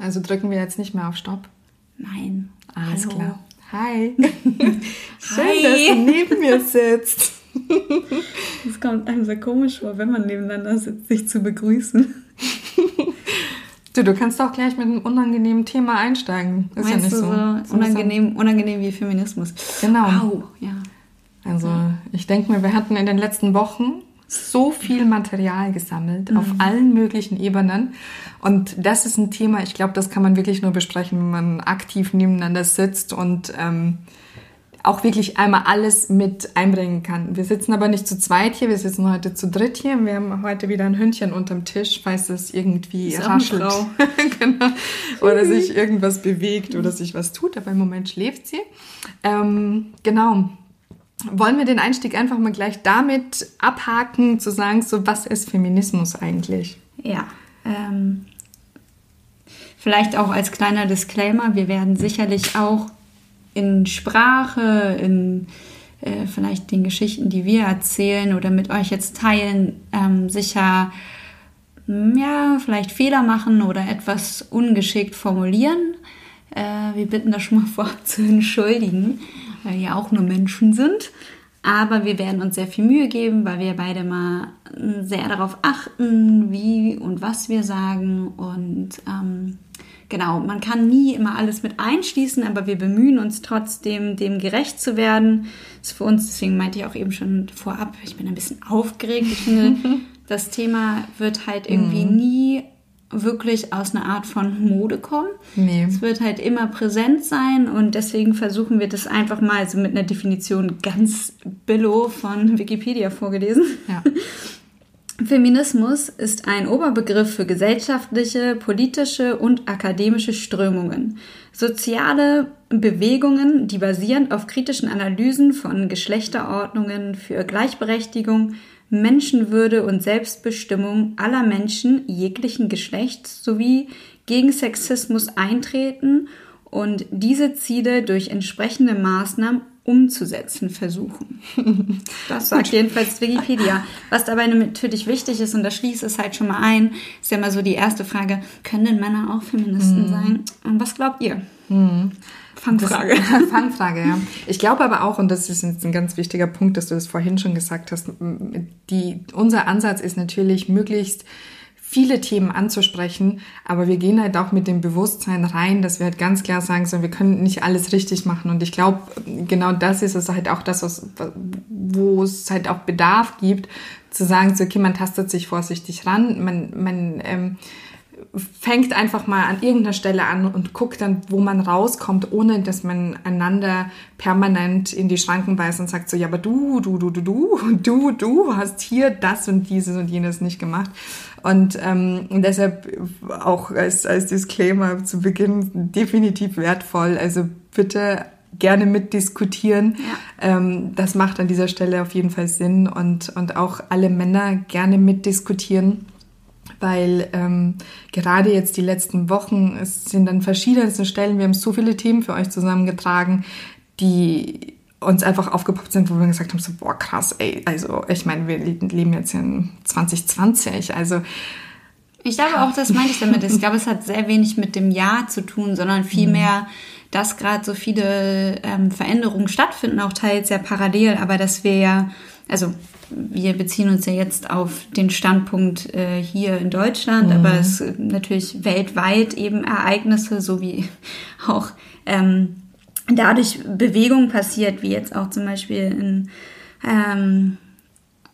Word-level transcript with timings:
Also 0.00 0.20
drücken 0.20 0.50
wir 0.50 0.58
jetzt 0.58 0.78
nicht 0.78 0.94
mehr 0.94 1.08
auf 1.08 1.16
Stopp. 1.16 1.48
Nein. 1.98 2.48
Alles 2.74 3.06
Hallo. 3.06 3.16
klar. 3.16 3.38
Hi. 3.72 4.16
Schön, 5.18 5.46
Hi. 5.46 5.62
dass 5.62 5.86
du 5.86 5.94
neben 5.94 6.40
mir 6.40 6.60
sitzt. 6.60 7.32
Es 8.68 8.80
kommt 8.80 9.08
einem 9.08 9.24
sehr 9.24 9.38
komisch 9.38 9.80
vor, 9.80 9.98
wenn 9.98 10.10
man 10.10 10.26
nebeneinander 10.26 10.78
sitzt, 10.78 11.08
sich 11.08 11.28
zu 11.28 11.40
begrüßen. 11.40 12.14
Du, 13.92 14.04
du 14.04 14.14
kannst 14.14 14.40
auch 14.40 14.52
gleich 14.52 14.76
mit 14.76 14.86
einem 14.86 14.98
unangenehmen 15.00 15.64
Thema 15.64 15.98
einsteigen. 15.98 16.70
Ist 16.76 16.84
Meinst 16.84 16.90
ja 16.90 16.96
nicht 16.96 17.12
du 17.12 17.16
so. 17.16 17.24
so, 17.64 17.74
unangenehm, 17.74 18.36
unangenehm 18.36 18.80
wie 18.80 18.92
Feminismus? 18.92 19.52
Genau. 19.80 20.04
Au, 20.04 20.44
ja. 20.60 20.74
Also 21.44 21.68
ich 22.12 22.26
denke 22.26 22.52
mir, 22.52 22.62
wir 22.62 22.72
hatten 22.72 22.96
in 22.96 23.06
den 23.06 23.18
letzten 23.18 23.52
Wochen 23.52 24.02
so 24.30 24.70
viel 24.70 25.04
Material 25.04 25.72
gesammelt 25.72 26.34
auf 26.36 26.46
allen 26.58 26.94
möglichen 26.94 27.40
Ebenen. 27.40 27.94
Und 28.40 28.76
das 28.78 29.04
ist 29.04 29.18
ein 29.18 29.32
Thema, 29.32 29.60
ich 29.62 29.74
glaube, 29.74 29.92
das 29.92 30.08
kann 30.08 30.22
man 30.22 30.36
wirklich 30.36 30.62
nur 30.62 30.70
besprechen, 30.70 31.18
wenn 31.18 31.30
man 31.30 31.60
aktiv 31.60 32.14
nebeneinander 32.14 32.62
sitzt 32.62 33.12
und 33.12 33.52
ähm, 33.58 33.98
auch 34.84 35.02
wirklich 35.02 35.36
einmal 35.36 35.62
alles 35.66 36.10
mit 36.10 36.50
einbringen 36.54 37.02
kann. 37.02 37.36
Wir 37.36 37.44
sitzen 37.44 37.72
aber 37.72 37.88
nicht 37.88 38.06
zu 38.06 38.18
zweit 38.18 38.54
hier, 38.54 38.68
wir 38.68 38.78
sitzen 38.78 39.10
heute 39.10 39.34
zu 39.34 39.48
dritt 39.48 39.76
hier. 39.76 39.98
Wir 40.04 40.14
haben 40.14 40.42
heute 40.42 40.68
wieder 40.68 40.84
ein 40.84 40.96
Hündchen 40.96 41.32
unterm 41.32 41.64
Tisch, 41.64 42.00
falls 42.02 42.30
es 42.30 42.54
irgendwie 42.54 43.08
Ist 43.08 43.26
raschelt. 43.26 43.62
Genau. 44.38 44.68
Oder 45.20 45.44
sich 45.44 45.76
irgendwas 45.76 46.22
bewegt 46.22 46.74
oder 46.74 46.92
sich 46.92 47.14
was 47.14 47.32
tut, 47.32 47.56
aber 47.56 47.72
im 47.72 47.78
Moment 47.78 48.08
schläft 48.08 48.46
sie. 48.46 48.60
Ähm, 49.22 49.92
genau. 50.02 50.50
Wollen 51.30 51.58
wir 51.58 51.64
den 51.64 51.78
Einstieg 51.78 52.14
einfach 52.14 52.38
mal 52.38 52.52
gleich 52.52 52.82
damit 52.82 53.48
abhaken, 53.58 54.40
zu 54.40 54.50
sagen, 54.50 54.82
so 54.82 55.06
was 55.06 55.26
ist 55.26 55.50
Feminismus 55.50 56.14
eigentlich? 56.14 56.78
Ja. 57.02 57.26
Ähm, 57.64 58.26
vielleicht 59.78 60.16
auch 60.16 60.30
als 60.30 60.52
kleiner 60.52 60.86
Disclaimer, 60.86 61.54
wir 61.54 61.68
werden 61.68 61.96
sicherlich 61.96 62.56
auch 62.56 62.86
in 63.54 63.86
Sprache, 63.86 64.98
in 65.00 65.46
äh, 66.00 66.26
vielleicht 66.26 66.70
den 66.70 66.82
Geschichten, 66.82 67.28
die 67.28 67.44
wir 67.44 67.64
erzählen 67.64 68.34
oder 68.34 68.50
mit 68.50 68.70
euch 68.70 68.90
jetzt 68.90 69.16
teilen, 69.16 69.80
ähm, 69.92 70.30
sicher 70.30 70.92
mm, 71.86 72.16
ja, 72.16 72.58
vielleicht 72.64 72.90
Fehler 72.90 73.22
machen 73.22 73.62
oder 73.62 73.86
etwas 73.88 74.42
ungeschickt 74.42 75.14
formulieren. 75.14 75.94
Äh, 76.54 76.96
wir 76.96 77.06
bitten 77.06 77.32
das 77.32 77.42
schon 77.42 77.58
mal 77.58 77.66
vorab 77.74 78.06
zu 78.06 78.22
entschuldigen, 78.22 79.20
weil 79.62 79.74
wir 79.74 79.80
ja 79.80 79.94
auch 79.94 80.10
nur 80.10 80.22
Menschen 80.22 80.72
sind. 80.72 81.10
Aber 81.62 82.06
wir 82.06 82.18
werden 82.18 82.40
uns 82.40 82.54
sehr 82.54 82.66
viel 82.66 82.84
Mühe 82.84 83.08
geben, 83.08 83.44
weil 83.44 83.58
wir 83.58 83.74
beide 83.74 84.02
mal 84.02 84.48
äh, 84.74 85.02
sehr 85.02 85.28
darauf 85.28 85.58
achten, 85.62 86.50
wie 86.50 86.96
und 86.96 87.20
was 87.20 87.50
wir 87.50 87.64
sagen. 87.64 88.28
Und 88.28 88.90
ähm, 89.06 89.58
genau, 90.08 90.40
man 90.40 90.60
kann 90.60 90.88
nie 90.88 91.14
immer 91.14 91.36
alles 91.36 91.62
mit 91.62 91.78
einschließen, 91.78 92.46
aber 92.46 92.66
wir 92.66 92.76
bemühen 92.76 93.18
uns 93.18 93.42
trotzdem, 93.42 94.16
dem 94.16 94.38
gerecht 94.38 94.80
zu 94.80 94.96
werden. 94.96 95.48
Das 95.80 95.90
ist 95.90 95.98
für 95.98 96.04
uns, 96.04 96.28
deswegen 96.28 96.56
meinte 96.56 96.78
ich 96.78 96.86
auch 96.86 96.94
eben 96.94 97.12
schon 97.12 97.48
vorab, 97.54 97.94
ich 98.04 98.16
bin 98.16 98.26
ein 98.26 98.34
bisschen 98.34 98.62
aufgeregt. 98.62 99.26
Ich 99.30 99.42
finde, 99.42 100.00
das 100.28 100.48
Thema 100.48 101.04
wird 101.18 101.46
halt 101.46 101.68
irgendwie 101.68 102.06
nie 102.06 102.62
wirklich 103.10 103.72
aus 103.72 103.94
einer 103.94 104.06
Art 104.06 104.26
von 104.26 104.60
Mode 104.68 104.98
kommen. 104.98 105.30
Nee. 105.56 105.86
Es 105.88 106.00
wird 106.00 106.20
halt 106.20 106.38
immer 106.38 106.68
präsent 106.68 107.24
sein 107.24 107.68
und 107.68 107.94
deswegen 107.94 108.34
versuchen 108.34 108.78
wir 108.78 108.88
das 108.88 109.06
einfach 109.06 109.40
mal 109.40 109.68
so 109.68 109.78
mit 109.78 109.90
einer 109.92 110.04
Definition 110.04 110.78
ganz 110.82 111.32
billo 111.66 112.08
von 112.08 112.58
Wikipedia 112.58 113.10
vorgelesen. 113.10 113.64
Ja. 113.88 114.02
Feminismus 115.24 116.08
ist 116.08 116.48
ein 116.48 116.66
Oberbegriff 116.66 117.34
für 117.34 117.44
gesellschaftliche, 117.44 118.56
politische 118.56 119.36
und 119.36 119.68
akademische 119.68 120.32
Strömungen. 120.32 121.18
Soziale 121.52 122.52
Bewegungen, 122.70 123.68
die 123.68 123.78
basierend 123.78 124.32
auf 124.32 124.46
kritischen 124.46 124.88
Analysen 124.88 125.52
von 125.52 125.88
Geschlechterordnungen 125.88 127.14
für 127.16 127.44
Gleichberechtigung, 127.44 128.54
Menschenwürde 128.90 129.84
und 129.84 130.02
Selbstbestimmung 130.02 131.14
aller 131.16 131.42
Menschen 131.42 132.04
jeglichen 132.08 132.68
Geschlechts 132.68 133.42
sowie 133.42 133.88
gegen 134.26 134.52
Sexismus 134.52 135.28
eintreten 135.36 136.28
und 136.64 137.06
diese 137.10 137.54
Ziele 137.54 138.02
durch 138.02 138.28
entsprechende 138.28 138.94
Maßnahmen 138.94 139.62
umzusetzen 139.84 140.70
versuchen. 140.70 141.40
Das 142.28 142.48
sagt 142.48 142.68
jedenfalls 142.68 143.20
Wikipedia. 143.20 143.84
Was 144.08 144.24
dabei 144.24 144.46
natürlich 144.46 145.06
wichtig 145.08 145.40
ist, 145.40 145.54
und 145.54 145.64
da 145.64 145.70
schließt 145.70 146.04
es 146.04 146.18
halt 146.18 146.36
schon 146.36 146.46
mal 146.46 146.60
ein, 146.62 146.92
ist 147.20 147.30
ja 147.32 147.38
immer 147.38 147.50
so 147.50 147.60
die 147.60 147.74
erste 147.74 148.04
Frage, 148.04 148.40
können 148.62 148.84
denn 148.84 149.00
Männer 149.00 149.34
auch 149.34 149.42
Feministen 149.42 150.04
sein? 150.08 150.44
Und 150.62 150.80
was 150.80 150.94
glaubt 150.94 151.20
ihr? 151.22 151.42
Fangfrage. 152.60 153.14
Das, 153.14 153.48
Fangfrage, 153.50 154.00
ja. 154.00 154.18
Ich 154.46 154.58
glaube 154.58 154.84
aber 154.84 155.04
auch, 155.04 155.18
und 155.18 155.30
das 155.30 155.48
ist 155.48 155.62
jetzt 155.62 155.84
ein 155.84 155.92
ganz 155.92 156.16
wichtiger 156.16 156.46
Punkt, 156.46 156.76
dass 156.76 156.86
du 156.86 156.94
das 156.94 157.06
vorhin 157.06 157.38
schon 157.38 157.54
gesagt 157.54 157.90
hast, 157.90 158.10
die, 158.90 159.20
unser 159.32 159.66
Ansatz 159.66 160.00
ist 160.00 160.16
natürlich 160.16 160.68
möglichst 160.68 161.24
viele 161.90 162.20
Themen 162.20 162.52
anzusprechen, 162.52 163.40
aber 163.64 163.88
wir 163.88 163.96
gehen 163.96 164.20
halt 164.20 164.36
auch 164.36 164.52
mit 164.52 164.68
dem 164.68 164.80
Bewusstsein 164.80 165.44
rein, 165.44 165.82
dass 165.82 165.98
wir 165.98 166.04
halt 166.04 166.18
ganz 166.18 166.42
klar 166.42 166.60
sagen, 166.60 166.86
so, 166.86 167.02
wir 167.02 167.10
können 167.10 167.42
nicht 167.42 167.64
alles 167.64 167.92
richtig 167.92 168.26
machen. 168.26 168.50
Und 168.50 168.62
ich 168.62 168.70
glaube, 168.70 169.00
genau 169.48 169.72
das 169.72 170.02
ist 170.02 170.14
es 170.14 170.28
halt 170.28 170.48
auch 170.48 170.62
das, 170.62 170.82
was, 170.82 171.08
wo 171.68 172.22
es 172.22 172.48
halt 172.50 172.68
auch 172.68 172.78
Bedarf 172.80 173.38
gibt, 173.38 173.68
zu 174.10 174.24
sagen, 174.24 174.54
so, 174.54 174.64
okay, 174.64 174.78
man 174.78 174.94
tastet 174.94 175.30
sich 175.30 175.48
vorsichtig 175.48 176.06
ran, 176.06 176.44
man, 176.44 176.70
man 176.76 177.22
ähm, 177.24 177.56
fängt 178.34 178.92
einfach 178.92 179.26
mal 179.26 179.44
an 179.44 179.62
irgendeiner 179.62 179.92
Stelle 179.92 180.24
an 180.24 180.46
und 180.46 180.72
guckt 180.72 181.00
dann, 181.00 181.22
wo 181.28 181.40
man 181.40 181.60
rauskommt, 181.60 182.32
ohne 182.32 182.60
dass 182.60 182.82
man 182.82 183.18
einander 183.24 183.90
permanent 184.18 184.92
in 184.92 185.08
die 185.08 185.18
Schranken 185.18 185.56
beißt 185.56 185.80
und 185.80 185.90
sagt 185.90 186.10
so, 186.10 186.16
ja, 186.16 186.26
aber 186.26 186.38
du, 186.38 186.80
du, 186.80 186.98
du, 186.98 187.10
du, 187.10 187.22
du, 187.22 187.58
du, 187.82 188.10
du 188.12 188.56
hast 188.56 188.80
hier 188.80 189.10
das 189.10 189.48
und 189.48 189.68
dieses 189.68 189.96
und 189.96 190.08
jenes 190.08 190.40
nicht 190.40 190.58
gemacht. 190.58 190.90
Und 191.42 191.78
ähm, 191.82 192.26
deshalb 192.30 192.86
auch 193.28 193.70
als, 193.70 194.06
als 194.06 194.26
Disclaimer 194.26 195.04
zu 195.04 195.20
Beginn 195.20 195.92
definitiv 195.92 196.56
wertvoll. 196.56 197.16
Also 197.18 197.48
bitte 197.74 198.26
gerne 198.58 198.86
mitdiskutieren. 198.86 199.96
Ja. 200.40 200.56
Ähm, 200.56 200.94
das 200.94 201.14
macht 201.14 201.40
an 201.40 201.48
dieser 201.48 201.68
Stelle 201.68 202.02
auf 202.02 202.12
jeden 202.12 202.30
Fall 202.30 202.48
Sinn 202.48 202.86
und, 202.86 203.30
und 203.30 203.56
auch 203.56 203.80
alle 203.88 204.10
Männer 204.10 204.56
gerne 204.68 204.98
mitdiskutieren 204.98 206.06
weil 206.80 207.28
ähm, 207.32 207.76
gerade 208.12 208.52
jetzt 208.52 208.76
die 208.76 208.82
letzten 208.82 209.28
Wochen, 209.28 209.78
es 209.80 210.06
sind 210.06 210.28
an 210.28 210.42
verschiedensten 210.42 211.04
Stellen, 211.04 211.38
wir 211.38 211.44
haben 211.44 211.54
so 211.54 211.72
viele 211.72 211.96
Themen 211.96 212.22
für 212.22 212.32
euch 212.32 212.50
zusammengetragen, 212.50 213.44
die 214.00 214.74
uns 214.98 215.22
einfach 215.22 215.52
aufgepoppt 215.52 215.92
sind, 215.92 216.10
wo 216.10 216.18
wir 216.18 216.26
gesagt 216.26 216.52
haben, 216.52 216.58
so, 216.58 216.72
boah, 216.78 216.98
krass, 216.98 217.34
ey, 217.38 217.62
also 217.64 218.04
ich 218.08 218.26
meine, 218.26 218.48
wir 218.48 218.58
leben 218.58 219.12
jetzt 219.12 219.34
in 219.34 219.70
2020, 219.84 220.94
also 220.94 221.22
ich 222.22 222.36
glaube 222.36 222.60
auch, 222.60 222.74
das 222.74 222.90
meinte 222.90 223.12
ich 223.12 223.20
damit. 223.20 223.42
Ich 223.44 223.58
glaube, 223.58 223.76
es 223.76 223.86
hat 223.86 224.04
sehr 224.04 224.28
wenig 224.28 224.56
mit 224.56 224.76
dem 224.76 224.90
Jahr 224.90 225.28
zu 225.28 225.40
tun, 225.40 225.74
sondern 225.74 226.04
vielmehr, 226.04 226.66
dass 227.10 227.38
gerade 227.38 227.64
so 227.64 227.74
viele 227.74 228.56
ähm, 228.62 228.90
Veränderungen 228.90 229.48
stattfinden, 229.48 230.00
auch 230.00 230.12
teils 230.12 230.50
ja 230.50 230.58
parallel, 230.58 231.16
aber 231.16 231.38
dass 231.38 231.64
wir 231.64 231.76
ja, 231.76 232.10
also 232.46 232.74
wir 233.10 233.52
beziehen 233.54 233.88
uns 233.88 234.06
ja 234.06 234.12
jetzt 234.12 234.50
auf 234.50 234.86
den 234.96 235.10
Standpunkt 235.10 235.94
äh, 235.94 236.22
hier 236.22 236.58
in 236.58 236.70
Deutschland, 236.70 237.28
mhm. 237.28 237.36
aber 237.36 237.54
es 237.54 237.78
sind 237.78 238.08
natürlich 238.12 238.64
weltweit 238.64 239.34
eben 239.34 239.64
Ereignisse, 239.64 240.40
so 240.40 240.60
wie 240.60 240.88
auch 241.46 241.68
ähm, 242.06 242.56
dadurch 243.08 243.60
Bewegung 243.64 244.28
passiert, 244.28 244.82
wie 244.82 244.90
jetzt 244.90 245.14
auch 245.14 245.30
zum 245.30 245.44
Beispiel 245.44 245.84
in, 245.84 246.30
ähm, 246.84 247.58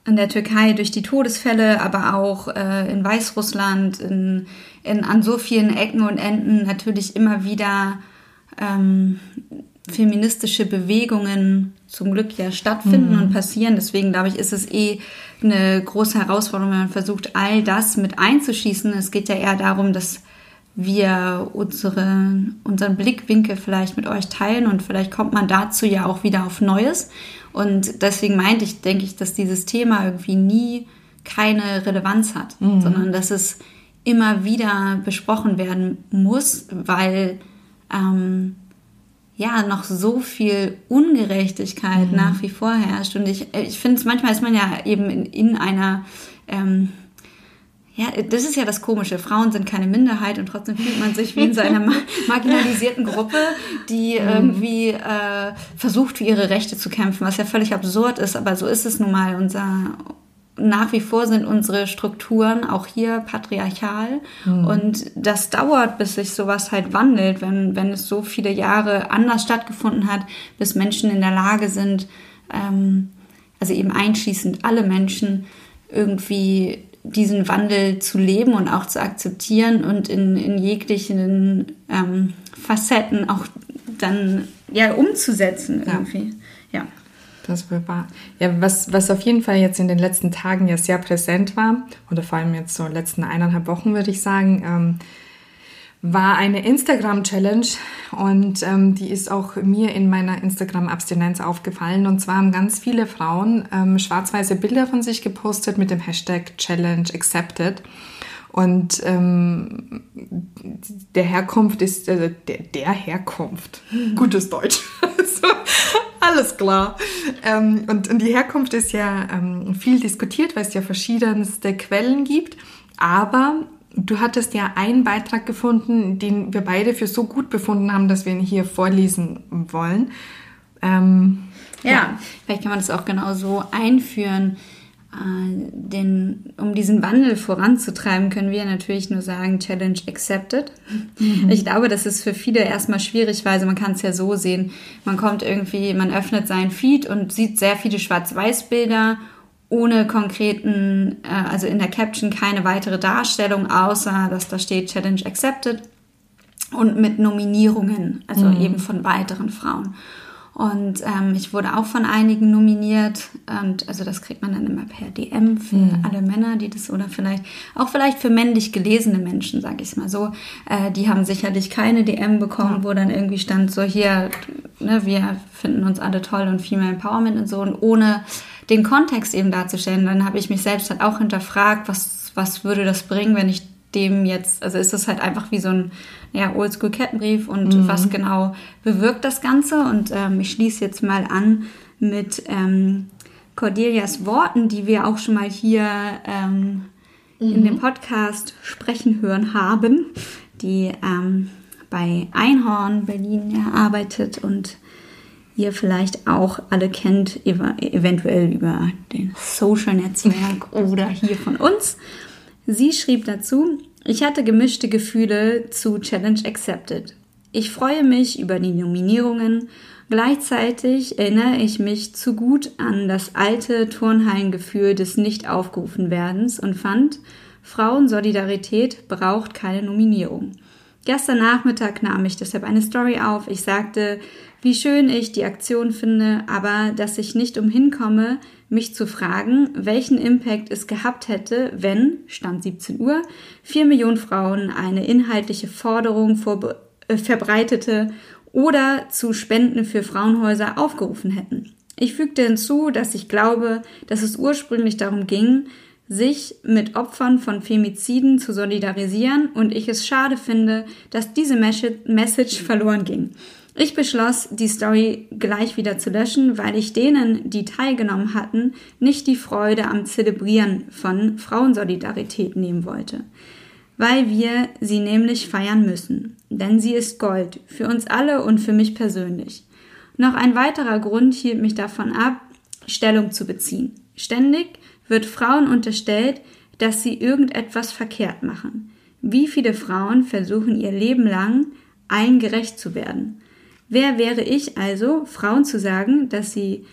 in 0.06 0.16
der 0.16 0.28
Türkei 0.28 0.72
durch 0.72 0.90
die 0.90 1.02
Todesfälle, 1.02 1.80
aber 1.80 2.14
auch 2.14 2.48
äh, 2.48 2.90
in 2.90 3.04
Weißrussland, 3.04 4.00
in, 4.00 4.46
in, 4.82 5.04
an 5.04 5.22
so 5.22 5.38
vielen 5.38 5.76
Ecken 5.76 6.02
und 6.02 6.18
Enden 6.18 6.66
natürlich 6.66 7.16
immer 7.16 7.44
wieder 7.44 7.98
ähm, 8.60 9.20
feministische 9.88 10.66
Bewegungen 10.66 11.74
zum 11.86 12.12
Glück 12.12 12.36
ja 12.38 12.50
stattfinden 12.50 13.14
mhm. 13.14 13.22
und 13.22 13.32
passieren. 13.32 13.76
Deswegen 13.76 14.12
glaube 14.12 14.28
ich, 14.28 14.36
ist 14.36 14.52
es 14.52 14.70
eh 14.70 15.00
eine 15.42 15.82
große 15.82 16.18
Herausforderung, 16.18 16.72
wenn 16.72 16.80
man 16.80 16.88
versucht, 16.88 17.36
all 17.36 17.62
das 17.62 17.96
mit 17.96 18.18
einzuschießen. 18.18 18.92
Es 18.92 19.10
geht 19.10 19.28
ja 19.28 19.36
eher 19.36 19.56
darum, 19.56 19.92
dass 19.92 20.22
wir 20.74 21.50
unsere, 21.54 22.34
unseren 22.64 22.96
Blickwinkel 22.96 23.56
vielleicht 23.56 23.96
mit 23.96 24.06
euch 24.06 24.28
teilen 24.28 24.66
und 24.66 24.82
vielleicht 24.82 25.10
kommt 25.10 25.32
man 25.32 25.48
dazu 25.48 25.86
ja 25.86 26.04
auch 26.04 26.22
wieder 26.22 26.44
auf 26.44 26.60
Neues. 26.60 27.10
Und 27.52 28.02
deswegen 28.02 28.36
meinte 28.36 28.64
ich, 28.64 28.82
denke 28.82 29.04
ich, 29.04 29.16
dass 29.16 29.32
dieses 29.32 29.64
Thema 29.64 30.04
irgendwie 30.04 30.36
nie 30.36 30.86
keine 31.24 31.86
Relevanz 31.86 32.34
hat, 32.34 32.60
mhm. 32.60 32.82
sondern 32.82 33.12
dass 33.12 33.30
es 33.30 33.58
immer 34.04 34.44
wieder 34.44 35.00
besprochen 35.04 35.58
werden 35.58 36.04
muss, 36.10 36.66
weil 36.70 37.38
ähm, 37.92 38.56
ja 39.36 39.62
noch 39.62 39.84
so 39.84 40.20
viel 40.20 40.78
Ungerechtigkeit 40.88 42.10
mhm. 42.10 42.16
nach 42.16 42.42
wie 42.42 42.48
vor 42.48 42.74
herrscht. 42.74 43.16
Und 43.16 43.28
ich, 43.28 43.54
ich 43.54 43.78
finde 43.78 43.98
es 43.98 44.04
manchmal 44.04 44.32
ist 44.32 44.42
man 44.42 44.54
ja 44.54 44.80
eben 44.84 45.10
in, 45.10 45.26
in 45.26 45.56
einer 45.56 46.04
ähm, 46.48 46.92
Ja, 47.94 48.06
das 48.28 48.44
ist 48.44 48.56
ja 48.56 48.64
das 48.64 48.80
Komische. 48.80 49.18
Frauen 49.18 49.52
sind 49.52 49.66
keine 49.66 49.86
Minderheit 49.86 50.38
und 50.38 50.46
trotzdem 50.46 50.78
fühlt 50.78 50.98
man 50.98 51.14
sich 51.14 51.36
wie 51.36 51.44
in 51.44 51.54
so 51.54 51.60
einer 51.60 51.80
marginalisierten 52.28 53.04
Gruppe, 53.04 53.36
die 53.90 54.18
mhm. 54.18 54.28
irgendwie 54.28 54.88
äh, 54.88 55.52
versucht, 55.76 56.18
für 56.18 56.24
ihre 56.24 56.48
Rechte 56.48 56.78
zu 56.78 56.88
kämpfen, 56.88 57.26
was 57.26 57.36
ja 57.36 57.44
völlig 57.44 57.74
absurd 57.74 58.18
ist, 58.18 58.36
aber 58.36 58.56
so 58.56 58.66
ist 58.66 58.86
es 58.86 59.00
nun 59.00 59.12
mal. 59.12 59.36
Unser, 59.36 59.98
nach 60.58 60.92
wie 60.92 61.00
vor 61.00 61.26
sind 61.26 61.44
unsere 61.44 61.86
Strukturen 61.86 62.64
auch 62.64 62.86
hier 62.86 63.20
patriarchal 63.20 64.20
mhm. 64.44 64.66
und 64.66 65.10
das 65.14 65.50
dauert, 65.50 65.98
bis 65.98 66.14
sich 66.14 66.30
sowas 66.30 66.72
halt 66.72 66.92
wandelt, 66.92 67.42
wenn, 67.42 67.76
wenn 67.76 67.90
es 67.90 68.08
so 68.08 68.22
viele 68.22 68.50
Jahre 68.50 69.10
anders 69.10 69.42
stattgefunden 69.42 70.10
hat, 70.10 70.20
bis 70.58 70.74
Menschen 70.74 71.10
in 71.10 71.20
der 71.20 71.32
Lage 71.32 71.68
sind, 71.68 72.08
ähm, 72.52 73.10
also 73.60 73.74
eben 73.74 73.92
einschließend 73.92 74.64
alle 74.64 74.82
Menschen, 74.82 75.46
irgendwie 75.88 76.84
diesen 77.02 77.48
Wandel 77.48 78.00
zu 78.00 78.18
leben 78.18 78.54
und 78.54 78.68
auch 78.68 78.86
zu 78.86 79.00
akzeptieren 79.00 79.84
und 79.84 80.08
in, 80.08 80.36
in 80.36 80.58
jeglichen 80.58 81.66
ähm, 81.88 82.32
Facetten 82.60 83.28
auch 83.28 83.46
dann 83.98 84.48
ja 84.72 84.94
umzusetzen 84.94 85.84
irgendwie. 85.86 86.30
Ja. 86.30 86.34
Das 87.46 87.70
war 87.70 88.08
ja 88.38 88.60
was, 88.60 88.92
was 88.92 89.10
auf 89.10 89.20
jeden 89.22 89.42
Fall 89.42 89.56
jetzt 89.56 89.80
in 89.80 89.88
den 89.88 89.98
letzten 89.98 90.30
Tagen 90.30 90.68
ja 90.68 90.76
sehr 90.76 90.98
präsent 90.98 91.56
war 91.56 91.86
oder 92.10 92.22
vor 92.22 92.38
allem 92.38 92.54
jetzt 92.54 92.74
so 92.74 92.86
letzten 92.86 93.24
eineinhalb 93.24 93.66
Wochen 93.66 93.94
würde 93.94 94.10
ich 94.10 94.22
sagen. 94.22 94.62
Ähm, 94.64 94.98
war 96.02 96.36
eine 96.36 96.64
Instagram-Challenge 96.64 97.66
und 98.12 98.62
ähm, 98.62 98.94
die 98.94 99.10
ist 99.10 99.30
auch 99.30 99.56
mir 99.56 99.94
in 99.94 100.08
meiner 100.08 100.42
Instagram-Abstinenz 100.42 101.40
aufgefallen. 101.40 102.06
Und 102.06 102.20
zwar 102.20 102.36
haben 102.36 102.52
ganz 102.52 102.78
viele 102.78 103.06
Frauen 103.06 103.66
ähm, 103.72 103.98
schwarz-weiße 103.98 104.56
Bilder 104.56 104.86
von 104.86 105.02
sich 105.02 105.22
gepostet 105.22 105.78
mit 105.78 105.90
dem 105.90 106.00
Hashtag 106.00 106.56
Challenge 106.58 107.08
Accepted. 107.12 107.82
Und 108.56 109.02
ähm, 109.04 110.00
der 111.14 111.24
Herkunft 111.24 111.82
ist, 111.82 112.08
äh, 112.08 112.32
der, 112.48 112.62
der 112.62 112.90
Herkunft, 112.90 113.82
gutes 114.16 114.48
Deutsch, 114.48 114.80
also, 115.02 115.46
alles 116.20 116.56
klar. 116.56 116.96
Ähm, 117.42 117.84
und, 117.86 118.08
und 118.08 118.18
die 118.20 118.34
Herkunft 118.34 118.72
ist 118.72 118.92
ja 118.92 119.28
ähm, 119.30 119.74
viel 119.74 120.00
diskutiert, 120.00 120.56
weil 120.56 120.62
es 120.62 120.72
ja 120.72 120.80
verschiedenste 120.80 121.76
Quellen 121.76 122.24
gibt. 122.24 122.56
Aber 122.96 123.66
Du 123.98 124.20
hattest 124.20 124.52
ja 124.52 124.72
einen 124.74 125.04
Beitrag 125.04 125.46
gefunden, 125.46 126.18
den 126.18 126.52
wir 126.52 126.60
beide 126.60 126.92
für 126.92 127.06
so 127.06 127.24
gut 127.24 127.48
befunden 127.48 127.90
haben, 127.90 128.08
dass 128.08 128.26
wir 128.26 128.32
ihn 128.32 128.40
hier 128.40 128.66
vorlesen 128.66 129.44
wollen. 129.48 130.10
Ähm, 130.82 131.44
ja, 131.82 131.90
ja, 131.90 132.18
vielleicht 132.44 132.62
kann 132.62 132.72
man 132.72 132.78
das 132.78 132.90
auch 132.90 133.06
genau 133.06 133.32
so 133.32 133.64
einführen. 133.70 134.58
Äh, 135.16 135.70
den, 135.72 136.52
um 136.58 136.74
diesen 136.74 137.02
Wandel 137.02 137.36
voranzutreiben, 137.36 138.30
können 138.30 138.50
wir 138.50 138.64
natürlich 138.64 139.10
nur 139.10 139.22
sagen, 139.22 139.58
Challenge 139.58 139.98
accepted. 140.08 140.72
Mhm. 141.18 141.48
Ich 141.50 141.64
glaube, 141.64 141.88
das 141.88 142.06
ist 142.06 142.22
für 142.22 142.34
viele 142.34 142.60
erstmal 142.60 143.00
schwierig, 143.00 143.44
weil 143.44 143.64
man 143.64 143.74
kann 143.74 143.92
es 143.92 144.02
ja 144.02 144.12
so 144.12 144.36
sehen. 144.36 144.72
Man 145.04 145.16
kommt 145.16 145.42
irgendwie, 145.42 145.94
man 145.94 146.12
öffnet 146.12 146.46
seinen 146.48 146.70
Feed 146.70 147.06
und 147.06 147.32
sieht 147.32 147.58
sehr 147.58 147.76
viele 147.76 147.98
Schwarz-Weiß-Bilder 147.98 149.18
ohne 149.68 150.06
konkreten, 150.06 151.16
äh, 151.22 151.50
also 151.50 151.66
in 151.66 151.78
der 151.78 151.88
Caption 151.88 152.30
keine 152.30 152.64
weitere 152.64 152.98
Darstellung, 152.98 153.70
außer 153.70 154.28
dass 154.30 154.48
da 154.48 154.58
steht 154.58 154.92
Challenge 154.92 155.24
accepted 155.24 155.82
und 156.72 156.96
mit 157.00 157.18
Nominierungen, 157.18 158.24
also 158.26 158.46
mhm. 158.46 158.60
eben 158.60 158.78
von 158.78 159.04
weiteren 159.04 159.50
Frauen. 159.50 159.94
Und 160.56 161.02
ähm, 161.02 161.34
ich 161.34 161.52
wurde 161.52 161.76
auch 161.76 161.84
von 161.84 162.06
einigen 162.06 162.50
nominiert 162.50 163.28
und 163.62 163.86
also 163.90 164.04
das 164.04 164.22
kriegt 164.22 164.40
man 164.40 164.52
dann 164.52 164.66
immer 164.66 164.86
per 164.86 165.10
DM 165.10 165.58
für 165.58 165.76
mhm. 165.76 166.02
alle 166.02 166.22
Männer, 166.22 166.56
die 166.56 166.70
das 166.70 166.88
oder 166.88 167.10
vielleicht 167.10 167.44
auch 167.74 167.90
vielleicht 167.90 168.20
für 168.20 168.30
männlich 168.30 168.72
gelesene 168.72 169.18
Menschen, 169.18 169.60
sage 169.60 169.82
ich 169.82 169.90
es 169.90 169.96
mal 169.96 170.08
so. 170.08 170.32
Äh, 170.64 170.90
die 170.92 171.10
haben 171.10 171.26
sicherlich 171.26 171.68
keine 171.68 172.04
DM 172.04 172.38
bekommen, 172.38 172.76
ja. 172.78 172.84
wo 172.84 172.94
dann 172.94 173.10
irgendwie 173.10 173.38
stand 173.38 173.70
so 173.70 173.82
hier, 173.82 174.30
ne, 174.80 175.04
wir 175.04 175.36
finden 175.52 175.84
uns 175.84 176.00
alle 176.00 176.22
toll 176.22 176.48
und 176.48 176.62
Female 176.62 176.92
Empowerment 176.92 177.36
und 177.36 177.50
so 177.50 177.60
und 177.60 177.74
ohne 177.82 178.24
den 178.70 178.82
Kontext 178.82 179.34
eben 179.34 179.50
darzustellen, 179.50 180.06
dann 180.06 180.24
habe 180.24 180.38
ich 180.38 180.48
mich 180.48 180.62
selbst 180.62 180.88
halt 180.88 181.02
auch 181.02 181.18
hinterfragt, 181.18 181.86
was, 181.86 182.32
was 182.34 182.64
würde 182.64 182.86
das 182.86 183.02
bringen, 183.02 183.36
wenn 183.36 183.50
ich 183.50 183.60
dem 183.94 184.24
jetzt, 184.24 184.62
also 184.62 184.78
ist 184.78 184.94
das 184.94 185.06
halt 185.06 185.20
einfach 185.20 185.50
wie 185.50 185.58
so 185.58 185.68
ein 185.68 185.90
ja, 186.32 186.54
Oldschool-Kettenbrief 186.54 187.48
und 187.48 187.74
mhm. 187.74 187.88
was 187.88 188.08
genau 188.10 188.54
bewirkt 188.82 189.24
das 189.24 189.40
Ganze? 189.40 189.80
Und 189.80 190.10
ähm, 190.12 190.40
ich 190.40 190.50
schließe 190.52 190.84
jetzt 190.84 191.02
mal 191.02 191.24
an 191.28 191.64
mit 191.98 192.42
ähm, 192.46 193.06
Cordelias 193.54 194.26
Worten, 194.26 194.68
die 194.68 194.86
wir 194.86 195.06
auch 195.06 195.18
schon 195.18 195.34
mal 195.34 195.48
hier 195.48 195.88
ähm, 196.26 196.86
mhm. 197.40 197.54
in 197.54 197.64
dem 197.64 197.78
Podcast 197.78 198.54
sprechen 198.62 199.20
hören 199.22 199.54
haben, 199.54 200.06
die 200.60 200.92
ähm, 201.02 201.50
bei 201.90 202.28
Einhorn 202.32 203.06
Berlin 203.06 203.66
arbeitet 203.74 204.38
und 204.38 204.76
ihr 205.56 205.72
vielleicht 205.72 206.26
auch 206.26 206.60
alle 206.68 206.90
kennt, 206.90 207.46
eventuell 207.46 208.52
über 208.52 208.90
den 209.12 209.34
Social 209.36 209.94
Netzwerk 209.94 210.72
oder 210.72 211.08
hier 211.08 211.36
von 211.36 211.56
uns. 211.56 211.96
Sie 212.66 212.92
schrieb 212.92 213.24
dazu, 213.24 213.78
ich 214.06 214.22
hatte 214.22 214.44
gemischte 214.44 214.88
Gefühle 214.88 215.70
zu 215.70 215.98
Challenge 215.98 216.40
Accepted. 216.44 217.14
Ich 217.52 217.70
freue 217.70 218.04
mich 218.04 218.38
über 218.38 218.60
die 218.60 218.72
Nominierungen. 218.72 219.68
Gleichzeitig 220.08 221.18
erinnere 221.18 221.56
ich 221.56 221.78
mich 221.78 222.14
zu 222.14 222.36
gut 222.36 222.70
an 222.78 223.08
das 223.08 223.34
alte 223.34 223.88
Turnhallengefühl 223.88 224.94
des 224.94 225.16
Nicht-Aufgerufen-Werdens 225.16 226.60
und 226.60 226.74
fand, 226.74 227.18
Frauensolidarität 227.62 229.08
braucht 229.08 229.54
keine 229.54 229.82
Nominierung. 229.82 230.52
Gestern 231.04 231.38
Nachmittag 231.38 232.02
nahm 232.02 232.24
ich 232.24 232.36
deshalb 232.36 232.62
eine 232.62 232.82
Story 232.82 233.18
auf. 233.18 233.48
Ich 233.48 233.62
sagte, 233.62 234.20
wie 234.62 234.74
schön 234.74 235.08
ich 235.08 235.32
die 235.32 235.44
Aktion 235.44 235.90
finde, 235.90 236.44
aber 236.46 236.92
dass 236.94 237.18
ich 237.18 237.34
nicht 237.34 237.58
umhin 237.58 237.90
komme, 237.90 238.38
mich 238.68 238.94
zu 238.94 239.06
fragen, 239.06 239.70
welchen 239.74 240.18
Impact 240.18 240.70
es 240.70 240.86
gehabt 240.86 241.28
hätte, 241.28 241.72
wenn, 241.76 242.18
Stand 242.26 242.62
17 242.62 243.00
Uhr, 243.00 243.22
vier 243.62 243.84
Millionen 243.84 244.16
Frauen 244.16 244.70
eine 244.70 245.06
inhaltliche 245.06 245.68
Forderung 245.68 246.36
vor, 246.36 246.74
äh, 247.08 247.16
verbreitete 247.16 248.12
oder 248.52 249.06
zu 249.10 249.32
Spenden 249.32 249.84
für 249.84 250.02
Frauenhäuser 250.02 250.78
aufgerufen 250.78 251.30
hätten. 251.30 251.74
Ich 251.98 252.14
fügte 252.14 252.42
hinzu, 252.42 252.90
dass 252.90 253.14
ich 253.14 253.28
glaube, 253.28 253.82
dass 254.06 254.22
es 254.22 254.36
ursprünglich 254.36 254.96
darum 254.96 255.26
ging, 255.26 255.66
sich 256.08 256.56
mit 256.62 256.94
Opfern 256.94 257.38
von 257.38 257.62
Femiziden 257.62 258.38
zu 258.38 258.52
solidarisieren 258.52 259.50
und 259.54 259.74
ich 259.74 259.88
es 259.88 260.06
schade 260.06 260.36
finde, 260.36 260.84
dass 261.10 261.32
diese 261.32 261.56
Message 261.56 262.62
verloren 262.62 263.04
ging. 263.04 263.30
Ich 263.78 263.92
beschloss, 263.92 264.48
die 264.50 264.68
Story 264.68 265.28
gleich 265.38 265.76
wieder 265.76 265.98
zu 265.98 266.08
löschen, 266.08 266.56
weil 266.56 266.76
ich 266.76 266.94
denen, 266.94 267.50
die 267.50 267.66
teilgenommen 267.66 268.32
hatten, 268.32 268.72
nicht 269.00 269.26
die 269.26 269.36
Freude 269.36 269.86
am 269.88 270.06
Zelebrieren 270.06 270.84
von 270.90 271.36
Frauensolidarität 271.36 272.56
nehmen 272.56 272.86
wollte. 272.86 273.24
Weil 273.98 274.30
wir 274.30 274.70
sie 274.80 275.00
nämlich 275.00 275.48
feiern 275.48 275.84
müssen. 275.84 276.36
Denn 276.48 276.80
sie 276.80 276.94
ist 276.94 277.18
Gold. 277.18 277.60
Für 277.66 277.86
uns 277.86 278.06
alle 278.06 278.42
und 278.44 278.58
für 278.58 278.72
mich 278.72 278.94
persönlich. 278.94 279.64
Noch 280.16 280.32
ein 280.32 280.54
weiterer 280.54 280.98
Grund 280.98 281.34
hielt 281.34 281.60
mich 281.60 281.74
davon 281.74 282.12
ab, 282.12 282.40
Stellung 282.86 283.30
zu 283.30 283.44
beziehen. 283.44 283.92
Ständig 284.14 284.78
wird 285.06 285.26
Frauen 285.26 285.68
unterstellt, 285.68 286.40
dass 286.78 287.02
sie 287.02 287.14
irgendetwas 287.20 287.92
verkehrt 287.92 288.42
machen. 288.42 288.90
Wie 289.20 289.48
viele 289.48 289.74
Frauen 289.74 290.24
versuchen 290.24 290.80
ihr 290.80 290.92
Leben 290.92 291.26
lang, 291.26 291.66
allen 292.08 292.38
gerecht 292.38 292.78
zu 292.78 292.94
werden? 292.94 293.42
Wer 293.88 294.18
wäre 294.18 294.42
ich 294.42 294.76
also, 294.78 295.24
Frauen 295.26 295.64
zu 295.64 295.78
sagen, 295.78 296.28
dass 296.28 296.52
sie 296.52 296.84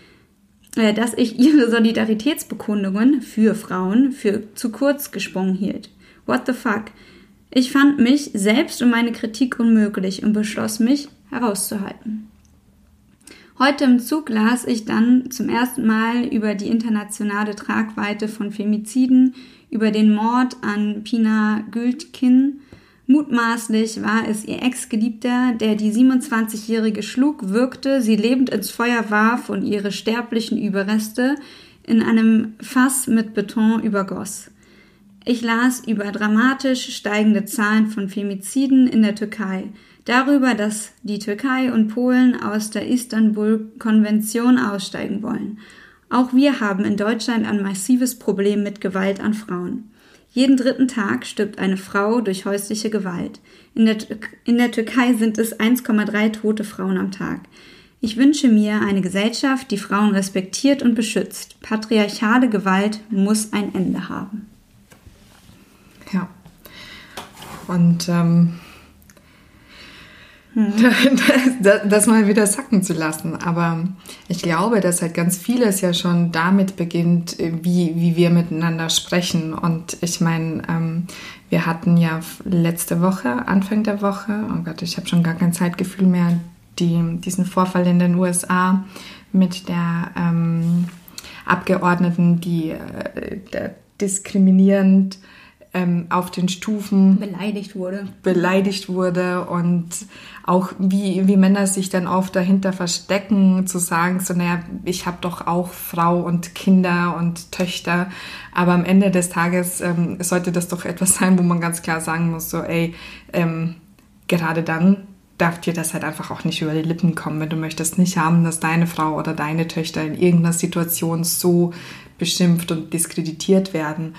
äh, 0.76 0.92
dass 0.92 1.14
ich 1.14 1.38
ihre 1.38 1.70
Solidaritätsbekundungen 1.70 3.22
für 3.22 3.54
Frauen 3.54 4.12
für 4.12 4.54
zu 4.54 4.70
kurz 4.70 5.12
gesprungen 5.12 5.54
hielt. 5.54 5.90
What 6.26 6.42
the 6.46 6.52
fuck? 6.52 6.86
Ich 7.50 7.70
fand 7.70 8.00
mich 8.00 8.30
selbst 8.34 8.82
und 8.82 8.90
meine 8.90 9.12
Kritik 9.12 9.60
unmöglich 9.60 10.24
und 10.24 10.32
beschloss 10.32 10.80
mich 10.80 11.08
herauszuhalten. 11.30 12.28
Heute 13.60 13.84
im 13.84 14.00
Zug 14.00 14.28
las 14.28 14.64
ich 14.66 14.84
dann 14.84 15.30
zum 15.30 15.48
ersten 15.48 15.86
Mal 15.86 16.24
über 16.24 16.56
die 16.56 16.66
internationale 16.66 17.54
Tragweite 17.54 18.26
von 18.26 18.50
Femiziden, 18.50 19.34
über 19.70 19.92
den 19.92 20.12
Mord 20.12 20.56
an 20.62 21.04
Pina 21.04 21.62
Gültkin 21.70 22.60
Mutmaßlich 23.06 24.02
war 24.02 24.26
es 24.28 24.46
ihr 24.46 24.62
Ex-Geliebter, 24.62 25.52
der 25.60 25.74
die 25.74 25.92
27-Jährige 25.92 27.02
schlug, 27.02 27.50
wirkte, 27.50 28.00
sie 28.00 28.16
lebend 28.16 28.48
ins 28.48 28.70
Feuer 28.70 29.10
warf 29.10 29.50
und 29.50 29.64
ihre 29.64 29.92
sterblichen 29.92 30.56
Überreste 30.56 31.36
in 31.86 32.02
einem 32.02 32.54
Fass 32.60 33.06
mit 33.06 33.34
Beton 33.34 33.82
übergoss. 33.82 34.50
Ich 35.26 35.42
las 35.42 35.86
über 35.86 36.12
dramatisch 36.12 36.96
steigende 36.96 37.44
Zahlen 37.44 37.88
von 37.88 38.08
Femiziden 38.08 38.86
in 38.86 39.02
der 39.02 39.14
Türkei, 39.14 39.68
darüber, 40.06 40.54
dass 40.54 40.92
die 41.02 41.18
Türkei 41.18 41.72
und 41.72 41.88
Polen 41.88 42.40
aus 42.40 42.70
der 42.70 42.88
Istanbul-Konvention 42.88 44.58
aussteigen 44.58 45.22
wollen. 45.22 45.58
Auch 46.08 46.32
wir 46.32 46.60
haben 46.60 46.84
in 46.84 46.96
Deutschland 46.96 47.46
ein 47.46 47.62
massives 47.62 48.18
Problem 48.18 48.62
mit 48.62 48.80
Gewalt 48.80 49.20
an 49.20 49.34
Frauen. 49.34 49.90
Jeden 50.34 50.56
dritten 50.56 50.88
Tag 50.88 51.26
stirbt 51.26 51.60
eine 51.60 51.76
Frau 51.76 52.20
durch 52.20 52.44
häusliche 52.44 52.90
Gewalt. 52.90 53.38
In 53.76 53.86
der, 53.86 53.98
in 54.44 54.58
der 54.58 54.72
Türkei 54.72 55.14
sind 55.14 55.38
es 55.38 55.60
1,3 55.60 56.32
tote 56.32 56.64
Frauen 56.64 56.98
am 56.98 57.12
Tag. 57.12 57.42
Ich 58.00 58.16
wünsche 58.16 58.48
mir 58.48 58.80
eine 58.80 59.00
Gesellschaft, 59.00 59.70
die 59.70 59.78
Frauen 59.78 60.10
respektiert 60.10 60.82
und 60.82 60.96
beschützt. 60.96 61.60
Patriarchale 61.62 62.48
Gewalt 62.48 62.98
muss 63.10 63.52
ein 63.52 63.72
Ende 63.76 64.08
haben. 64.08 64.48
Ja. 66.12 66.28
Und 67.68 68.08
ähm, 68.08 68.14
hm. 68.16 68.60
das, 71.60 71.80
das, 71.84 72.06
mal 72.06 72.28
wieder 72.28 72.46
sacken 72.46 72.82
zu 72.82 72.92
lassen. 72.92 73.36
Aber 73.36 73.84
ich 74.28 74.42
glaube, 74.42 74.80
dass 74.80 75.02
halt 75.02 75.14
ganz 75.14 75.36
vieles 75.36 75.80
ja 75.80 75.92
schon 75.92 76.30
damit 76.30 76.76
beginnt, 76.76 77.36
wie, 77.38 77.94
wie 77.96 78.16
wir 78.16 78.30
miteinander 78.30 78.88
sprechen. 78.88 79.52
Und 79.52 79.96
ich 80.00 80.20
meine, 80.20 80.62
ähm, 80.68 81.06
wir 81.48 81.66
hatten 81.66 81.96
ja 81.96 82.20
letzte 82.44 83.00
Woche, 83.00 83.48
Anfang 83.48 83.82
der 83.82 84.00
Woche, 84.00 84.44
oh 84.50 84.62
Gott, 84.64 84.82
ich 84.82 84.96
habe 84.96 85.08
schon 85.08 85.22
gar 85.22 85.34
kein 85.34 85.52
Zeitgefühl 85.52 86.06
mehr, 86.06 86.38
die, 86.78 87.00
diesen 87.18 87.46
Vorfall 87.46 87.86
in 87.86 87.98
den 87.98 88.14
USA 88.14 88.84
mit 89.32 89.68
der 89.68 90.10
ähm, 90.16 90.86
Abgeordneten, 91.46 92.40
die 92.40 92.70
äh, 92.70 93.70
diskriminierend 94.00 95.18
ähm, 95.74 96.06
auf 96.08 96.30
den 96.30 96.48
Stufen 96.48 97.18
beleidigt 97.18 97.74
wurde. 97.74 98.06
Beleidigt 98.22 98.88
wurde 98.88 99.44
und 99.44 99.88
auch 100.44 100.72
wie, 100.78 101.26
wie 101.26 101.36
Männer 101.36 101.66
sich 101.66 101.90
dann 101.90 102.06
oft 102.06 102.34
dahinter 102.36 102.72
verstecken, 102.72 103.66
zu 103.66 103.78
sagen, 103.78 104.20
so, 104.20 104.34
naja, 104.34 104.60
ich 104.84 105.06
habe 105.06 105.18
doch 105.20 105.46
auch 105.46 105.68
Frau 105.68 106.20
und 106.20 106.54
Kinder 106.54 107.16
und 107.18 107.50
Töchter. 107.50 108.08
Aber 108.54 108.72
am 108.72 108.84
Ende 108.84 109.10
des 109.10 109.30
Tages 109.30 109.80
ähm, 109.80 110.18
sollte 110.20 110.52
das 110.52 110.68
doch 110.68 110.84
etwas 110.84 111.16
sein, 111.16 111.38
wo 111.38 111.42
man 111.42 111.60
ganz 111.60 111.82
klar 111.82 112.00
sagen 112.00 112.30
muss, 112.30 112.50
so, 112.50 112.58
ey, 112.62 112.94
ähm, 113.32 113.74
gerade 114.28 114.62
dann 114.62 115.08
darf 115.38 115.60
dir 115.60 115.72
das 115.72 115.94
halt 115.94 116.04
einfach 116.04 116.30
auch 116.30 116.44
nicht 116.44 116.62
über 116.62 116.72
die 116.72 116.82
Lippen 116.82 117.14
kommen, 117.14 117.40
wenn 117.40 117.48
du 117.48 117.56
möchtest 117.56 117.98
nicht 117.98 118.16
haben, 118.16 118.44
dass 118.44 118.60
deine 118.60 118.86
Frau 118.86 119.18
oder 119.18 119.34
deine 119.34 119.66
Töchter 119.66 120.04
in 120.04 120.14
irgendeiner 120.14 120.52
Situation 120.52 121.24
so 121.24 121.72
beschimpft 122.18 122.70
und 122.70 122.92
diskreditiert 122.92 123.74
werden. 123.74 124.14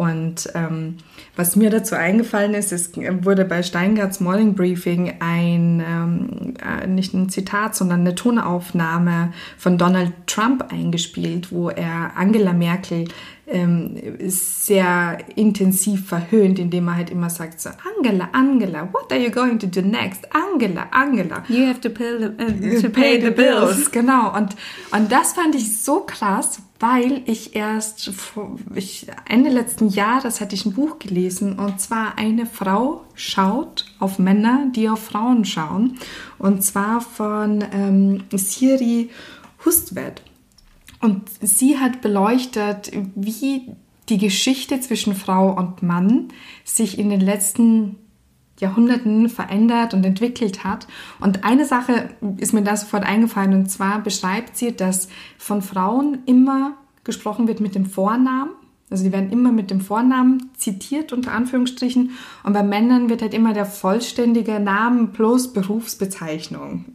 Und 0.00 0.48
ähm, 0.54 0.96
was 1.36 1.56
mir 1.56 1.68
dazu 1.68 1.94
eingefallen 1.94 2.54
ist, 2.54 2.72
es 2.72 2.92
wurde 2.96 3.44
bei 3.44 3.62
Steingarts 3.62 4.18
Morning 4.18 4.54
Briefing 4.54 5.16
ein, 5.20 5.84
ähm, 5.86 6.54
äh, 6.64 6.86
nicht 6.86 7.12
ein 7.12 7.28
Zitat, 7.28 7.76
sondern 7.76 8.00
eine 8.00 8.14
Tonaufnahme 8.14 9.34
von 9.58 9.76
Donald 9.76 10.14
Trump 10.26 10.72
eingespielt, 10.72 11.52
wo 11.52 11.68
er 11.68 12.16
Angela 12.16 12.54
Merkel 12.54 13.08
ähm, 13.46 14.00
sehr 14.26 15.18
intensiv 15.36 16.08
verhöhnt, 16.08 16.58
indem 16.58 16.88
er 16.88 16.96
halt 16.96 17.10
immer 17.10 17.28
sagt 17.28 17.60
so, 17.60 17.68
Angela, 17.94 18.30
Angela, 18.32 18.88
what 18.94 19.12
are 19.12 19.20
you 19.20 19.30
going 19.30 19.58
to 19.58 19.66
do 19.66 19.82
next? 19.82 20.26
Angela, 20.34 20.88
Angela. 20.92 21.44
You 21.48 21.66
have 21.66 21.82
to 21.82 21.90
pay 21.90 22.16
the, 22.18 22.26
uh, 22.26 22.80
to 22.80 22.88
pay 22.88 23.20
the 23.20 23.30
bills. 23.30 23.90
Genau. 23.90 24.34
Und, 24.34 24.56
und 24.92 25.12
das 25.12 25.34
fand 25.34 25.54
ich 25.54 25.82
so 25.82 26.00
krass, 26.06 26.62
weil 26.80 27.22
ich 27.26 27.54
erst 27.54 28.08
vor, 28.10 28.56
ich, 28.74 29.06
Ende 29.28 29.50
letzten 29.50 29.88
Jahres 29.88 30.40
hatte 30.40 30.54
ich 30.54 30.64
ein 30.64 30.72
Buch 30.72 30.98
gelesen 30.98 31.58
und 31.58 31.80
zwar 31.80 32.18
eine 32.18 32.46
Frau 32.46 33.04
schaut 33.14 33.84
auf 33.98 34.18
Männer, 34.18 34.68
die 34.74 34.88
auf 34.88 35.04
Frauen 35.04 35.44
schauen. 35.44 35.98
Und 36.38 36.64
zwar 36.64 37.02
von 37.02 37.62
ähm, 37.72 38.24
Siri 38.34 39.10
Hustvedt 39.64 40.22
und 41.00 41.28
sie 41.40 41.78
hat 41.78 42.00
beleuchtet, 42.00 42.90
wie 43.14 43.72
die 44.08 44.18
Geschichte 44.18 44.80
zwischen 44.80 45.14
Frau 45.14 45.52
und 45.52 45.82
Mann 45.82 46.28
sich 46.64 46.98
in 46.98 47.10
den 47.10 47.20
letzten 47.20 47.96
Jahrhunderten 48.60 49.28
verändert 49.28 49.94
und 49.94 50.04
entwickelt 50.04 50.64
hat. 50.64 50.86
Und 51.20 51.44
eine 51.44 51.64
Sache 51.66 52.10
ist 52.36 52.52
mir 52.52 52.62
da 52.62 52.76
sofort 52.76 53.04
eingefallen, 53.04 53.54
und 53.54 53.70
zwar 53.70 54.00
beschreibt 54.00 54.56
sie, 54.56 54.76
dass 54.76 55.08
von 55.38 55.62
Frauen 55.62 56.18
immer 56.26 56.72
gesprochen 57.04 57.48
wird 57.48 57.60
mit 57.60 57.74
dem 57.74 57.86
Vornamen 57.86 58.50
also 58.90 59.04
die 59.04 59.12
werden 59.12 59.30
immer 59.30 59.52
mit 59.52 59.70
dem 59.70 59.80
Vornamen 59.80 60.50
zitiert, 60.56 61.12
unter 61.12 61.32
Anführungsstrichen. 61.32 62.10
Und 62.42 62.52
bei 62.52 62.64
Männern 62.64 63.08
wird 63.08 63.22
halt 63.22 63.34
immer 63.34 63.52
der 63.52 63.64
vollständige 63.64 64.58
Name 64.58 65.06
plus 65.06 65.52
Berufsbezeichnung 65.52 66.86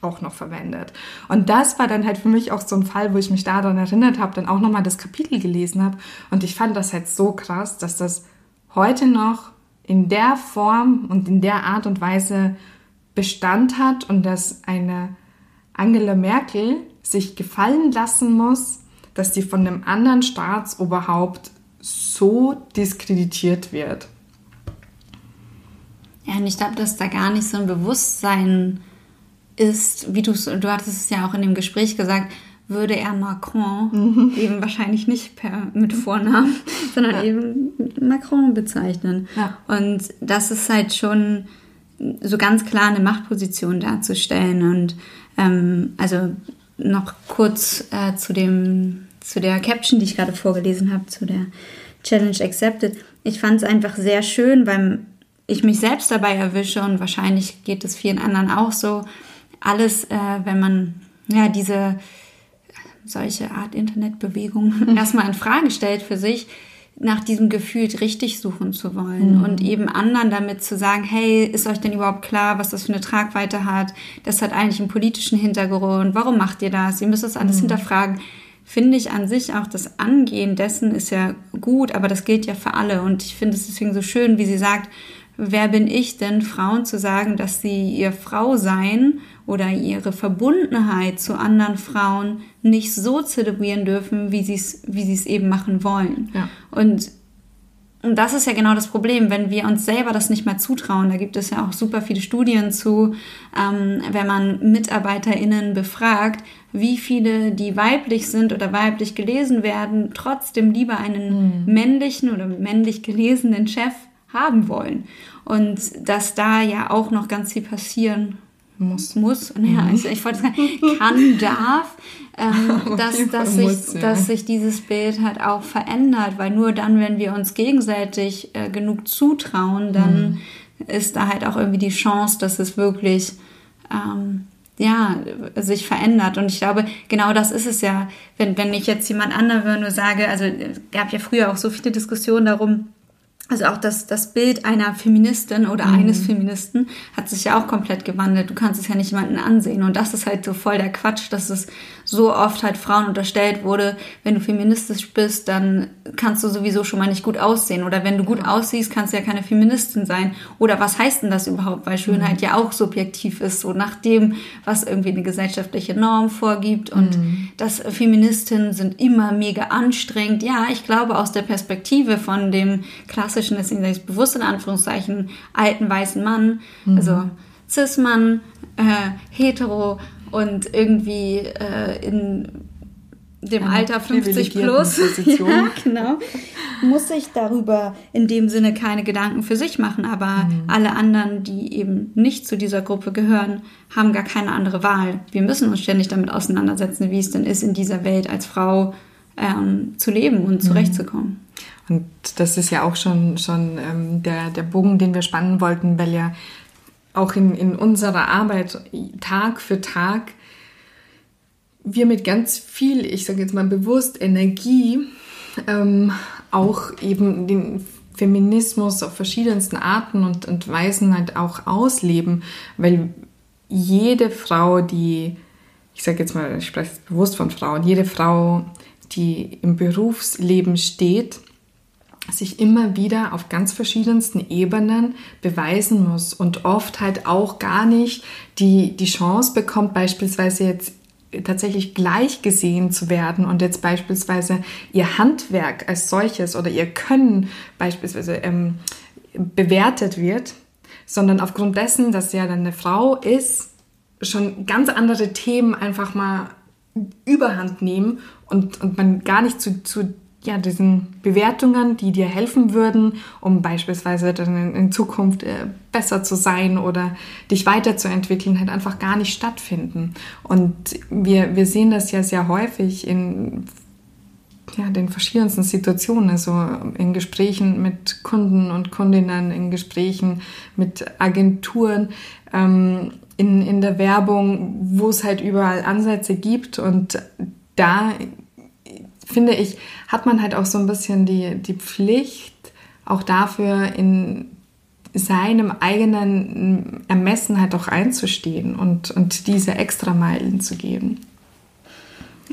auch 0.00 0.20
noch 0.20 0.34
verwendet. 0.34 0.92
Und 1.28 1.48
das 1.48 1.78
war 1.78 1.86
dann 1.86 2.04
halt 2.04 2.18
für 2.18 2.28
mich 2.28 2.50
auch 2.50 2.60
so 2.60 2.74
ein 2.74 2.82
Fall, 2.82 3.14
wo 3.14 3.18
ich 3.18 3.30
mich 3.30 3.44
daran 3.44 3.78
erinnert 3.78 4.18
habe, 4.18 4.34
dann 4.34 4.48
auch 4.48 4.58
nochmal 4.58 4.82
das 4.82 4.98
Kapitel 4.98 5.38
gelesen 5.38 5.84
habe. 5.84 5.98
Und 6.32 6.42
ich 6.42 6.56
fand 6.56 6.76
das 6.76 6.92
halt 6.92 7.08
so 7.08 7.30
krass, 7.32 7.78
dass 7.78 7.96
das 7.96 8.24
heute 8.74 9.06
noch 9.06 9.52
in 9.86 10.08
der 10.08 10.36
Form 10.36 11.06
und 11.08 11.28
in 11.28 11.40
der 11.40 11.64
Art 11.64 11.86
und 11.86 12.00
Weise 12.00 12.56
Bestand 13.14 13.78
hat 13.78 14.08
und 14.10 14.24
dass 14.24 14.62
eine 14.64 15.16
Angela 15.72 16.14
Merkel 16.14 16.76
sich 17.02 17.36
gefallen 17.36 17.92
lassen 17.92 18.32
muss, 18.32 18.80
dass 19.14 19.32
die 19.32 19.42
von 19.42 19.66
einem 19.66 19.84
anderen 19.84 20.22
Staatsoberhaupt 20.22 21.50
so 21.80 22.62
diskreditiert 22.76 23.72
wird. 23.72 24.08
Ja, 26.24 26.34
und 26.34 26.46
ich 26.46 26.56
glaube, 26.56 26.74
dass 26.74 26.96
da 26.96 27.06
gar 27.06 27.30
nicht 27.30 27.48
so 27.48 27.56
ein 27.56 27.66
Bewusstsein 27.66 28.80
ist, 29.56 30.12
wie 30.12 30.22
du 30.22 30.32
du 30.32 30.70
hattest 30.70 30.88
es 30.88 31.10
ja 31.10 31.26
auch 31.26 31.34
in 31.34 31.42
dem 31.42 31.54
Gespräch 31.54 31.96
gesagt, 31.96 32.32
würde 32.68 32.96
er 32.96 33.12
Macron 33.12 33.90
mhm. 33.92 34.32
eben 34.36 34.60
wahrscheinlich 34.60 35.06
nicht 35.06 35.36
per, 35.36 35.68
mit 35.72 35.92
Vornamen, 35.92 36.56
sondern 36.94 37.14
ja. 37.14 37.22
eben 37.22 37.72
Macron 38.00 38.54
bezeichnen. 38.54 39.28
Ja. 39.36 39.58
Und 39.68 40.02
das 40.20 40.50
ist 40.50 40.68
halt 40.68 40.92
schon 40.94 41.46
so 42.20 42.36
ganz 42.38 42.64
klar 42.64 42.88
eine 42.88 43.00
Machtposition 43.00 43.80
darzustellen. 43.80 44.62
Und 44.62 44.96
ähm, 45.38 45.94
also 45.96 46.34
noch 46.76 47.14
kurz 47.28 47.86
äh, 47.90 48.16
zu 48.16 48.32
dem 48.32 49.06
zu 49.20 49.40
der 49.40 49.58
Caption, 49.58 49.98
die 49.98 50.06
ich 50.06 50.16
gerade 50.16 50.32
vorgelesen 50.32 50.92
habe, 50.92 51.06
zu 51.06 51.26
der 51.26 51.46
Challenge 52.04 52.36
Accepted. 52.40 52.96
Ich 53.24 53.40
fand 53.40 53.56
es 53.56 53.64
einfach 53.64 53.96
sehr 53.96 54.22
schön, 54.22 54.66
weil 54.68 55.00
ich 55.48 55.64
mich 55.64 55.80
selbst 55.80 56.12
dabei 56.12 56.36
erwische 56.36 56.82
und 56.82 57.00
wahrscheinlich 57.00 57.64
geht 57.64 57.84
es 57.84 57.96
vielen 57.96 58.18
anderen 58.18 58.50
auch 58.50 58.70
so. 58.70 59.04
Alles, 59.60 60.04
äh, 60.04 60.40
wenn 60.44 60.60
man 60.60 60.94
ja 61.26 61.48
diese 61.48 61.98
solche 63.10 63.50
Art 63.50 63.74
Internetbewegung 63.74 64.72
erstmal 64.96 65.26
in 65.26 65.34
Frage 65.34 65.70
stellt 65.70 66.02
für 66.02 66.16
sich, 66.16 66.46
nach 66.98 67.22
diesem 67.22 67.50
Gefühl 67.50 67.88
richtig 68.00 68.40
suchen 68.40 68.72
zu 68.72 68.94
wollen 68.94 69.38
mhm. 69.38 69.44
und 69.44 69.60
eben 69.60 69.86
anderen 69.86 70.30
damit 70.30 70.62
zu 70.62 70.78
sagen, 70.78 71.04
hey, 71.04 71.44
ist 71.44 71.66
euch 71.66 71.78
denn 71.78 71.92
überhaupt 71.92 72.22
klar, 72.22 72.58
was 72.58 72.70
das 72.70 72.84
für 72.84 72.92
eine 72.92 73.02
Tragweite 73.02 73.66
hat? 73.66 73.92
Das 74.24 74.40
hat 74.40 74.54
eigentlich 74.54 74.80
einen 74.80 74.88
politischen 74.88 75.38
Hintergrund. 75.38 76.14
Warum 76.14 76.38
macht 76.38 76.62
ihr 76.62 76.70
das? 76.70 77.02
Ihr 77.02 77.08
müsst 77.08 77.22
das 77.22 77.36
alles 77.36 77.56
mhm. 77.56 77.60
hinterfragen 77.68 78.20
finde 78.68 78.96
ich 78.96 79.12
an 79.12 79.28
sich 79.28 79.54
auch 79.54 79.68
das 79.68 80.00
Angehen 80.00 80.56
dessen 80.56 80.90
ist 80.90 81.10
ja 81.10 81.36
gut, 81.60 81.94
aber 81.94 82.08
das 82.08 82.24
gilt 82.24 82.46
ja 82.46 82.54
für 82.54 82.74
alle. 82.74 83.00
Und 83.00 83.22
ich 83.22 83.36
finde 83.36 83.54
es 83.54 83.68
deswegen 83.68 83.94
so 83.94 84.02
schön, 84.02 84.38
wie 84.38 84.44
sie 84.44 84.58
sagt, 84.58 84.90
wer 85.36 85.68
bin 85.68 85.86
ich 85.86 86.18
denn, 86.18 86.42
Frauen 86.42 86.84
zu 86.84 86.98
sagen, 86.98 87.36
dass 87.36 87.62
sie 87.62 87.94
ihr 87.94 88.10
Frau 88.10 88.56
sein 88.56 89.20
oder 89.46 89.70
ihre 89.70 90.12
Verbundenheit 90.12 91.20
zu 91.20 91.38
anderen 91.38 91.78
Frauen 91.78 92.42
nicht 92.62 92.94
so 92.94 93.22
zelebrieren 93.22 93.84
dürfen, 93.84 94.32
wie 94.32 94.42
sie 94.42 94.54
es, 94.54 94.82
wie 94.86 95.04
sie 95.04 95.14
es 95.14 95.26
eben 95.26 95.48
machen 95.48 95.84
wollen. 95.84 96.30
Ja. 96.34 96.48
Und 96.70 97.10
und 98.06 98.14
das 98.14 98.34
ist 98.34 98.46
ja 98.46 98.52
genau 98.52 98.74
das 98.76 98.86
Problem, 98.86 99.30
wenn 99.30 99.50
wir 99.50 99.64
uns 99.64 99.84
selber 99.84 100.12
das 100.12 100.30
nicht 100.30 100.46
mehr 100.46 100.58
zutrauen. 100.58 101.08
Da 101.08 101.16
gibt 101.16 101.36
es 101.36 101.50
ja 101.50 101.66
auch 101.66 101.72
super 101.72 102.00
viele 102.00 102.20
Studien 102.20 102.70
zu, 102.70 103.14
ähm, 103.58 104.00
wenn 104.12 104.26
man 104.28 104.60
MitarbeiterInnen 104.70 105.74
befragt, 105.74 106.44
wie 106.72 106.98
viele, 106.98 107.50
die 107.50 107.76
weiblich 107.76 108.28
sind 108.28 108.52
oder 108.52 108.72
weiblich 108.72 109.16
gelesen 109.16 109.64
werden, 109.64 110.10
trotzdem 110.14 110.70
lieber 110.70 110.98
einen 110.98 111.64
mhm. 111.64 111.72
männlichen 111.72 112.32
oder 112.32 112.46
männlich 112.46 113.02
gelesenen 113.02 113.66
Chef 113.66 113.94
haben 114.32 114.68
wollen. 114.68 115.04
Und 115.44 115.80
dass 116.08 116.34
da 116.34 116.62
ja 116.62 116.90
auch 116.90 117.10
noch 117.10 117.26
ganz 117.26 117.54
viel 117.54 117.62
passieren 117.62 118.38
muss. 118.78 119.14
Muss, 119.14 119.54
naja, 119.54 119.82
mhm. 119.82 119.90
also 119.90 120.08
ich 120.08 120.24
wollte 120.24 120.40
sagen, 120.40 120.54
kann, 120.98 121.38
darf, 121.38 121.96
ähm, 122.36 122.96
dass, 122.96 123.30
dass, 123.30 123.54
sich, 123.54 123.64
muss, 123.64 123.94
ja. 123.94 124.00
dass 124.00 124.26
sich 124.26 124.44
dieses 124.44 124.80
Bild 124.80 125.20
halt 125.22 125.40
auch 125.40 125.62
verändert, 125.62 126.34
weil 126.36 126.50
nur 126.50 126.72
dann, 126.72 127.00
wenn 127.00 127.18
wir 127.18 127.34
uns 127.34 127.54
gegenseitig 127.54 128.54
äh, 128.54 128.70
genug 128.70 129.08
zutrauen, 129.08 129.92
dann 129.92 130.40
mhm. 130.78 130.86
ist 130.86 131.16
da 131.16 131.28
halt 131.28 131.46
auch 131.46 131.56
irgendwie 131.56 131.78
die 131.78 131.88
Chance, 131.88 132.38
dass 132.38 132.58
es 132.58 132.76
wirklich 132.76 133.32
ähm, 133.90 134.46
ja, 134.78 135.16
sich 135.54 135.86
verändert. 135.86 136.36
Und 136.36 136.50
ich 136.50 136.58
glaube, 136.58 136.84
genau 137.08 137.32
das 137.32 137.50
ist 137.50 137.66
es 137.66 137.80
ja, 137.80 138.08
wenn, 138.36 138.56
wenn 138.58 138.74
ich 138.74 138.86
jetzt 138.86 139.08
jemand 139.08 139.36
anderen 139.36 139.80
nur 139.80 139.90
sage, 139.90 140.28
also 140.28 140.44
es 140.44 140.80
gab 140.92 141.12
ja 141.12 141.18
früher 141.18 141.50
auch 141.50 141.56
so 141.56 141.70
viele 141.70 141.92
Diskussionen 141.92 142.46
darum, 142.46 142.88
also 143.48 143.66
auch 143.66 143.76
das, 143.76 144.06
das 144.06 144.32
Bild 144.32 144.64
einer 144.64 144.94
Feministin 144.94 145.66
oder 145.66 145.86
mhm. 145.86 146.00
eines 146.00 146.26
Feministen 146.26 146.88
hat 147.16 147.28
sich 147.28 147.44
ja 147.44 147.58
auch 147.58 147.68
komplett 147.68 148.04
gewandelt. 148.04 148.50
Du 148.50 148.54
kannst 148.54 148.80
es 148.80 148.88
ja 148.88 148.96
nicht 148.96 149.12
jemanden 149.12 149.38
ansehen. 149.38 149.84
Und 149.84 149.94
das 149.94 150.14
ist 150.14 150.26
halt 150.26 150.44
so 150.44 150.52
voll 150.52 150.78
der 150.78 150.90
Quatsch, 150.90 151.30
dass 151.30 151.48
es 151.50 151.68
so 152.06 152.34
oft 152.34 152.62
halt 152.62 152.76
Frauen 152.76 153.06
unterstellt 153.06 153.64
wurde, 153.64 153.96
wenn 154.22 154.34
du 154.34 154.40
feministisch 154.40 155.12
bist, 155.12 155.48
dann 155.48 155.88
kannst 156.14 156.44
du 156.44 156.48
sowieso 156.48 156.84
schon 156.84 157.00
mal 157.00 157.08
nicht 157.08 157.24
gut 157.24 157.36
aussehen. 157.36 157.82
Oder 157.82 158.04
wenn 158.04 158.16
du 158.16 158.22
gut 158.22 158.46
aussiehst, 158.46 158.92
kannst 158.92 159.12
du 159.12 159.18
ja 159.18 159.24
keine 159.24 159.42
Feministin 159.42 160.06
sein. 160.06 160.34
Oder 160.60 160.78
was 160.78 161.00
heißt 161.00 161.24
denn 161.24 161.30
das 161.30 161.48
überhaupt? 161.48 161.84
Weil 161.84 161.98
Schönheit 161.98 162.36
mhm. 162.36 162.42
ja 162.42 162.54
auch 162.54 162.70
subjektiv 162.70 163.40
ist, 163.40 163.60
so 163.60 163.72
nach 163.72 163.96
dem, 163.96 164.36
was 164.64 164.84
irgendwie 164.84 165.10
eine 165.10 165.22
gesellschaftliche 165.22 165.94
Norm 165.94 166.30
vorgibt. 166.30 166.90
Und 166.90 167.18
mhm. 167.18 167.48
dass 167.56 167.80
Feministinnen 167.80 168.72
sind 168.72 169.00
immer 169.00 169.32
mega 169.32 169.64
anstrengend. 169.64 170.44
Ja, 170.44 170.66
ich 170.70 170.84
glaube 170.84 171.18
aus 171.18 171.32
der 171.32 171.42
Perspektive 171.42 172.18
von 172.18 172.52
dem 172.52 172.84
klassischen, 173.08 173.56
deswegen 173.56 173.80
sage 173.80 173.92
ich 173.94 174.06
bewusst 174.06 174.36
in 174.36 174.42
Anführungszeichen, 174.42 175.30
alten 175.52 175.90
weißen 175.90 176.22
Mann, 176.22 176.60
mhm. 176.84 176.96
also 176.96 177.24
Cis-Mann, 177.68 178.42
äh, 178.76 179.10
hetero 179.30 179.98
und 180.30 180.74
irgendwie 180.74 181.38
äh, 181.38 182.04
in 182.06 182.48
dem 183.42 183.64
Eine 183.64 183.72
Alter 183.72 184.00
50 184.00 184.54
plus, 184.54 184.98
ja, 185.24 185.68
genau, 185.84 186.18
muss 186.82 187.08
sich 187.08 187.28
darüber 187.32 187.94
in 188.12 188.26
dem 188.26 188.48
Sinne 188.48 188.74
keine 188.74 189.04
Gedanken 189.04 189.42
für 189.42 189.56
sich 189.56 189.78
machen. 189.78 190.04
Aber 190.04 190.44
mhm. 190.44 190.64
alle 190.66 190.94
anderen, 190.96 191.42
die 191.42 191.74
eben 191.74 192.10
nicht 192.14 192.46
zu 192.46 192.56
dieser 192.56 192.82
Gruppe 192.82 193.12
gehören, 193.12 193.62
haben 193.94 194.12
gar 194.12 194.24
keine 194.24 194.52
andere 194.52 194.82
Wahl. 194.82 195.20
Wir 195.30 195.42
müssen 195.42 195.68
uns 195.68 195.80
ständig 195.80 196.08
damit 196.08 196.30
auseinandersetzen, 196.30 197.10
wie 197.10 197.18
es 197.18 197.30
denn 197.30 197.44
ist, 197.44 197.62
in 197.62 197.74
dieser 197.74 198.04
Welt 198.04 198.28
als 198.28 198.46
Frau 198.46 198.94
ähm, 199.36 199.94
zu 199.98 200.10
leben 200.10 200.44
und 200.44 200.54
mhm. 200.54 200.60
zurechtzukommen. 200.60 201.40
Und 201.88 202.04
das 202.36 202.58
ist 202.58 202.70
ja 202.70 202.82
auch 202.82 202.96
schon, 202.96 203.38
schon 203.38 203.78
ähm, 203.78 204.22
der, 204.22 204.50
der 204.50 204.64
Bogen, 204.64 204.98
den 204.98 205.14
wir 205.14 205.22
spannen 205.22 205.60
wollten, 205.60 205.98
weil 205.98 206.12
ja 206.12 206.32
auch 207.16 207.34
in, 207.34 207.54
in 207.54 207.76
unserer 207.76 208.28
Arbeit 208.28 208.80
Tag 209.20 209.60
für 209.60 209.80
Tag 209.80 210.32
wir 211.86 212.04
mit 212.04 212.24
ganz 212.24 212.58
viel, 212.58 213.06
ich 213.06 213.24
sage 213.24 213.40
jetzt 213.40 213.54
mal 213.54 213.64
bewusst, 213.64 214.20
Energie 214.20 215.06
ähm, 215.66 216.12
auch 216.50 217.00
eben 217.00 217.46
den 217.46 217.86
Feminismus 218.14 219.02
auf 219.02 219.14
verschiedensten 219.14 219.76
Arten 219.76 220.24
und, 220.24 220.46
und 220.46 220.68
Weisen 220.68 221.16
halt 221.16 221.36
auch 221.36 221.66
ausleben, 221.66 222.42
weil 222.76 223.14
jede 223.68 224.30
Frau, 224.30 224.80
die, 224.80 225.36
ich 225.94 226.02
sage 226.02 226.18
jetzt 226.18 226.34
mal, 226.34 226.56
ich 226.58 226.66
spreche 226.66 226.90
bewusst 227.08 227.36
von 227.36 227.50
Frauen, 227.50 227.84
jede 227.84 228.04
Frau, 228.04 228.64
die 229.12 229.58
im 229.62 229.76
Berufsleben 229.76 230.76
steht, 230.76 231.40
sich 232.32 232.58
immer 232.60 232.96
wieder 232.96 233.32
auf 233.32 233.48
ganz 233.48 233.72
verschiedensten 233.72 234.46
Ebenen 234.50 235.14
beweisen 235.42 236.08
muss 236.08 236.34
und 236.34 236.64
oft 236.64 237.00
halt 237.00 237.26
auch 237.26 237.58
gar 237.58 237.86
nicht 237.86 238.24
die, 238.58 238.96
die 238.96 239.06
Chance 239.06 239.54
bekommt, 239.54 239.94
beispielsweise 239.94 240.64
jetzt 240.64 240.92
tatsächlich 241.44 241.94
gleich 241.94 242.42
gesehen 242.42 242.90
zu 242.92 243.08
werden 243.08 243.44
und 243.44 243.62
jetzt 243.62 243.82
beispielsweise 243.82 244.62
ihr 244.92 245.18
Handwerk 245.18 245.88
als 245.88 246.08
solches 246.08 246.56
oder 246.56 246.70
ihr 246.70 246.86
Können 246.86 247.50
beispielsweise 247.78 248.36
ähm, 248.36 248.78
bewertet 249.34 250.18
wird, 250.18 250.54
sondern 251.04 251.40
aufgrund 251.40 251.76
dessen, 251.76 252.12
dass 252.12 252.30
sie 252.30 252.38
ja 252.38 252.46
dann 252.46 252.60
eine 252.60 252.72
Frau 252.72 253.16
ist, 253.16 253.70
schon 254.22 254.66
ganz 254.66 254.88
andere 254.88 255.32
Themen 255.32 255.74
einfach 255.74 256.14
mal 256.14 256.48
überhand 257.26 257.82
nehmen 257.82 258.20
und, 258.46 258.80
und 258.80 258.96
man 258.96 259.22
gar 259.22 259.42
nicht 259.42 259.60
zu, 259.60 259.82
zu 259.82 260.14
ja, 260.46 260.58
diesen 260.58 261.08
Bewertungen, 261.22 261.96
die 261.96 262.12
dir 262.12 262.26
helfen 262.26 262.72
würden, 262.72 263.14
um 263.40 263.62
beispielsweise 263.62 264.32
dann 264.32 264.74
in, 264.74 264.92
Zukunft 264.92 265.42
äh, 265.42 265.66
besser 265.92 266.22
zu 266.22 266.36
sein 266.36 266.78
oder 266.78 267.16
dich 267.50 267.66
weiterzuentwickeln, 267.66 268.58
halt 268.58 268.70
einfach 268.70 268.98
gar 268.98 269.16
nicht 269.16 269.32
stattfinden. 269.32 270.14
Und 270.42 270.74
wir, 271.10 271.56
wir 271.56 271.66
sehen 271.66 271.90
das 271.90 272.12
ja 272.12 272.22
sehr 272.22 272.48
häufig 272.48 273.06
in 273.06 273.64
ja, 274.76 274.90
den 274.90 275.08
verschiedensten 275.08 275.62
Situationen, 275.62 276.30
also 276.30 276.52
in 276.98 277.12
Gesprächen 277.12 277.82
mit 277.82 278.22
Kunden 278.22 278.70
und 278.70 278.90
Kundinnen, 278.90 279.50
in 279.50 279.70
Gesprächen 279.70 280.42
mit 280.76 281.04
Agenturen, 281.18 282.10
ähm, 282.52 283.12
in, 283.36 283.62
in 283.62 283.80
der 283.80 283.98
Werbung, 283.98 284.76
wo 284.80 285.08
es 285.08 285.24
halt 285.24 285.40
überall 285.40 285.82
Ansätze 285.84 286.36
gibt 286.36 286.78
und 286.78 287.22
da 287.76 288.12
finde 289.26 289.52
ich, 289.54 289.76
hat 290.08 290.24
man 290.24 290.40
halt 290.40 290.54
auch 290.54 290.64
so 290.64 290.78
ein 290.78 290.86
bisschen 290.86 291.26
die, 291.26 291.56
die 291.56 291.74
Pflicht, 291.74 292.54
auch 293.04 293.22
dafür 293.22 293.94
in 293.94 294.46
seinem 295.14 295.72
eigenen 295.80 297.04
Ermessen 297.08 297.60
halt 297.60 297.74
auch 297.74 297.88
einzustehen 297.88 298.76
und, 298.76 299.10
und 299.10 299.46
diese 299.46 299.74
Extrameilen 299.74 300.60
zu 300.60 300.76
geben. 300.76 301.20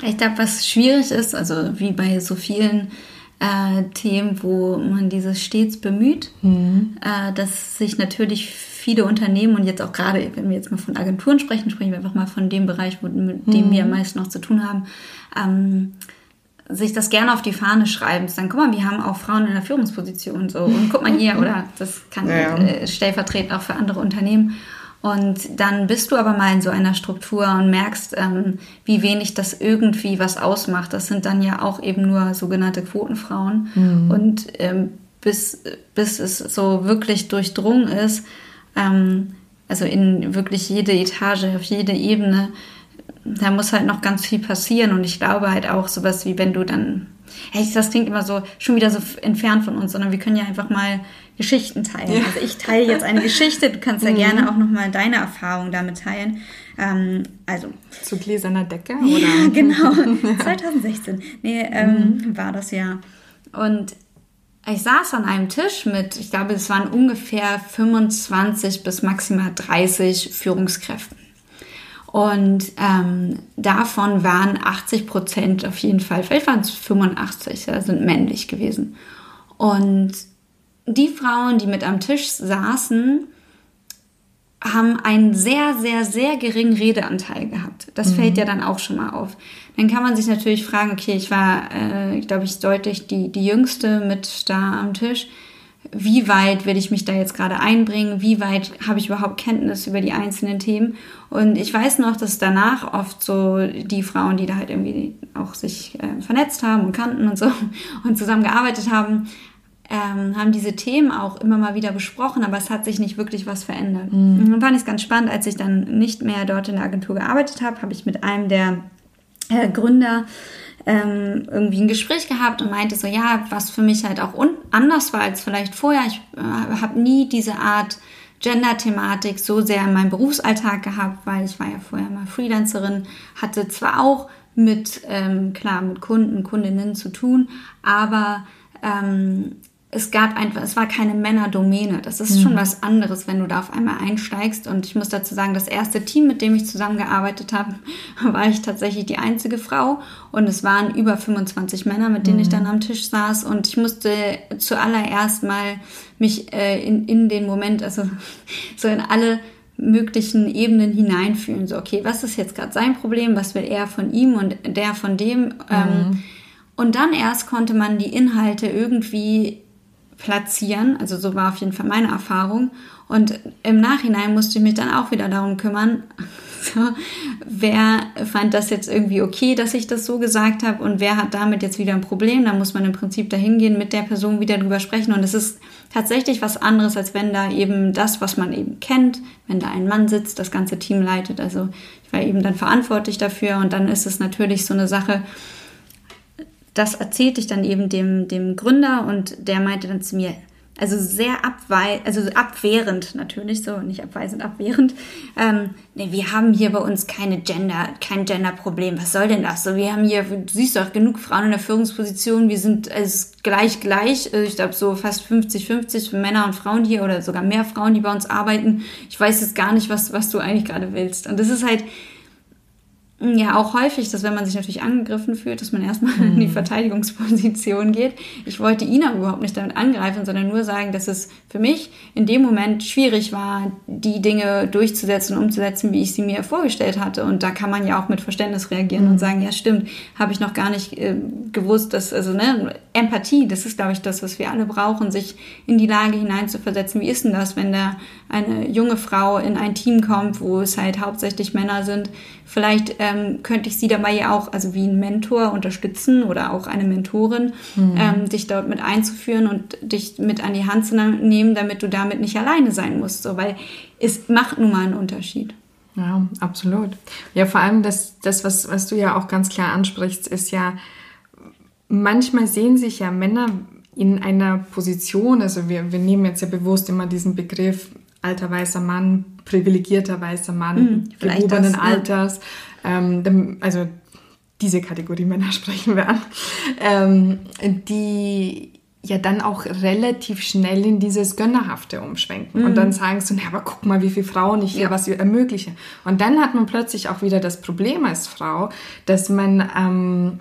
Ich 0.02 0.18
glaube, 0.18 0.38
was 0.38 0.68
schwierig 0.68 1.12
ist, 1.12 1.36
also 1.36 1.80
wie 1.80 1.92
bei 1.92 2.20
so 2.20 2.36
vielen 2.36 2.92
äh, 3.40 3.84
Themen, 3.94 4.42
wo 4.42 4.78
man 4.78 5.10
dieses 5.10 5.44
stets 5.44 5.78
bemüht, 5.78 6.32
mhm. 6.42 6.98
äh, 7.02 7.34
dass 7.34 7.78
sich 7.78 7.98
natürlich 7.98 8.50
viele 8.50 9.06
Unternehmen 9.06 9.56
und 9.56 9.66
jetzt 9.66 9.82
auch 9.82 9.92
gerade, 9.92 10.32
wenn 10.36 10.50
wir 10.50 10.56
jetzt 10.56 10.72
mal 10.72 10.78
von 10.78 10.98
Agenturen 10.98 11.40
sprechen, 11.40 11.70
sprechen 11.70 11.92
wir 11.92 11.98
einfach 11.98 12.16
mal 12.16 12.28
von 12.28 12.50
dem 12.50 12.66
Bereich, 12.66 13.00
wo, 13.02 13.08
mit 13.08 13.46
dem 13.48 13.68
mhm. 13.68 13.72
wir 13.72 13.84
am 13.84 13.90
meisten 13.90 14.20
noch 14.20 14.28
zu 14.28 14.40
tun 14.40 14.68
haben, 14.68 14.86
ähm, 15.36 15.94
sich 16.74 16.94
das 16.94 17.10
gerne 17.10 17.34
auf 17.34 17.42
die 17.42 17.54
Fahne 17.54 17.88
schreiben. 17.88 18.28
Dann 18.36 18.50
guck 18.50 18.60
mal, 18.60 18.72
wir 18.72 18.90
haben 18.90 19.02
auch 19.02 19.18
Frauen 19.18 19.48
in 19.48 19.54
der 19.54 19.62
Führungsposition 19.62 20.50
so 20.50 20.66
und 20.66 20.90
guck 20.90 21.04
mal 21.04 21.18
hier 21.18 21.38
oder 21.40 21.66
das 21.80 22.02
kann 22.10 22.28
ja. 22.28 22.58
äh, 22.58 22.88
stellvertretend 22.88 23.54
auch 23.54 23.62
für 23.62 23.76
andere 23.76 24.00
Unternehmen. 24.00 24.56
Und 25.02 25.60
dann 25.60 25.88
bist 25.88 26.12
du 26.12 26.16
aber 26.16 26.32
mal 26.38 26.54
in 26.54 26.62
so 26.62 26.70
einer 26.70 26.94
Struktur 26.94 27.46
und 27.60 27.70
merkst, 27.70 28.16
ähm, 28.18 28.60
wie 28.86 29.02
wenig 29.02 29.34
das 29.34 29.54
irgendwie 29.60 30.18
was 30.18 30.38
ausmacht. 30.38 30.94
Das 30.94 31.08
sind 31.08 31.26
dann 31.26 31.42
ja 31.42 31.62
auch 31.62 31.84
eben 31.84 32.04
nur 32.04 32.34
sogenannte 32.34 32.82
Quotenfrauen. 32.84 33.68
Mhm. 33.76 34.12
Und 34.12 34.48
ähm, 34.60 34.92
bis, 35.20 35.62
bis 35.94 36.20
es 36.20 36.38
so 36.38 36.86
wirklich 36.86 37.28
durchdrungen 37.28 37.90
ist, 37.90 38.26
ähm, 38.78 39.36
also 39.68 39.84
in 39.84 40.36
wirklich 40.36 40.70
jede 40.70 40.94
Etage, 40.94 41.46
auf 41.56 41.64
jede 41.64 41.92
Ebene, 41.92 42.50
da 43.26 43.52
muss 43.52 43.74
halt 43.74 43.86
noch 43.86 44.02
ganz 44.02 44.26
viel 44.26 44.40
passieren 44.40 44.92
und 44.92 45.04
ich 45.04 45.20
glaube 45.20 45.52
halt 45.52 45.70
auch 45.70 45.88
sowas 45.88 46.26
wie 46.26 46.38
wenn 46.38 46.54
du 46.54 46.64
dann, 46.64 47.08
hey, 47.52 47.66
das 47.74 47.90
klingt 47.90 48.08
immer 48.08 48.24
so 48.24 48.42
schon 48.60 48.76
wieder 48.76 48.90
so 48.90 49.00
entfernt 49.22 49.66
von 49.66 49.78
uns, 49.78 49.94
sondern 49.94 50.12
wir 50.12 50.20
können 50.20 50.36
ja 50.36 50.44
einfach 50.44 50.70
mal 50.70 51.00
Geschichten 51.38 51.84
teilen. 51.84 52.14
Ja. 52.14 52.26
Also 52.26 52.40
ich 52.44 52.58
teile 52.58 52.86
jetzt 52.86 53.04
eine 53.04 53.22
Geschichte, 53.22 53.70
du 53.70 53.80
kannst 53.80 54.06
ja 54.06 54.12
mhm. 54.12 54.16
gerne 54.16 54.50
auch 54.50 54.58
nochmal 54.58 54.92
deine 54.92 55.16
Erfahrung 55.18 55.72
damit 55.72 56.00
teilen. 56.02 56.42
Ähm, 56.78 57.24
also 57.46 57.70
zu 58.02 58.18
gläserner 58.18 58.66
Decke 58.66 58.94
oder? 58.94 59.08
Ja, 59.18 59.48
genau. 59.52 59.94
2016. 59.94 61.22
Nee, 61.42 61.68
ähm, 61.72 62.18
mhm. 62.18 62.38
war 62.38 62.52
das 62.52 62.72
ja. 62.72 63.00
Und 63.52 63.96
ich 64.72 64.82
saß 64.82 65.14
an 65.14 65.26
einem 65.26 65.50
Tisch 65.50 65.86
mit, 65.86 66.18
ich 66.18 66.30
glaube, 66.30 66.54
es 66.54 66.70
waren 66.70 66.88
ungefähr 66.88 67.60
25 67.60 68.84
bis 68.84 69.02
maximal 69.02 69.52
30 69.54 70.32
Führungskräften. 70.34 71.18
Und 72.14 72.74
ähm, 72.78 73.40
davon 73.56 74.24
waren 74.24 74.60
80 74.64 75.08
Prozent 75.08 75.66
auf 75.66 75.80
jeden 75.80 76.00
Fall, 76.00 76.22
vielleicht 76.22 76.46
waren 76.46 76.60
es 76.60 76.70
85, 76.70 77.66
ja, 77.66 77.82
sind 77.82 78.06
männlich 78.06 78.48
gewesen. 78.48 78.98
Und 79.58 80.12
die 80.86 81.08
Frauen, 81.08 81.58
die 81.58 81.66
mit 81.66 81.84
am 81.84 82.00
Tisch 82.00 82.28
saßen, 82.28 83.26
haben 84.64 85.00
einen 85.00 85.34
sehr, 85.34 85.74
sehr, 85.74 86.06
sehr 86.06 86.38
geringen 86.38 86.74
Redeanteil 86.74 87.48
gehabt. 87.48 87.88
Das 87.96 88.12
mhm. 88.12 88.16
fällt 88.16 88.38
ja 88.38 88.46
dann 88.46 88.62
auch 88.62 88.78
schon 88.78 88.98
mal 88.98 89.10
auf. 89.10 89.36
Dann 89.76 89.88
kann 89.88 90.04
man 90.04 90.16
sich 90.16 90.28
natürlich 90.28 90.64
fragen, 90.64 90.92
okay, 90.92 91.14
ich 91.14 91.32
war, 91.32 91.64
äh, 91.74 92.20
glaube 92.20 92.44
ich, 92.44 92.60
deutlich 92.60 93.08
die, 93.08 93.32
die 93.32 93.44
Jüngste 93.44 94.02
mit 94.02 94.48
da 94.52 94.80
am 94.80 94.94
Tisch 94.94 95.30
wie 95.92 96.28
weit 96.28 96.66
will 96.66 96.78
ich 96.78 96.92
mich 96.92 97.06
da 97.06 97.14
jetzt 97.14 97.36
gerade 97.36 97.60
einbringen, 97.60 98.22
wie 98.22 98.40
weit 98.40 98.72
habe 98.88 99.00
ich 99.00 99.08
überhaupt 99.08 99.38
Kenntnis 99.38 99.86
über 99.86 100.02
die 100.02 100.12
einzelnen 100.12 100.60
Themen. 100.60 100.96
Und 101.30 101.58
ich 101.58 101.74
weiß 101.74 102.00
noch, 102.00 102.16
dass 102.16 102.38
danach 102.38 102.94
oft 102.94 103.24
so 103.24 103.68
die 103.68 104.04
Frauen, 104.04 104.38
die 104.38 104.46
da 104.46 104.56
halt 104.56 104.70
irgendwie 104.70 105.16
auch 105.34 105.54
sich 105.54 105.98
äh, 106.00 106.22
vernetzt 106.22 106.64
haben 106.64 106.86
und 106.86 106.92
kannten 106.94 107.28
und 107.28 107.38
so 107.38 107.52
und 108.04 108.18
zusammengearbeitet 108.18 108.92
haben, 108.92 109.28
ähm, 109.90 110.38
haben 110.38 110.52
diese 110.52 110.76
Themen 110.76 111.12
auch 111.12 111.42
immer 111.42 111.58
mal 111.58 111.76
wieder 111.76 111.92
besprochen, 111.92 112.44
aber 112.44 112.58
es 112.58 112.70
hat 112.70 112.86
sich 112.86 113.00
nicht 113.00 113.18
wirklich 113.18 113.46
was 113.46 113.64
verändert. 113.64 114.12
Mhm. 114.12 114.40
Und 114.40 114.52
dann 114.52 114.62
fand 114.62 114.72
ich 114.74 114.80
es 114.80 114.86
ganz 114.86 115.02
spannend, 115.02 115.30
als 115.30 115.46
ich 115.46 115.58
dann 115.58 116.00
nicht 116.00 116.22
mehr 116.24 116.46
dort 116.46 116.70
in 116.70 116.76
der 116.76 116.86
Agentur 116.86 117.16
gearbeitet 117.16 117.62
habe, 117.62 117.82
habe 117.82 117.92
ich 117.92 118.06
mit 118.06 118.24
einem 118.24 118.48
der 118.48 118.78
äh, 119.50 119.70
Gründer 119.70 120.26
ähm, 120.86 121.48
irgendwie 121.50 121.82
ein 121.82 121.88
Gespräch 121.88 122.28
gehabt 122.28 122.62
und 122.62 122.72
meinte 122.72 122.96
so, 122.96 123.08
ja, 123.08 123.46
was 123.50 123.70
für 123.70 123.82
mich 123.82 124.04
halt 124.04 124.20
auch 124.20 124.34
anders 124.72 125.14
war 125.14 125.22
als 125.22 125.42
vielleicht 125.42 125.76
vorher. 125.76 126.04
Ich 126.08 126.22
äh, 126.36 126.82
habe 126.82 127.00
nie 127.00 127.30
diese 127.30 127.56
Art 127.56 127.98
Gender-Thematik 128.40 129.40
so 129.40 129.62
sehr 129.62 129.84
in 129.84 129.94
meinem 129.94 130.10
Berufsalltag 130.10 130.84
gehabt, 130.84 131.26
weil 131.26 131.46
ich 131.46 131.60
war 131.60 131.68
ja 131.68 131.80
vorher 131.80 132.10
mal 132.10 132.26
Freelancerin, 132.26 133.04
hatte 133.42 133.70
zwar 133.70 134.02
auch 134.02 134.30
mit, 134.56 135.02
ähm, 135.08 135.54
klar, 135.54 135.82
mit 135.82 136.02
Kunden, 136.02 136.44
Kundinnen 136.44 136.96
zu 136.96 137.10
tun, 137.10 137.48
aber 137.82 138.46
ähm, 138.84 139.56
es 139.96 140.12
gab 140.12 140.38
einfach, 140.38 140.62
es 140.64 140.76
war 140.76 140.88
keine 140.88 141.14
Männerdomäne. 141.14 142.00
Das 142.02 142.20
ist 142.20 142.38
mhm. 142.38 142.42
schon 142.42 142.56
was 142.56 142.82
anderes, 142.84 143.28
wenn 143.28 143.40
du 143.40 143.48
da 143.48 143.60
auf 143.60 143.72
einmal 143.72 143.98
einsteigst. 144.00 144.68
Und 144.68 144.86
ich 144.86 144.96
muss 144.96 145.10
dazu 145.10 145.36
sagen, 145.36 145.54
das 145.54 145.68
erste 145.68 146.04
Team, 146.04 146.28
mit 146.28 146.42
dem 146.42 146.56
ich 146.56 146.66
zusammengearbeitet 146.66 147.54
habe, 147.54 147.76
war 148.24 148.48
ich 148.48 148.62
tatsächlich 148.62 149.06
die 149.06 149.18
einzige 149.18 149.58
Frau. 149.58 150.00
Und 150.32 150.48
es 150.50 150.64
waren 150.64 150.96
über 150.96 151.18
25 151.18 151.86
Männer, 151.86 152.10
mit 152.10 152.26
denen 152.26 152.38
mhm. 152.38 152.44
ich 152.44 152.50
dann 152.50 152.66
am 152.66 152.80
Tisch 152.80 153.10
saß. 153.10 153.44
Und 153.44 153.68
ich 153.68 153.78
musste 153.78 154.12
zuallererst 154.58 155.44
mal 155.44 155.76
mich 156.18 156.52
äh, 156.54 156.84
in, 156.84 157.06
in 157.06 157.30
den 157.30 157.46
Moment, 157.46 157.84
also 157.84 158.04
so 158.78 158.88
in 158.88 159.00
alle 159.00 159.40
möglichen 159.78 160.54
Ebenen 160.54 160.94
hineinfühlen. 160.94 161.68
So, 161.68 161.78
okay, 161.78 162.02
was 162.04 162.24
ist 162.24 162.38
jetzt 162.38 162.56
gerade 162.56 162.74
sein 162.74 162.96
Problem? 162.96 163.36
Was 163.36 163.54
will 163.56 163.64
er 163.64 163.88
von 163.88 164.12
ihm 164.12 164.34
und 164.34 164.58
der 164.66 164.96
von 164.96 165.18
dem? 165.18 165.46
Mhm. 165.46 165.54
Ähm, 165.70 166.24
und 166.76 166.96
dann 166.96 167.14
erst 167.14 167.48
konnte 167.48 167.74
man 167.74 168.00
die 168.00 168.14
Inhalte 168.14 168.68
irgendwie 168.68 169.63
platzieren. 170.18 170.98
Also 171.00 171.18
so 171.18 171.36
war 171.36 171.50
auf 171.50 171.58
jeden 171.58 171.74
Fall 171.74 171.88
meine 171.88 172.10
Erfahrung. 172.10 172.72
Und 173.08 173.40
im 173.64 173.82
Nachhinein 173.82 174.34
musste 174.34 174.58
ich 174.58 174.64
mich 174.64 174.74
dann 174.74 174.94
auch 174.94 175.12
wieder 175.12 175.28
darum 175.30 175.58
kümmern, 175.58 176.04
so, 176.62 176.80
wer 177.46 178.00
fand 178.32 178.54
das 178.54 178.70
jetzt 178.70 178.90
irgendwie 178.90 179.22
okay, 179.22 179.54
dass 179.54 179.74
ich 179.74 179.86
das 179.86 180.06
so 180.06 180.18
gesagt 180.18 180.64
habe 180.64 180.82
und 180.82 181.00
wer 181.02 181.18
hat 181.18 181.34
damit 181.34 181.62
jetzt 181.62 181.78
wieder 181.78 181.94
ein 181.94 182.02
Problem. 182.02 182.46
Da 182.46 182.54
muss 182.54 182.74
man 182.74 182.86
im 182.86 182.94
Prinzip 182.94 183.30
dahin 183.30 183.58
gehen, 183.58 183.78
mit 183.78 183.92
der 183.92 184.04
Person 184.04 184.40
wieder 184.40 184.58
drüber 184.58 184.80
sprechen. 184.80 185.14
Und 185.14 185.24
es 185.24 185.34
ist 185.34 185.60
tatsächlich 185.94 186.42
was 186.42 186.58
anderes, 186.58 186.96
als 186.96 187.14
wenn 187.14 187.34
da 187.34 187.52
eben 187.52 187.94
das, 187.94 188.22
was 188.22 188.38
man 188.38 188.54
eben 188.54 188.80
kennt, 188.80 189.20
wenn 189.48 189.60
da 189.60 189.70
ein 189.70 189.88
Mann 189.88 190.08
sitzt, 190.08 190.40
das 190.40 190.52
ganze 190.52 190.80
Team 190.80 191.02
leitet. 191.02 191.42
Also 191.42 191.68
ich 192.06 192.14
war 192.14 192.22
eben 192.22 192.42
dann 192.42 192.56
verantwortlich 192.56 193.18
dafür 193.18 193.58
und 193.58 193.74
dann 193.74 193.90
ist 193.90 194.06
es 194.06 194.20
natürlich 194.20 194.66
so 194.66 194.74
eine 194.74 194.88
Sache, 194.88 195.22
das 196.74 196.96
erzählte 196.96 197.40
ich 197.40 197.48
dann 197.48 197.64
eben 197.64 197.90
dem, 197.90 198.28
dem 198.28 198.56
Gründer 198.56 199.06
und 199.08 199.48
der 199.48 199.60
meinte 199.60 199.88
dann 199.88 200.02
zu 200.02 200.16
mir, 200.16 200.36
also 200.80 200.98
sehr 200.98 201.46
abwei 201.46 202.02
also 202.04 202.22
abwehrend 202.34 203.14
natürlich, 203.14 203.64
so 203.64 203.78
nicht 203.78 204.02
abweisend, 204.02 204.44
abwehrend. 204.44 204.96
Ähm, 205.38 205.72
nee, 205.94 206.12
wir 206.12 206.32
haben 206.32 206.52
hier 206.52 206.72
bei 206.72 206.80
uns 206.80 207.06
keine 207.06 207.40
Gender, 207.40 207.90
kein 208.02 208.26
Gender-Problem. 208.26 209.00
Was 209.00 209.12
soll 209.12 209.28
denn 209.28 209.44
das? 209.44 209.64
So, 209.64 209.76
wir 209.76 209.94
haben 209.94 210.04
hier, 210.04 210.24
du 210.24 210.52
siehst 210.52 210.76
doch 210.76 210.92
genug 210.92 211.20
Frauen 211.20 211.46
in 211.46 211.52
der 211.52 211.60
Führungsposition. 211.60 212.50
Wir 212.50 212.58
sind 212.58 212.92
also 212.92 213.28
gleich 213.44 213.82
gleich. 213.82 214.34
Also 214.34 214.48
ich 214.48 214.56
glaube 214.56 214.74
so 214.74 214.96
fast 214.96 215.24
50-50 215.28 216.10
für 216.10 216.18
Männer 216.18 216.46
und 216.46 216.54
Frauen 216.54 216.86
hier 216.86 217.04
oder 217.04 217.22
sogar 217.22 217.44
mehr 217.44 217.66
Frauen, 217.66 217.94
die 217.94 218.02
bei 218.02 218.12
uns 218.12 218.28
arbeiten. 218.28 218.84
Ich 219.10 219.20
weiß 219.20 219.42
jetzt 219.42 219.56
gar 219.56 219.74
nicht, 219.74 219.90
was 219.90 220.12
was 220.12 220.32
du 220.32 220.40
eigentlich 220.40 220.66
gerade 220.66 220.94
willst. 220.94 221.28
Und 221.28 221.40
das 221.40 221.50
ist 221.50 221.64
halt 221.64 221.84
ja 223.24 223.56
auch 223.56 223.74
häufig, 223.74 224.10
dass 224.12 224.24
wenn 224.24 224.36
man 224.36 224.46
sich 224.46 224.56
natürlich 224.56 224.82
angegriffen 224.82 225.36
fühlt, 225.36 225.62
dass 225.62 225.72
man 225.72 225.84
erstmal 225.84 226.14
mhm. 226.16 226.34
in 226.34 226.40
die 226.42 226.48
mhm. 226.48 226.52
Verteidigungsposition 226.52 227.92
geht. 227.92 228.14
Ich 228.46 228.60
wollte 228.60 228.86
ihn 228.86 229.04
aber 229.04 229.18
überhaupt 229.18 229.42
nicht 229.42 229.56
damit 229.56 229.78
angreifen, 229.78 230.26
sondern 230.26 230.50
nur 230.50 230.64
sagen, 230.64 230.92
dass 230.92 231.08
es 231.08 231.30
für 231.50 231.60
mich 231.60 231.90
in 232.16 232.26
dem 232.26 232.42
Moment 232.42 232.84
schwierig 232.84 233.32
war, 233.32 233.72
die 233.88 234.22
Dinge 234.22 234.68
durchzusetzen 234.68 235.38
und 235.38 235.46
umzusetzen, 235.46 235.94
wie 235.94 236.02
ich 236.02 236.14
sie 236.14 236.22
mir 236.22 236.44
vorgestellt 236.44 237.00
hatte. 237.00 237.24
Und 237.24 237.44
da 237.44 237.52
kann 237.52 237.70
man 237.70 237.88
ja 237.88 238.02
auch 238.02 238.10
mit 238.10 238.22
Verständnis 238.22 238.72
reagieren 238.72 239.06
mhm. 239.06 239.12
und 239.12 239.20
sagen, 239.20 239.42
ja 239.42 239.52
stimmt, 239.52 239.88
habe 240.20 240.34
ich 240.34 240.40
noch 240.40 240.54
gar 240.54 240.70
nicht 240.70 240.98
äh, 240.98 241.16
gewusst, 241.52 241.94
dass, 241.94 242.14
also 242.14 242.34
ne, 242.34 242.76
Empathie, 242.94 243.48
das 243.48 243.66
ist, 243.66 243.78
glaube 243.78 243.94
ich, 243.94 244.02
das, 244.02 244.22
was 244.22 244.38
wir 244.38 244.52
alle 244.52 244.66
brauchen, 244.66 245.12
sich 245.12 245.36
in 245.66 245.78
die 245.78 245.88
Lage 245.88 246.18
hineinzuversetzen. 246.18 247.02
Wie 247.02 247.10
ist 247.10 247.24
denn 247.26 247.34
das, 247.34 247.56
wenn 247.56 247.72
da 247.72 247.96
eine 248.30 248.68
junge 248.68 248.98
Frau 248.98 249.38
in 249.38 249.58
ein 249.58 249.76
Team 249.76 250.02
kommt, 250.02 250.42
wo 250.42 250.62
es 250.62 250.78
halt 250.78 251.00
hauptsächlich 251.00 251.54
Männer 251.54 251.84
sind? 251.84 252.10
Vielleicht 252.46 252.96
ähm, 253.00 253.42
könnte 253.42 253.70
ich 253.70 253.78
sie 253.78 253.88
dabei 253.88 254.14
ja 254.14 254.36
auch, 254.36 254.52
also 254.52 254.74
wie 254.74 254.86
ein 254.86 255.00
Mentor 255.00 255.54
unterstützen 255.54 256.24
oder 256.24 256.54
auch 256.54 256.68
eine 256.68 256.84
Mentorin, 256.84 257.54
mhm. 257.76 257.96
ähm, 257.98 258.30
dich 258.30 258.48
dort 258.48 258.68
mit 258.68 258.82
einzuführen 258.82 259.48
und 259.48 259.78
dich 259.82 260.20
mit 260.20 260.44
an 260.44 260.54
die 260.54 260.68
Hand 260.68 260.86
zu 260.86 260.96
nehmen, 260.96 261.56
damit 261.56 261.82
du 261.82 261.90
damit 261.90 262.20
nicht 262.20 262.38
alleine 262.38 262.72
sein 262.72 263.00
musst. 263.00 263.24
So, 263.24 263.38
weil 263.38 263.56
es 264.00 264.30
macht 264.30 264.60
nun 264.60 264.72
mal 264.72 264.86
einen 264.86 264.94
Unterschied. 264.94 265.54
Ja, 265.96 266.28
absolut. 266.40 266.92
Ja, 267.34 267.46
vor 267.46 267.62
allem 267.62 267.84
das, 267.84 268.20
das 268.20 268.44
was, 268.44 268.70
was 268.70 268.88
du 268.88 268.96
ja 268.96 269.16
auch 269.16 269.28
ganz 269.28 269.50
klar 269.50 269.72
ansprichst, 269.74 270.28
ist 270.28 270.52
ja, 270.52 270.74
manchmal 271.88 272.48
sehen 272.48 272.78
sich 272.78 273.00
ja 273.00 273.12
Männer 273.12 273.48
in 273.96 274.24
einer 274.24 274.58
Position, 274.58 275.42
also 275.42 275.70
wir, 275.70 275.92
wir 275.92 276.00
nehmen 276.00 276.26
jetzt 276.26 276.42
ja 276.42 276.48
bewusst 276.48 276.90
immer 276.90 277.06
diesen 277.06 277.36
Begriff 277.36 277.90
alter 278.24 278.50
weißer 278.50 278.80
Mann, 278.80 279.26
privilegierter 279.46 280.20
weißer 280.20 280.54
Mann, 280.54 280.78
hm, 280.78 281.04
gehobenen 281.20 281.76
Alters, 281.76 282.40
ähm, 282.84 283.58
also 283.62 283.88
diese 284.62 284.82
Kategorie 284.82 285.26
Männer 285.26 285.52
sprechen 285.52 285.96
wir 285.96 286.10
an, 286.10 286.22
ähm, 286.80 287.40
die 287.88 288.74
ja 289.06 289.18
dann 289.18 289.42
auch 289.42 289.66
relativ 289.66 290.42
schnell 290.42 290.86
in 290.86 291.00
dieses 291.00 291.36
Gönnerhafte 291.36 292.02
umschwenken 292.02 292.62
mhm. 292.62 292.68
und 292.68 292.76
dann 292.76 292.94
sagen 292.94 293.20
so, 293.20 293.36
na, 293.36 293.48
aber 293.48 293.60
guck 293.60 293.86
mal, 293.86 294.02
wie 294.02 294.10
viele 294.10 294.26
Frauen 294.26 294.62
ich 294.62 294.74
hier 294.74 294.84
ja. 294.84 294.90
was 294.90 295.08
ermögliche. 295.10 295.72
Und 296.06 296.22
dann 296.22 296.40
hat 296.40 296.56
man 296.56 296.66
plötzlich 296.68 297.10
auch 297.10 297.22
wieder 297.22 297.42
das 297.42 297.60
Problem 297.60 298.06
als 298.06 298.28
Frau, 298.28 298.70
dass 299.06 299.28
man 299.28 299.70
ähm, 299.78 300.40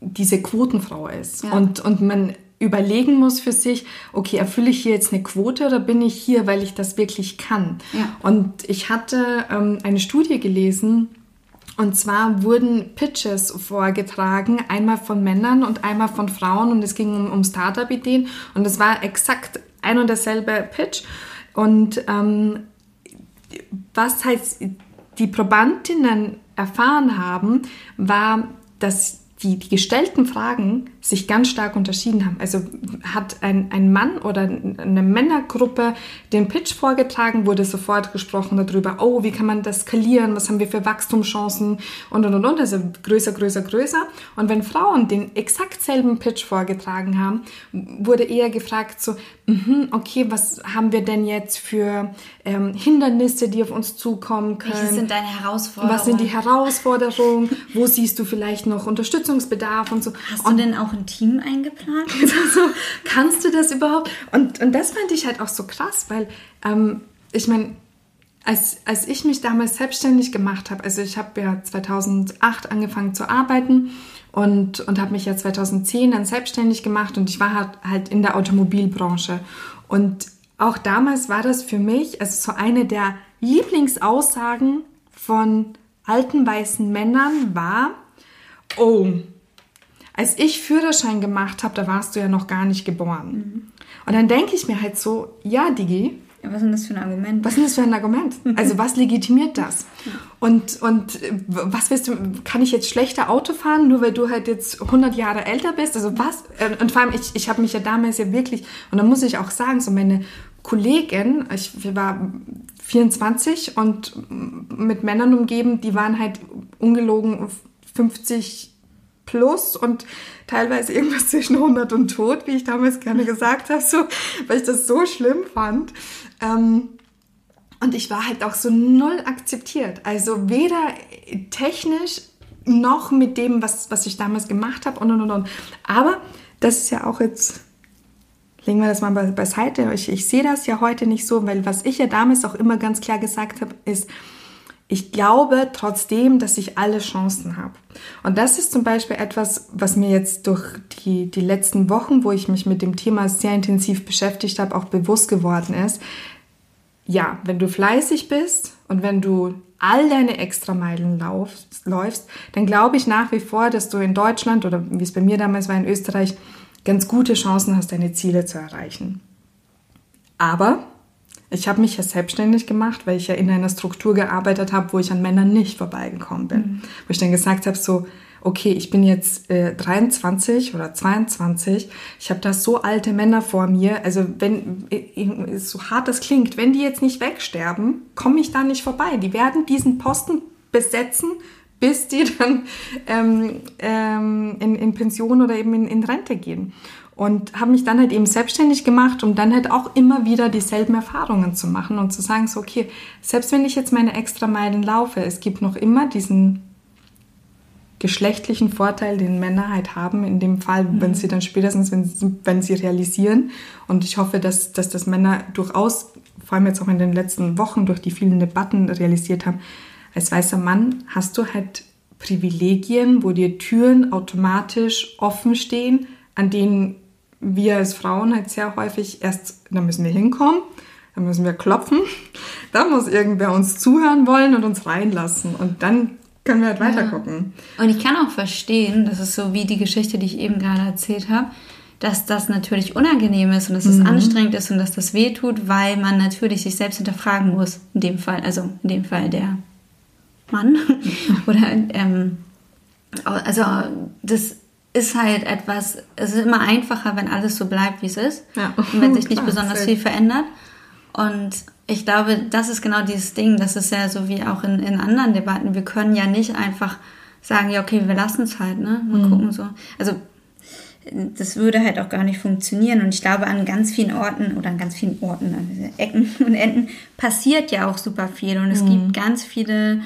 diese 0.00 0.40
Quotenfrau 0.40 1.08
ist 1.08 1.42
ja. 1.42 1.50
und, 1.50 1.80
und 1.80 2.00
man 2.00 2.34
überlegen 2.58 3.14
muss 3.14 3.40
für 3.40 3.52
sich, 3.52 3.86
okay, 4.12 4.36
erfülle 4.36 4.70
ich 4.70 4.82
hier 4.82 4.92
jetzt 4.92 5.12
eine 5.12 5.22
Quote 5.22 5.66
oder 5.66 5.78
bin 5.78 6.02
ich 6.02 6.14
hier, 6.14 6.46
weil 6.46 6.62
ich 6.62 6.74
das 6.74 6.96
wirklich 6.96 7.38
kann? 7.38 7.78
Ja. 7.92 8.16
Und 8.22 8.68
ich 8.68 8.88
hatte 8.88 9.46
ähm, 9.50 9.78
eine 9.82 10.00
Studie 10.00 10.40
gelesen, 10.40 11.08
und 11.78 11.96
zwar 11.96 12.42
wurden 12.42 12.96
Pitches 12.96 13.52
vorgetragen, 13.52 14.58
einmal 14.66 14.96
von 14.96 15.22
Männern 15.22 15.62
und 15.62 15.84
einmal 15.84 16.08
von 16.08 16.28
Frauen 16.28 16.72
und 16.72 16.82
es 16.82 16.96
ging 16.96 17.14
um, 17.14 17.30
um 17.30 17.44
Startup-Ideen 17.44 18.26
und 18.54 18.66
es 18.66 18.80
war 18.80 19.04
exakt 19.04 19.60
ein 19.80 19.98
und 19.98 20.08
derselbe 20.08 20.68
Pitch. 20.74 21.04
Und 21.54 22.04
ähm, 22.08 22.64
was 23.94 24.24
heißt, 24.24 24.60
die 25.18 25.26
Probandinnen 25.28 26.38
erfahren 26.56 27.16
haben, 27.16 27.62
war, 27.96 28.48
dass 28.80 29.20
die, 29.42 29.58
die 29.58 29.68
gestellten 29.68 30.26
Fragen 30.26 30.90
sich 31.08 31.26
ganz 31.26 31.48
stark 31.48 31.74
unterschieden 31.74 32.26
haben. 32.26 32.36
Also 32.38 32.60
hat 33.02 33.36
ein, 33.40 33.70
ein 33.72 33.92
Mann 33.92 34.18
oder 34.18 34.42
eine 34.42 35.02
Männergruppe 35.02 35.94
den 36.32 36.48
Pitch 36.48 36.74
vorgetragen, 36.74 37.46
wurde 37.46 37.64
sofort 37.64 38.12
gesprochen 38.12 38.58
darüber, 38.58 38.96
oh, 39.00 39.22
wie 39.22 39.30
kann 39.30 39.46
man 39.46 39.62
das 39.62 39.80
skalieren, 39.80 40.36
was 40.36 40.48
haben 40.48 40.58
wir 40.58 40.68
für 40.68 40.84
Wachstumschancen 40.84 41.78
und 42.10 42.26
und 42.26 42.34
und 42.34 42.44
und, 42.44 42.60
also 42.60 42.78
größer, 43.02 43.32
größer, 43.32 43.62
größer. 43.62 44.02
Und 44.36 44.48
wenn 44.48 44.62
Frauen 44.62 45.08
den 45.08 45.34
exakt 45.34 45.82
selben 45.82 46.18
Pitch 46.18 46.44
vorgetragen 46.44 47.18
haben, 47.18 47.42
wurde 47.72 48.24
eher 48.24 48.50
gefragt 48.50 49.00
so, 49.00 49.12
mm 49.46 49.88
okay, 49.92 50.26
was 50.28 50.60
haben 50.64 50.92
wir 50.92 51.04
denn 51.04 51.24
jetzt 51.24 51.58
für 51.58 52.10
ähm, 52.44 52.74
Hindernisse, 52.74 53.48
die 53.48 53.62
auf 53.62 53.70
uns 53.70 53.96
zukommen 53.96 54.58
können? 54.58 54.74
Was 54.74 54.94
sind 54.94 55.10
deine 55.10 55.26
Herausforderungen? 55.26 55.98
Was 55.98 56.04
sind 56.04 56.20
die 56.20 56.26
Herausforderungen? 56.26 57.50
Wo 57.74 57.86
siehst 57.86 58.18
du 58.18 58.24
vielleicht 58.24 58.66
noch 58.66 58.86
Unterstützungsbedarf 58.86 59.92
und 59.92 60.04
so? 60.04 60.12
Hast 60.30 60.46
und, 60.46 60.58
du 60.58 60.64
denn 60.64 60.74
auch 60.74 60.92
ein 60.98 61.06
Team 61.06 61.40
eingeplant? 61.44 62.10
also, 62.20 62.60
kannst 63.04 63.44
du 63.44 63.50
das 63.50 63.72
überhaupt? 63.72 64.10
Und, 64.32 64.60
und 64.60 64.72
das 64.72 64.92
fand 64.92 65.10
ich 65.12 65.26
halt 65.26 65.40
auch 65.40 65.48
so 65.48 65.66
krass, 65.66 66.06
weil 66.08 66.28
ähm, 66.64 67.02
ich 67.32 67.48
meine, 67.48 67.76
als, 68.44 68.78
als 68.86 69.06
ich 69.06 69.24
mich 69.24 69.40
damals 69.40 69.76
selbstständig 69.76 70.32
gemacht 70.32 70.70
habe, 70.70 70.84
also 70.84 71.02
ich 71.02 71.18
habe 71.18 71.40
ja 71.40 71.62
2008 71.62 72.70
angefangen 72.70 73.14
zu 73.14 73.28
arbeiten 73.28 73.90
und, 74.32 74.80
und 74.80 75.00
habe 75.00 75.12
mich 75.12 75.26
ja 75.26 75.36
2010 75.36 76.12
dann 76.12 76.24
selbstständig 76.24 76.82
gemacht 76.82 77.18
und 77.18 77.28
ich 77.28 77.40
war 77.40 77.54
halt, 77.54 77.70
halt 77.82 78.08
in 78.08 78.22
der 78.22 78.36
Automobilbranche. 78.36 79.40
Und 79.86 80.28
auch 80.56 80.78
damals 80.78 81.28
war 81.28 81.42
das 81.42 81.62
für 81.62 81.78
mich 81.78 82.20
also 82.20 82.52
so 82.52 82.56
eine 82.56 82.84
der 82.84 83.16
Lieblingsaussagen 83.40 84.82
von 85.10 85.74
alten 86.04 86.46
weißen 86.46 86.90
Männern 86.90 87.54
war, 87.54 87.90
oh, 88.76 89.08
als 90.18 90.36
ich 90.36 90.60
Führerschein 90.60 91.20
gemacht 91.20 91.62
habe, 91.62 91.76
da 91.76 91.86
warst 91.86 92.16
du 92.16 92.20
ja 92.20 92.28
noch 92.28 92.48
gar 92.48 92.64
nicht 92.64 92.84
geboren. 92.84 93.32
Mhm. 93.32 93.62
Und 94.04 94.14
dann 94.14 94.26
denke 94.26 94.56
ich 94.56 94.66
mir 94.66 94.82
halt 94.82 94.98
so, 94.98 95.36
ja, 95.44 95.70
Digi. 95.70 96.18
Ja, 96.42 96.50
was 96.50 96.56
ist 96.56 96.62
denn 96.62 96.72
das 96.72 96.86
für 96.88 96.94
ein 96.94 97.02
Argument? 97.04 97.44
Was 97.44 97.52
ist 97.52 97.56
denn 97.56 97.64
das 97.64 97.74
für 97.76 97.82
ein 97.82 97.94
Argument? 97.94 98.34
Also 98.56 98.78
was 98.78 98.96
legitimiert 98.96 99.56
das? 99.56 99.86
Und, 100.40 100.82
und 100.82 101.20
was 101.46 101.90
willst 101.90 102.08
du, 102.08 102.16
kann 102.42 102.62
ich 102.62 102.72
jetzt 102.72 102.88
schlechter 102.88 103.30
Auto 103.30 103.52
fahren, 103.52 103.86
nur 103.86 104.00
weil 104.00 104.10
du 104.10 104.28
halt 104.28 104.48
jetzt 104.48 104.82
100 104.82 105.14
Jahre 105.14 105.44
älter 105.46 105.72
bist? 105.72 105.94
Also 105.94 106.18
was? 106.18 106.42
Äh, 106.58 106.82
und 106.82 106.90
vor 106.90 107.02
allem, 107.02 107.12
ich, 107.14 107.30
ich 107.34 107.48
habe 107.48 107.62
mich 107.62 107.72
ja 107.72 107.80
damals 107.80 108.18
ja 108.18 108.32
wirklich, 108.32 108.64
und 108.90 108.98
da 108.98 109.04
muss 109.04 109.22
ich 109.22 109.38
auch 109.38 109.52
sagen, 109.52 109.80
so 109.80 109.92
meine 109.92 110.24
Kollegin, 110.64 111.46
ich 111.54 111.94
war 111.94 112.28
24 112.82 113.76
und 113.76 114.14
mit 114.76 115.04
Männern 115.04 115.32
umgeben, 115.32 115.80
die 115.80 115.94
waren 115.94 116.18
halt 116.18 116.40
ungelogen 116.80 117.46
50 117.94 118.77
plus 119.28 119.76
und 119.76 120.06
teilweise 120.46 120.92
irgendwas 120.92 121.28
zwischen 121.28 121.56
100 121.56 121.92
und 121.92 122.08
tot, 122.08 122.46
wie 122.46 122.52
ich 122.52 122.64
damals 122.64 123.00
gerne 123.00 123.24
gesagt 123.24 123.68
habe, 123.70 123.82
so, 123.82 124.04
weil 124.46 124.58
ich 124.58 124.64
das 124.64 124.86
so 124.86 125.04
schlimm 125.04 125.44
fand. 125.52 125.92
Ähm, 126.40 126.88
und 127.80 127.94
ich 127.94 128.10
war 128.10 128.26
halt 128.26 128.42
auch 128.42 128.54
so 128.54 128.70
null 128.70 129.20
akzeptiert. 129.24 130.00
Also 130.04 130.48
weder 130.48 130.94
technisch 131.50 132.22
noch 132.64 133.12
mit 133.12 133.36
dem, 133.38 133.62
was, 133.62 133.90
was 133.90 134.06
ich 134.06 134.16
damals 134.16 134.48
gemacht 134.48 134.86
habe 134.86 134.98
und 134.98 135.10
und 135.10 135.20
und 135.20 135.30
und. 135.30 135.48
Aber 135.84 136.20
das 136.60 136.78
ist 136.78 136.90
ja 136.90 137.06
auch 137.06 137.20
jetzt 137.20 137.60
legen 138.64 138.80
wir 138.80 138.88
das 138.88 139.00
mal 139.00 139.12
beiseite. 139.12 139.92
Ich, 139.94 140.10
ich 140.10 140.28
sehe 140.28 140.42
das 140.42 140.66
ja 140.66 140.80
heute 140.80 141.06
nicht 141.06 141.26
so, 141.26 141.46
weil 141.46 141.64
was 141.64 141.84
ich 141.84 141.98
ja 141.98 142.06
damals 142.06 142.44
auch 142.44 142.54
immer 142.54 142.76
ganz 142.76 143.00
klar 143.00 143.18
gesagt 143.18 143.60
habe, 143.60 143.74
ist, 143.84 144.08
ich 144.88 145.12
glaube 145.12 145.68
trotzdem, 145.74 146.38
dass 146.38 146.56
ich 146.56 146.78
alle 146.78 146.98
Chancen 146.98 147.58
habe. 147.58 147.74
Und 148.22 148.38
das 148.38 148.58
ist 148.58 148.72
zum 148.72 148.84
Beispiel 148.84 149.16
etwas, 149.16 149.68
was 149.72 149.96
mir 149.96 150.08
jetzt 150.08 150.46
durch 150.46 150.64
die, 151.04 151.30
die 151.30 151.42
letzten 151.42 151.90
Wochen, 151.90 152.24
wo 152.24 152.32
ich 152.32 152.48
mich 152.48 152.64
mit 152.64 152.80
dem 152.80 152.96
Thema 152.96 153.28
sehr 153.28 153.54
intensiv 153.54 154.06
beschäftigt 154.06 154.58
habe, 154.58 154.74
auch 154.74 154.86
bewusst 154.86 155.28
geworden 155.28 155.74
ist. 155.74 156.00
Ja, 157.06 157.38
wenn 157.44 157.58
du 157.58 157.68
fleißig 157.68 158.28
bist 158.28 158.72
und 158.88 159.02
wenn 159.02 159.20
du 159.20 159.54
all 159.78 160.08
deine 160.08 160.38
Extrameilen 160.38 161.18
läufst, 161.84 162.26
dann 162.52 162.66
glaube 162.66 162.96
ich 162.96 163.06
nach 163.06 163.30
wie 163.30 163.40
vor, 163.40 163.70
dass 163.70 163.90
du 163.90 163.98
in 163.98 164.14
Deutschland 164.14 164.64
oder 164.64 164.82
wie 164.90 165.02
es 165.02 165.12
bei 165.12 165.20
mir 165.20 165.36
damals 165.36 165.68
war 165.68 165.76
in 165.76 165.86
Österreich, 165.86 166.34
ganz 166.84 167.08
gute 167.08 167.34
Chancen 167.34 167.76
hast, 167.76 167.92
deine 167.92 168.12
Ziele 168.12 168.46
zu 168.46 168.58
erreichen. 168.58 169.20
Aber 170.38 170.84
ich 171.50 171.68
habe 171.68 171.80
mich 171.80 171.96
ja 171.96 172.02
selbstständig 172.02 172.66
gemacht, 172.66 173.06
weil 173.06 173.16
ich 173.16 173.28
ja 173.28 173.34
in 173.34 173.50
einer 173.50 173.68
Struktur 173.68 174.14
gearbeitet 174.14 174.72
habe, 174.72 174.92
wo 174.92 174.98
ich 174.98 175.10
an 175.10 175.22
Männern 175.22 175.52
nicht 175.52 175.78
vorbeigekommen 175.78 176.48
bin. 176.48 176.58
Mhm. 176.58 176.82
Wo 177.06 177.10
ich 177.10 177.18
dann 177.18 177.30
gesagt 177.30 177.66
habe, 177.66 177.76
so, 177.76 178.06
okay, 178.42 178.72
ich 178.72 178.90
bin 178.90 179.02
jetzt 179.02 179.50
äh, 179.50 179.74
23 179.74 180.74
oder 180.74 180.92
22, 180.94 181.88
ich 182.20 182.30
habe 182.30 182.40
da 182.40 182.52
so 182.52 182.82
alte 182.82 183.12
Männer 183.12 183.42
vor 183.42 183.66
mir, 183.66 184.04
also 184.04 184.26
wenn, 184.38 184.86
äh, 184.90 185.58
so 185.58 185.82
hart 185.84 186.08
das 186.08 186.20
klingt, 186.20 186.56
wenn 186.56 186.72
die 186.72 186.82
jetzt 186.82 187.02
nicht 187.02 187.20
wegsterben, 187.20 188.02
komme 188.14 188.40
ich 188.40 188.52
da 188.52 188.62
nicht 188.62 188.82
vorbei. 188.82 189.16
Die 189.16 189.32
werden 189.32 189.66
diesen 189.66 189.98
Posten 189.98 190.42
besetzen, 190.70 191.30
bis 191.80 192.08
die 192.08 192.24
dann 192.38 192.64
ähm, 193.06 193.60
ähm, 193.78 194.56
in, 194.60 194.74
in 194.74 194.94
Pension 194.94 195.40
oder 195.42 195.54
eben 195.56 195.72
in, 195.74 195.88
in 195.88 196.04
Rente 196.04 196.36
gehen 196.36 196.74
und 197.18 197.58
habe 197.58 197.72
mich 197.72 197.82
dann 197.82 197.98
halt 197.98 198.12
eben 198.12 198.26
selbstständig 198.26 198.84
gemacht, 198.84 199.24
um 199.24 199.34
dann 199.34 199.52
halt 199.52 199.72
auch 199.72 199.96
immer 199.96 200.24
wieder 200.24 200.48
dieselben 200.48 200.94
Erfahrungen 200.94 201.52
zu 201.52 201.66
machen 201.66 201.98
und 201.98 202.12
zu 202.12 202.22
sagen, 202.22 202.46
so 202.46 202.60
okay, 202.60 202.88
selbst 203.20 203.50
wenn 203.50 203.64
ich 203.64 203.74
jetzt 203.74 203.92
meine 203.92 204.14
extra 204.14 204.46
Meilen 204.46 204.84
laufe, 204.84 205.20
es 205.20 205.40
gibt 205.40 205.60
noch 205.60 205.74
immer 205.74 206.08
diesen 206.08 206.62
geschlechtlichen 207.98 208.68
Vorteil, 208.68 209.16
den 209.16 209.40
Männer 209.40 209.68
halt 209.68 209.96
haben, 209.96 210.22
in 210.22 210.38
dem 210.38 210.60
Fall, 210.60 210.84
mhm. 210.84 211.00
wenn 211.00 211.14
sie 211.14 211.26
dann 211.26 211.42
spätestens, 211.42 211.90
wenn, 211.90 212.38
wenn 212.44 212.62
sie 212.62 212.74
realisieren. 212.74 213.50
Und 213.88 214.04
ich 214.04 214.16
hoffe, 214.16 214.38
dass, 214.38 214.70
dass 214.70 214.88
das 214.88 215.08
Männer 215.08 215.42
durchaus, 215.54 216.12
vor 216.44 216.54
allem 216.54 216.66
jetzt 216.66 216.80
auch 216.80 216.86
in 216.86 217.00
den 217.00 217.12
letzten 217.12 217.58
Wochen 217.58 217.84
durch 217.84 218.00
die 218.00 218.12
vielen 218.12 218.38
Debatten 218.38 218.88
realisiert 218.88 219.44
haben, 219.44 219.58
als 220.14 220.30
weißer 220.30 220.56
Mann 220.56 221.02
hast 221.08 221.36
du 221.36 221.52
halt 221.52 221.82
Privilegien, 222.20 223.24
wo 223.24 223.32
dir 223.32 223.58
Türen 223.58 224.12
automatisch 224.12 225.16
offen 225.18 225.56
stehen, 225.56 226.06
an 226.36 226.50
denen 226.50 226.94
wir 227.40 227.76
als 227.76 227.94
Frauen 227.94 228.34
halt 228.34 228.50
sehr 228.50 228.74
häufig 228.76 229.22
erst, 229.22 229.62
da 229.70 229.80
müssen 229.80 230.04
wir 230.04 230.10
hinkommen, 230.10 230.60
da 231.14 231.20
müssen 231.20 231.44
wir 231.44 231.52
klopfen, 231.52 232.00
da 232.72 232.84
muss 232.84 233.08
irgendwer 233.08 233.52
uns 233.52 233.78
zuhören 233.78 234.26
wollen 234.26 234.54
und 234.54 234.64
uns 234.64 234.86
reinlassen 234.86 235.54
und 235.54 235.82
dann 235.82 236.12
können 236.44 236.62
wir 236.62 236.68
halt 236.68 236.80
weiter 236.80 237.04
ja. 237.04 237.08
gucken. 237.08 237.52
Und 237.78 237.90
ich 237.90 238.02
kann 238.02 238.16
auch 238.16 238.30
verstehen, 238.30 239.04
das 239.04 239.20
ist 239.20 239.34
so 239.34 239.52
wie 239.52 239.66
die 239.66 239.76
Geschichte, 239.76 240.18
die 240.18 240.26
ich 240.26 240.38
eben 240.38 240.58
gerade 240.58 240.80
erzählt 240.80 241.28
habe, 241.28 241.48
dass 241.98 242.26
das 242.26 242.48
natürlich 242.48 242.96
unangenehm 242.96 243.50
ist 243.52 243.68
und 243.68 243.74
dass 243.74 243.84
es 243.84 243.98
mhm. 243.98 244.06
anstrengend 244.06 244.54
ist 244.54 244.70
und 244.70 244.78
dass 244.78 244.92
das 244.92 245.14
wehtut, 245.14 245.68
weil 245.68 245.96
man 245.96 246.16
natürlich 246.16 246.62
sich 246.62 246.76
selbst 246.76 246.96
hinterfragen 246.96 247.50
muss, 247.50 247.80
in 247.92 248.00
dem 248.00 248.18
Fall, 248.18 248.40
also 248.40 248.70
in 248.82 248.88
dem 248.88 249.04
Fall 249.04 249.28
der 249.28 249.58
Mann 250.50 250.76
oder 251.46 251.72
ähm, 251.90 252.38
also 253.24 253.62
das 254.22 254.56
ist 254.98 255.14
halt 255.14 255.44
etwas, 255.44 255.98
es 256.16 256.34
ist 256.34 256.44
immer 256.44 256.60
einfacher, 256.60 257.16
wenn 257.16 257.28
alles 257.28 257.56
so 257.56 257.66
bleibt, 257.66 258.02
wie 258.02 258.06
es 258.06 258.16
ist. 258.16 258.44
Ja. 258.54 258.74
Und 258.76 259.00
wenn 259.00 259.14
sich 259.14 259.28
nicht 259.28 259.46
besonders 259.46 259.84
viel 259.84 259.96
verändert. 259.96 260.44
Und 261.12 261.50
ich 261.86 262.04
glaube, 262.04 262.38
das 262.50 262.68
ist 262.68 262.82
genau 262.82 263.02
dieses 263.02 263.34
Ding. 263.34 263.56
Das 263.56 263.76
ist 263.76 263.90
ja 263.90 264.08
so 264.08 264.28
wie 264.28 264.42
auch 264.42 264.64
in, 264.64 264.80
in 264.80 265.00
anderen 265.00 265.32
Debatten. 265.32 265.74
Wir 265.74 265.82
können 265.82 266.14
ja 266.14 266.26
nicht 266.26 266.54
einfach 266.54 266.98
sagen, 267.40 267.70
ja, 267.70 267.80
okay, 267.80 268.02
wir 268.06 268.14
lassen 268.14 268.42
es 268.42 268.58
halt, 268.58 268.78
ne? 268.78 269.00
Mal 269.08 269.20
mhm. 269.20 269.30
gucken 269.30 269.52
so. 269.52 269.68
Also, 269.98 270.12
das 271.10 271.56
würde 271.56 271.80
halt 271.80 271.98
auch 271.98 272.10
gar 272.10 272.24
nicht 272.24 272.38
funktionieren. 272.38 273.00
Und 273.00 273.14
ich 273.14 273.22
glaube, 273.22 273.46
an 273.46 273.64
ganz 273.64 273.92
vielen 273.92 274.12
Orten 274.12 274.58
oder 274.58 274.68
an 274.68 274.78
ganz 274.78 274.94
vielen 274.96 275.18
Orten, 275.22 275.54
also 275.54 275.92
Ecken 275.96 276.30
und 276.40 276.54
Enden, 276.54 276.88
passiert 277.16 277.70
ja 277.70 277.88
auch 277.88 277.96
super 277.96 278.28
viel. 278.28 278.58
Und 278.58 278.70
es 278.70 278.82
mhm. 278.82 278.90
gibt 278.90 279.14
ganz 279.14 279.44
viele 279.44 280.02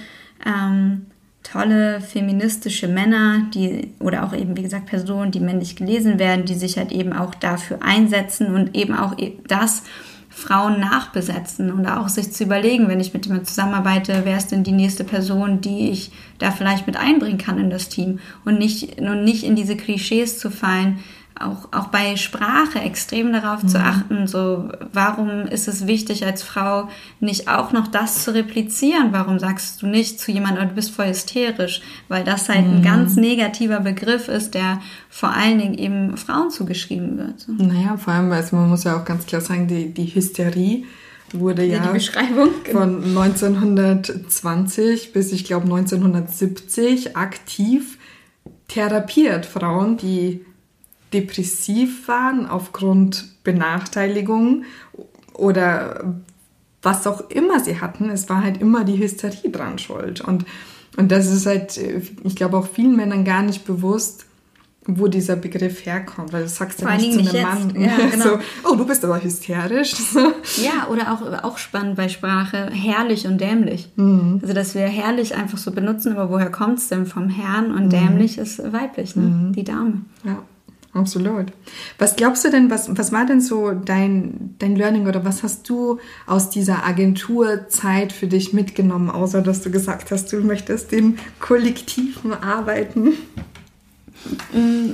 ähm, 0.47 1.07
tolle 1.43 2.01
feministische 2.01 2.89
Männer, 2.89 3.47
die 3.55 3.93
oder 3.99 4.25
auch 4.25 4.33
eben 4.33 4.57
wie 4.57 4.63
gesagt 4.63 4.87
Personen, 4.87 5.31
die 5.33 5.41
männlich 5.41 5.77
gelesen 5.77 6.19
werden, 6.19 6.45
die 6.45 6.55
sich 6.55 6.79
halt 6.79 6.93
eben 6.93 7.13
auch 7.13 7.35
dafür 7.35 7.83
einsetzen 7.83 8.55
und 8.55 8.77
eben 8.77 8.95
auch 8.95 9.19
e-, 9.19 9.33
das 9.49 9.83
Frauen 10.31 10.81
nachbesetzen 10.81 11.71
und 11.71 11.87
auch 11.87 12.09
sich 12.09 12.33
zu 12.33 12.45
überlegen, 12.45 12.89
wenn 12.89 13.01
ich 13.01 13.13
mit 13.13 13.27
jemandem 13.27 13.47
zusammenarbeite, 13.47 14.23
wer 14.25 14.39
ist 14.39 14.51
denn 14.51 14.65
die 14.65 14.73
nächste 14.73 15.05
Person, 15.05 15.61
die 15.61 15.91
ich 15.91 16.11
da 16.39 16.51
vielleicht 16.51 16.87
mit 16.87 16.97
einbringen 16.97 17.39
kann 17.39 17.59
in 17.59 17.71
das 17.71 17.91
Team? 17.91 18.19
Und 18.45 18.59
nicht, 18.59 18.99
und 19.01 19.25
nicht 19.25 19.45
in 19.45 19.57
diese 19.57 19.77
Klischees 19.77 20.39
zu 20.39 20.51
fallen, 20.51 21.01
auch, 21.43 21.69
auch 21.73 21.89
bei 21.89 22.17
Sprache 22.17 22.81
extrem 22.81 23.33
darauf 23.33 23.63
mhm. 23.63 23.69
zu 23.69 23.79
achten, 23.79 24.27
so 24.27 24.71
warum 24.93 25.47
ist 25.47 25.69
es 25.69 25.87
wichtig 25.87 26.25
als 26.25 26.43
Frau 26.43 26.89
nicht 27.21 27.49
auch 27.49 27.73
noch 27.73 27.89
das 27.89 28.25
zu 28.25 28.35
replizieren? 28.35 29.09
Warum 29.13 29.39
sagst 29.39 29.83
du 29.83 29.87
nicht 29.87 30.21
zu 30.21 30.33
jemandem, 30.33 30.69
du 30.69 30.75
bist 30.75 30.95
voll 30.95 31.09
hysterisch? 31.09 31.83
Weil 32.09 32.25
das 32.25 32.49
halt 32.49 32.67
mhm. 32.67 32.77
ein 32.77 32.83
ganz 32.83 33.17
negativer 33.17 33.81
Begriff 33.81 34.29
ist, 34.29 34.55
der 34.55 34.81
vor 35.09 35.31
allen 35.31 35.59
Dingen 35.59 35.75
eben 35.75 36.17
Frauen 36.17 36.51
zugeschrieben 36.51 37.19
wird. 37.19 37.41
So. 37.41 37.53
Naja, 37.53 37.97
vor 37.97 38.15
allem, 38.15 38.33
also 38.33 38.57
man 38.57 38.69
muss 38.69 38.85
ja 38.85 38.97
auch 38.97 39.05
ganz 39.05 39.27
klar 39.27 39.41
sagen, 39.41 39.69
die, 39.69 39.93
die 39.93 40.07
Hysterie 40.07 40.85
wurde 41.33 41.65
ja, 41.65 41.77
ja 41.77 41.95
von 42.71 43.05
1920 43.05 45.13
bis 45.13 45.33
ich 45.33 45.45
glaube 45.45 45.65
1970 45.65 47.17
aktiv 47.17 47.99
therapiert. 48.69 49.47
Frauen, 49.47 49.97
die 49.97 50.45
depressiv 51.13 52.09
waren 52.09 52.47
aufgrund 52.47 53.43
Benachteiligung 53.45 54.65
oder 55.35 56.15
was 56.83 57.07
auch 57.07 57.31
immer 57.31 57.61
sie 57.61 57.81
hatten, 57.81 58.11
es 58.11 58.29
war 58.29 58.43
halt 58.43 58.61
immer 58.61 58.85
die 58.85 58.99
Hysterie 58.99 59.51
dran 59.51 59.79
schuld. 59.79 60.21
Und, 60.21 60.45
und 60.97 61.13
das 61.13 61.33
ist 61.33 61.47
halt, 61.47 61.79
ich 61.79 62.37
glaube, 62.37 62.57
auch 62.57 62.67
vielen 62.67 62.97
Männern 62.97 63.25
gar 63.25 63.43
nicht 63.43 63.65
bewusst, 63.65 64.27
wo 64.85 65.07
dieser 65.07 65.37
Begriff 65.37 65.87
herkommt, 65.87 66.33
weil 66.33 66.43
du 66.43 66.49
sagst 66.49 66.81
ja 66.81 66.97
nicht 66.97 67.13
zu 67.13 67.21
einem 67.21 67.29
jetzt. 67.29 67.75
Mann, 67.75 67.81
ja, 67.81 67.97
genau. 68.11 68.25
so, 68.25 68.39
oh, 68.65 68.75
du 68.75 68.85
bist 68.85 69.05
aber 69.05 69.23
hysterisch. 69.23 69.95
Ja, 70.63 70.89
oder 70.91 71.13
auch, 71.13 71.45
auch 71.45 71.59
spannend 71.59 71.97
bei 71.97 72.09
Sprache, 72.09 72.69
herrlich 72.73 73.27
und 73.27 73.41
dämlich. 73.41 73.91
Mhm. 73.97 74.41
Also, 74.43 74.55
dass 74.55 74.75
wir 74.75 74.83
herrlich 74.83 75.37
einfach 75.37 75.57
so 75.57 75.71
benutzen, 75.71 76.13
aber 76.13 76.31
woher 76.31 76.51
kommt 76.51 76.79
es 76.79 76.89
denn 76.89 77.07
vom 77.07 77.29
Herrn 77.29 77.73
und 77.73 77.87
mhm. 77.87 77.91
dämlich 77.91 78.39
ist 78.39 78.59
weiblich, 78.73 79.15
ne? 79.15 79.23
Mhm. 79.23 79.53
die 79.53 79.65
Dame. 79.65 80.03
Ja. 80.25 80.43
Absolut. 80.95 81.47
Was 81.99 82.17
glaubst 82.17 82.45
du 82.45 82.51
denn, 82.51 82.69
was, 82.69 82.95
was 82.99 83.13
war 83.13 83.25
denn 83.25 83.41
so 83.41 83.71
dein, 83.73 84.55
dein 84.59 84.77
Learning 84.77 85.07
oder 85.07 85.25
was 85.25 85.43
hast 85.43 85.69
du 85.71 85.99
aus 86.27 86.51
dieser 86.51 86.85
Agenturzeit 86.85 88.13
für 88.13 88.27
dich 88.27 88.53
mitgenommen, 88.53 89.09
außer 89.09 89.41
dass 89.41 89.63
du 89.63 89.71
gesagt 89.71 90.11
hast, 90.11 90.31
du 90.33 90.41
möchtest 90.41 90.93
den 90.93 91.19
Kollektiven 91.41 92.35
arbeiten? 92.35 93.15
Mm, 94.53 94.93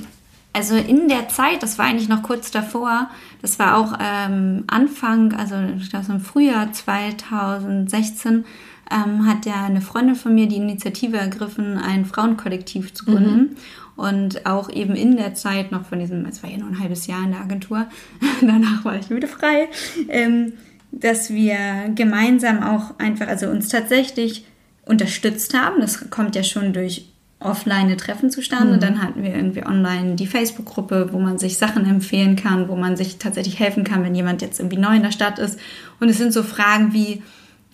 also 0.52 0.76
in 0.76 1.08
der 1.08 1.28
Zeit, 1.28 1.62
das 1.62 1.78
war 1.78 1.86
eigentlich 1.86 2.08
noch 2.08 2.22
kurz 2.22 2.52
davor, 2.52 3.10
das 3.42 3.58
war 3.58 3.76
auch 3.76 3.98
ähm, 4.00 4.64
Anfang, 4.68 5.32
also 5.34 5.56
ich 5.78 5.90
glaube 5.90 6.06
im 6.10 6.20
Frühjahr 6.20 6.72
2016, 6.72 8.44
ähm, 8.90 9.26
hat 9.26 9.46
ja 9.46 9.64
eine 9.64 9.80
Freundin 9.80 10.14
von 10.14 10.34
mir 10.34 10.46
die 10.46 10.56
Initiative 10.56 11.16
ergriffen, 11.16 11.78
ein 11.78 12.04
Frauenkollektiv 12.04 12.94
zu 12.94 13.04
gründen. 13.04 13.38
Mhm. 13.38 13.56
Und 13.96 14.46
auch 14.46 14.70
eben 14.70 14.94
in 14.94 15.16
der 15.16 15.34
Zeit 15.34 15.72
noch 15.72 15.84
von 15.84 15.98
diesem, 15.98 16.24
es 16.26 16.42
war 16.42 16.50
ja 16.50 16.58
nur 16.58 16.68
ein 16.68 16.78
halbes 16.78 17.06
Jahr 17.08 17.24
in 17.24 17.32
der 17.32 17.40
Agentur, 17.40 17.86
danach 18.40 18.84
war 18.84 18.96
ich 18.96 19.10
wieder 19.10 19.28
frei, 19.28 19.68
ähm, 20.08 20.52
dass 20.92 21.30
wir 21.30 21.90
gemeinsam 21.94 22.62
auch 22.62 22.98
einfach, 22.98 23.26
also 23.26 23.48
uns 23.48 23.68
tatsächlich 23.68 24.44
unterstützt 24.86 25.52
haben. 25.54 25.80
Das 25.80 26.10
kommt 26.10 26.36
ja 26.36 26.42
schon 26.42 26.72
durch 26.72 27.08
offline 27.40 27.96
Treffen 27.96 28.30
zustande. 28.30 28.76
Mhm. 28.76 28.80
Dann 28.80 29.02
hatten 29.02 29.22
wir 29.22 29.34
irgendwie 29.34 29.64
online 29.64 30.16
die 30.16 30.26
Facebook-Gruppe, 30.26 31.10
wo 31.12 31.18
man 31.18 31.38
sich 31.38 31.58
Sachen 31.58 31.84
empfehlen 31.84 32.36
kann, 32.36 32.68
wo 32.68 32.76
man 32.76 32.96
sich 32.96 33.18
tatsächlich 33.18 33.58
helfen 33.58 33.84
kann, 33.84 34.02
wenn 34.02 34.14
jemand 34.14 34.42
jetzt 34.42 34.58
irgendwie 34.58 34.78
neu 34.78 34.96
in 34.96 35.02
der 35.02 35.12
Stadt 35.12 35.38
ist. 35.38 35.58
Und 36.00 36.08
es 36.08 36.18
sind 36.18 36.32
so 36.32 36.42
Fragen 36.42 36.92
wie, 36.92 37.22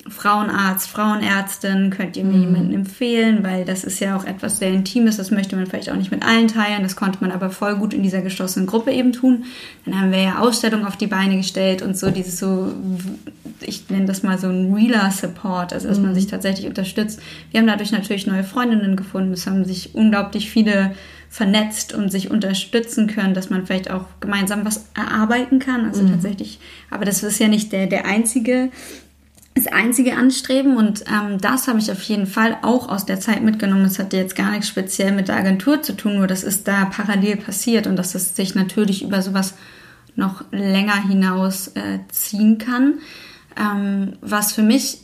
Frauenarzt, 0.08 0.88
Frauenärztin, 0.88 1.88
könnt 1.88 2.16
ihr 2.16 2.24
mir 2.24 2.36
mhm. 2.36 2.42
jemanden 2.42 2.74
empfehlen, 2.74 3.42
weil 3.42 3.64
das 3.64 3.84
ist 3.84 4.00
ja 4.00 4.16
auch 4.16 4.24
etwas 4.24 4.58
sehr 4.58 4.70
Intimes, 4.70 5.16
das 5.16 5.30
möchte 5.30 5.56
man 5.56 5.66
vielleicht 5.66 5.90
auch 5.90 5.96
nicht 5.96 6.10
mit 6.10 6.22
allen 6.24 6.48
teilen, 6.48 6.82
das 6.82 6.94
konnte 6.94 7.18
man 7.22 7.32
aber 7.32 7.48
voll 7.48 7.76
gut 7.76 7.94
in 7.94 8.02
dieser 8.02 8.20
geschlossenen 8.20 8.66
Gruppe 8.66 8.92
eben 8.92 9.12
tun. 9.12 9.44
Dann 9.86 9.98
haben 9.98 10.12
wir 10.12 10.20
ja 10.20 10.38
Ausstellungen 10.40 10.84
auf 10.84 10.96
die 10.96 11.06
Beine 11.06 11.36
gestellt 11.38 11.80
und 11.80 11.96
so 11.96 12.10
dieses 12.10 12.38
so, 12.38 12.72
ich 13.60 13.88
nenne 13.88 14.04
das 14.04 14.22
mal 14.22 14.38
so 14.38 14.48
ein 14.48 14.74
realer 14.74 15.10
Support, 15.10 15.72
also 15.72 15.88
dass 15.88 15.98
mhm. 15.98 16.06
man 16.06 16.14
sich 16.14 16.26
tatsächlich 16.26 16.66
unterstützt. 16.66 17.20
Wir 17.50 17.60
haben 17.60 17.66
dadurch 17.66 17.92
natürlich 17.92 18.26
neue 18.26 18.44
Freundinnen 18.44 18.96
gefunden, 18.96 19.32
es 19.32 19.46
haben 19.46 19.64
sich 19.64 19.94
unglaublich 19.94 20.50
viele 20.50 20.94
vernetzt 21.30 21.92
und 21.92 22.12
sich 22.12 22.30
unterstützen 22.30 23.08
können, 23.08 23.34
dass 23.34 23.50
man 23.50 23.66
vielleicht 23.66 23.90
auch 23.90 24.04
gemeinsam 24.20 24.64
was 24.64 24.84
erarbeiten 24.94 25.58
kann. 25.58 25.84
Also 25.84 26.02
mhm. 26.02 26.12
tatsächlich, 26.12 26.60
aber 26.90 27.04
das 27.04 27.24
ist 27.24 27.40
ja 27.40 27.48
nicht 27.48 27.72
der, 27.72 27.88
der 27.88 28.04
einzige 28.04 28.70
das 29.54 29.68
einzige 29.68 30.16
Anstreben 30.16 30.76
und 30.76 31.04
ähm, 31.06 31.38
das 31.40 31.68
habe 31.68 31.78
ich 31.78 31.90
auf 31.92 32.02
jeden 32.02 32.26
Fall 32.26 32.58
auch 32.62 32.88
aus 32.88 33.06
der 33.06 33.20
Zeit 33.20 33.42
mitgenommen. 33.42 33.84
Es 33.84 34.00
hatte 34.00 34.16
jetzt 34.16 34.34
gar 34.34 34.50
nichts 34.50 34.68
speziell 34.68 35.12
mit 35.12 35.28
der 35.28 35.36
Agentur 35.36 35.80
zu 35.80 35.96
tun, 35.96 36.16
nur 36.16 36.26
das 36.26 36.42
ist 36.42 36.66
da 36.66 36.86
parallel 36.86 37.36
passiert 37.36 37.86
und 37.86 37.96
dass 37.96 38.16
es 38.16 38.34
sich 38.34 38.56
natürlich 38.56 39.04
über 39.04 39.22
sowas 39.22 39.54
noch 40.16 40.44
länger 40.50 41.00
hinaus 41.06 41.68
äh, 41.68 42.00
ziehen 42.08 42.58
kann. 42.58 42.94
Ähm, 43.56 44.14
was 44.20 44.52
für 44.52 44.62
mich 44.62 44.98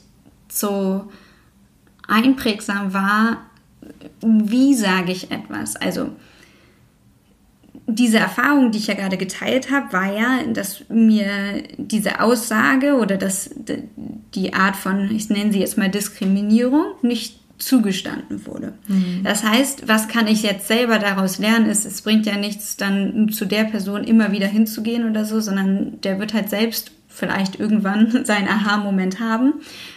so 0.49 1.09
einprägsam 2.09 2.93
war, 2.93 3.39
wie 4.21 4.75
sage 4.75 5.13
ich 5.13 5.31
etwas? 5.31 5.77
Also 5.77 6.11
diese 7.95 8.19
Erfahrung, 8.19 8.71
die 8.71 8.79
ich 8.79 8.87
ja 8.87 8.95
gerade 8.95 9.17
geteilt 9.17 9.71
habe, 9.71 9.93
war 9.93 10.13
ja, 10.13 10.41
dass 10.53 10.85
mir 10.89 11.63
diese 11.77 12.21
Aussage 12.21 12.95
oder 12.95 13.17
das, 13.17 13.51
die 14.35 14.55
Art 14.55 14.77
von, 14.77 15.11
ich 15.11 15.29
nenne 15.31 15.53
sie 15.53 15.61
jetzt 15.61 15.79
mal 15.79 15.89
Diskriminierung, 15.89 16.85
nicht 17.03 17.41
zugestanden 17.59 18.47
wurde. 18.47 18.73
Mhm. 18.89 19.21
Das 19.23 19.45
heißt, 19.45 19.87
was 19.87 20.09
kann 20.09 20.27
ich 20.27 20.43
jetzt 20.43 20.67
selber 20.67 20.99
daraus 20.99 21.39
lernen? 21.39 21.67
Ist, 21.67 21.85
es 21.85 22.03
bringt 22.03 22.27
ja 22.27 22.37
nichts, 22.37 22.77
dann 22.77 23.29
zu 23.29 23.45
der 23.45 23.65
Person 23.65 24.05
immer 24.05 24.33
wieder 24.33 24.47
hinzugehen 24.47 25.09
oder 25.09 25.25
so, 25.25 25.41
sondern 25.41 26.01
der 26.01 26.19
wird 26.19 26.35
halt 26.35 26.49
selbst 26.51 26.93
vielleicht 27.09 27.61
irgendwann 27.61 28.25
seinen 28.25 28.49
Aha-Moment 28.49 29.21
haben. 29.21 29.55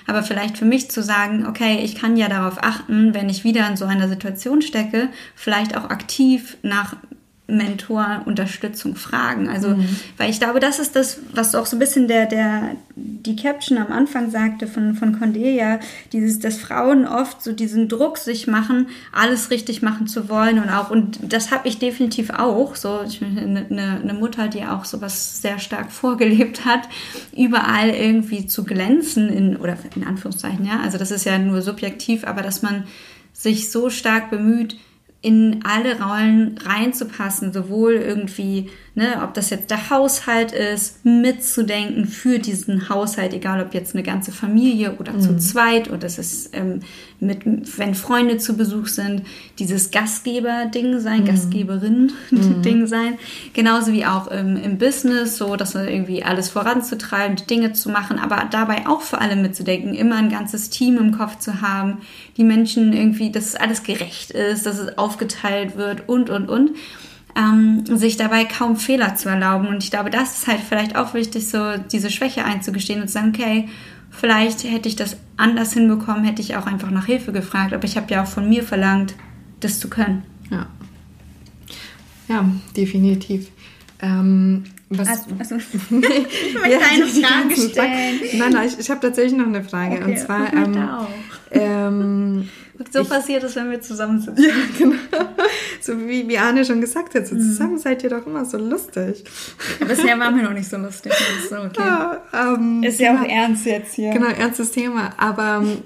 Aber 0.08 0.24
vielleicht 0.24 0.58
für 0.58 0.66
mich 0.66 0.92
zu 0.92 1.02
sagen, 1.02 1.46
okay, 1.48 1.80
ich 1.84 1.96
kann 1.96 2.18
ja 2.18 2.28
darauf 2.28 2.62
achten, 2.62 3.14
wenn 3.14 3.30
ich 3.30 3.44
wieder 3.44 3.68
in 3.70 3.78
so 3.78 3.86
einer 3.86 4.10
Situation 4.10 4.62
stecke, 4.62 5.10
vielleicht 5.36 5.78
auch 5.78 5.90
aktiv 5.90 6.58
nach 6.64 6.98
Mentor 7.46 8.22
Unterstützung 8.26 8.96
fragen. 8.96 9.50
Also, 9.50 9.70
mhm. 9.70 9.98
weil 10.18 10.30
ich 10.30 10.40
glaube, 10.40 10.62
das 10.62 10.80
ist 10.80 10.96
das, 10.96 11.20
was 11.34 11.56
auch 11.56 11.66
so 11.66 11.76
ein 11.76 11.80
bisschen 11.80 12.08
der, 12.08 12.26
der, 12.26 12.78
die 12.96 13.36
Caption 13.36 13.78
am 13.78 13.92
Anfang 13.92 14.32
sagte 14.32 14.66
von, 14.66 14.96
von 14.96 15.20
Cordelia, 15.20 15.82
dieses, 16.14 16.40
dass 16.40 16.58
Frauen 16.58 17.06
oft 17.06 17.44
so 17.44 17.52
diesen 17.52 17.90
Druck 17.90 18.18
sich 18.18 18.48
machen, 18.48 18.88
alles 19.12 19.52
richtig 19.52 19.82
machen 19.82 20.08
zu 20.08 20.30
wollen 20.30 20.58
und 20.58 20.70
auch, 20.70 20.90
und 20.90 21.20
das 21.22 21.52
habe 21.52 21.68
ich 21.68 21.80
definitiv 21.80 22.30
auch, 22.30 22.78
so, 22.78 23.02
ich 23.06 23.20
bin 23.20 23.38
eine, 23.38 24.00
eine 24.02 24.14
Mutter, 24.14 24.48
die 24.48 24.64
auch 24.64 24.86
sowas 24.86 25.42
sehr 25.42 25.60
stark 25.60 25.92
vorgelebt 25.92 26.64
hat, 26.64 26.88
überall 27.36 27.90
irgendwie 27.90 28.48
zu 28.48 28.64
glänzen 28.64 29.28
in, 29.28 29.58
oder 29.58 29.78
in 29.96 30.06
Anführungszeichen, 30.06 30.66
ja, 30.66 30.80
also 30.80 30.98
das 30.98 31.12
ist 31.12 31.26
ja 31.26 31.38
nur 31.38 31.62
subjektiv, 31.62 32.24
aber 32.26 32.42
dass 32.42 32.62
man 32.62 32.86
sich 33.34 33.70
so 33.70 33.90
stark 33.90 34.30
bemüht, 34.30 34.78
in 35.24 35.62
alle 35.64 36.00
Rollen 36.00 36.58
reinzupassen, 36.64 37.54
sowohl 37.54 37.94
irgendwie, 37.94 38.70
ne, 38.96 39.22
ob 39.24 39.34
das 39.34 39.50
jetzt 39.50 39.72
der 39.72 39.90
Haushalt 39.90 40.52
ist, 40.52 41.06
mitzudenken 41.06 42.06
für 42.06 42.40
diesen 42.40 42.90
Haushalt, 42.90 43.34
egal 43.34 43.62
ob 43.62 43.74
jetzt 43.74 43.96
eine 43.96 44.04
ganze 44.04 44.32
Familie 44.32 44.96
oder 45.00 45.14
mhm. 45.14 45.22
zu 45.22 45.38
zweit 45.38 45.88
oder 45.88 46.00
das 46.00 46.20
ist 46.20 46.50
ähm, 46.54 46.82
mit, 47.22 47.46
wenn 47.78 47.96
Freunde 47.96 48.38
zu 48.38 48.58
Besuch 48.58 48.88
sind, 48.88 49.24
dieses 49.58 49.92
Gastgeber-Ding 49.92 51.00
sein, 51.00 51.22
mhm. 51.22 51.26
Gastgeberin-Ding 51.26 52.82
mhm. 52.82 52.88
sein, 52.88 53.18
genauso 53.54 53.94
wie 53.94 54.06
auch 54.06 54.28
im, 54.28 54.58
im 54.58 54.78
Business, 54.78 55.38
so 55.38 55.56
dass 55.56 55.74
man 55.74 55.88
irgendwie 55.88 56.24
alles 56.24 56.50
voranzutreiben, 56.50 57.38
Dinge 57.48 57.72
zu 57.72 57.90
machen, 57.90 58.20
aber 58.20 58.48
dabei 58.52 58.88
auch 58.88 59.02
für 59.02 59.22
alle 59.22 59.38
mitzudenken, 59.38 59.94
immer 59.94 60.18
ein 60.18 60.30
ganzes 60.30 60.70
Team 60.70 60.98
im 60.98 61.18
Kopf 61.18 61.40
zu 61.40 61.62
haben, 61.62 62.00
die 62.36 62.44
Menschen 62.44 62.92
irgendwie, 62.92 63.32
dass 63.32 63.56
alles 63.56 63.84
gerecht 63.84 64.32
ist, 64.32 64.66
dass 64.66 64.80
es 64.80 64.98
auf 64.98 65.14
aufgeteilt 65.14 65.78
wird 65.78 66.10
und, 66.10 66.30
und, 66.30 66.50
und. 66.50 66.72
Ähm, 67.36 67.84
sich 67.86 68.18
dabei 68.18 68.46
kaum 68.46 68.76
Fehler 68.76 69.16
zu 69.16 69.28
erlauben. 69.28 69.68
Und 69.68 69.84
ich 69.84 69.90
glaube, 69.90 70.10
das 70.12 70.38
ist 70.38 70.48
halt 70.48 70.60
vielleicht 70.60 70.96
auch 70.96 71.14
wichtig, 71.14 71.48
so 71.48 71.78
diese 71.92 72.12
Schwäche 72.12 72.46
einzugestehen 72.46 73.02
und 73.02 73.08
zu 73.08 73.14
sagen, 73.14 73.34
okay, 73.36 73.70
vielleicht 74.12 74.64
hätte 74.64 74.88
ich 74.88 74.96
das 74.96 75.18
anders 75.36 75.74
hinbekommen, 75.74 76.26
hätte 76.26 76.42
ich 76.42 76.56
auch 76.56 76.68
einfach 76.68 76.92
nach 76.92 77.08
Hilfe 77.08 77.32
gefragt. 77.32 77.74
Aber 77.74 77.86
ich 77.86 77.98
habe 77.98 78.12
ja 78.14 78.24
auch 78.24 78.28
von 78.28 78.48
mir 78.48 78.64
verlangt, 78.64 79.16
das 79.62 79.80
zu 79.80 79.90
können. 79.90 80.24
Ja. 80.52 80.68
Ja, 82.28 82.46
definitiv. 82.78 83.50
Ähm, 84.00 84.66
was, 84.98 85.08
also, 85.08 85.26
also 85.38 85.56
ich 85.58 85.92
möchte 85.92 86.72
ja, 86.72 86.80
eine 86.92 87.06
Frage 87.06 87.56
stellen. 87.56 88.20
Nein, 88.34 88.52
nein, 88.52 88.68
ich, 88.68 88.80
ich 88.80 88.90
habe 88.90 89.00
tatsächlich 89.02 89.38
noch 89.38 89.48
eine 89.48 89.64
Frage. 89.64 89.96
Okay, 89.96 90.04
und 90.04 90.18
zwar, 90.20 90.54
ähm, 90.54 90.78
ähm, 91.52 92.50
so 92.92 93.02
ich, 93.02 93.10
passiert 93.10 93.44
es, 93.44 93.56
wenn 93.56 93.70
wir 93.70 93.82
zusammen 93.82 94.20
sind. 94.20 94.40
Ja, 94.40 94.54
genau. 94.78 94.96
So 95.80 96.00
wie, 96.00 96.28
wie 96.28 96.38
Arne 96.38 96.66
schon 96.66 96.82
gesagt 96.82 97.14
hat, 97.14 97.28
so 97.28 97.36
mhm. 97.36 97.42
zusammen 97.42 97.78
seid 97.78 98.04
ihr 98.04 98.10
doch 98.10 98.26
immer 98.26 98.46
so 98.46 98.58
lustig. 98.58 99.24
bisher 99.86 100.18
waren 100.18 100.36
wir 100.36 100.44
noch 100.44 100.54
nicht 100.54 100.70
so 100.70 100.78
lustig. 100.78 101.12
Ist, 101.12 101.50
so 101.50 101.58
okay. 101.58 101.74
ja, 101.80 102.22
ähm, 102.34 102.84
ist 102.84 103.00
ja 103.00 103.12
genau, 103.12 103.24
auch 103.24 103.30
ernst 103.30 103.66
jetzt 103.66 103.94
hier. 103.94 104.12
Genau, 104.12 104.28
ernstes 104.28 104.72
Thema. 104.72 105.12
Aber 105.18 105.62
ähm, 105.64 105.78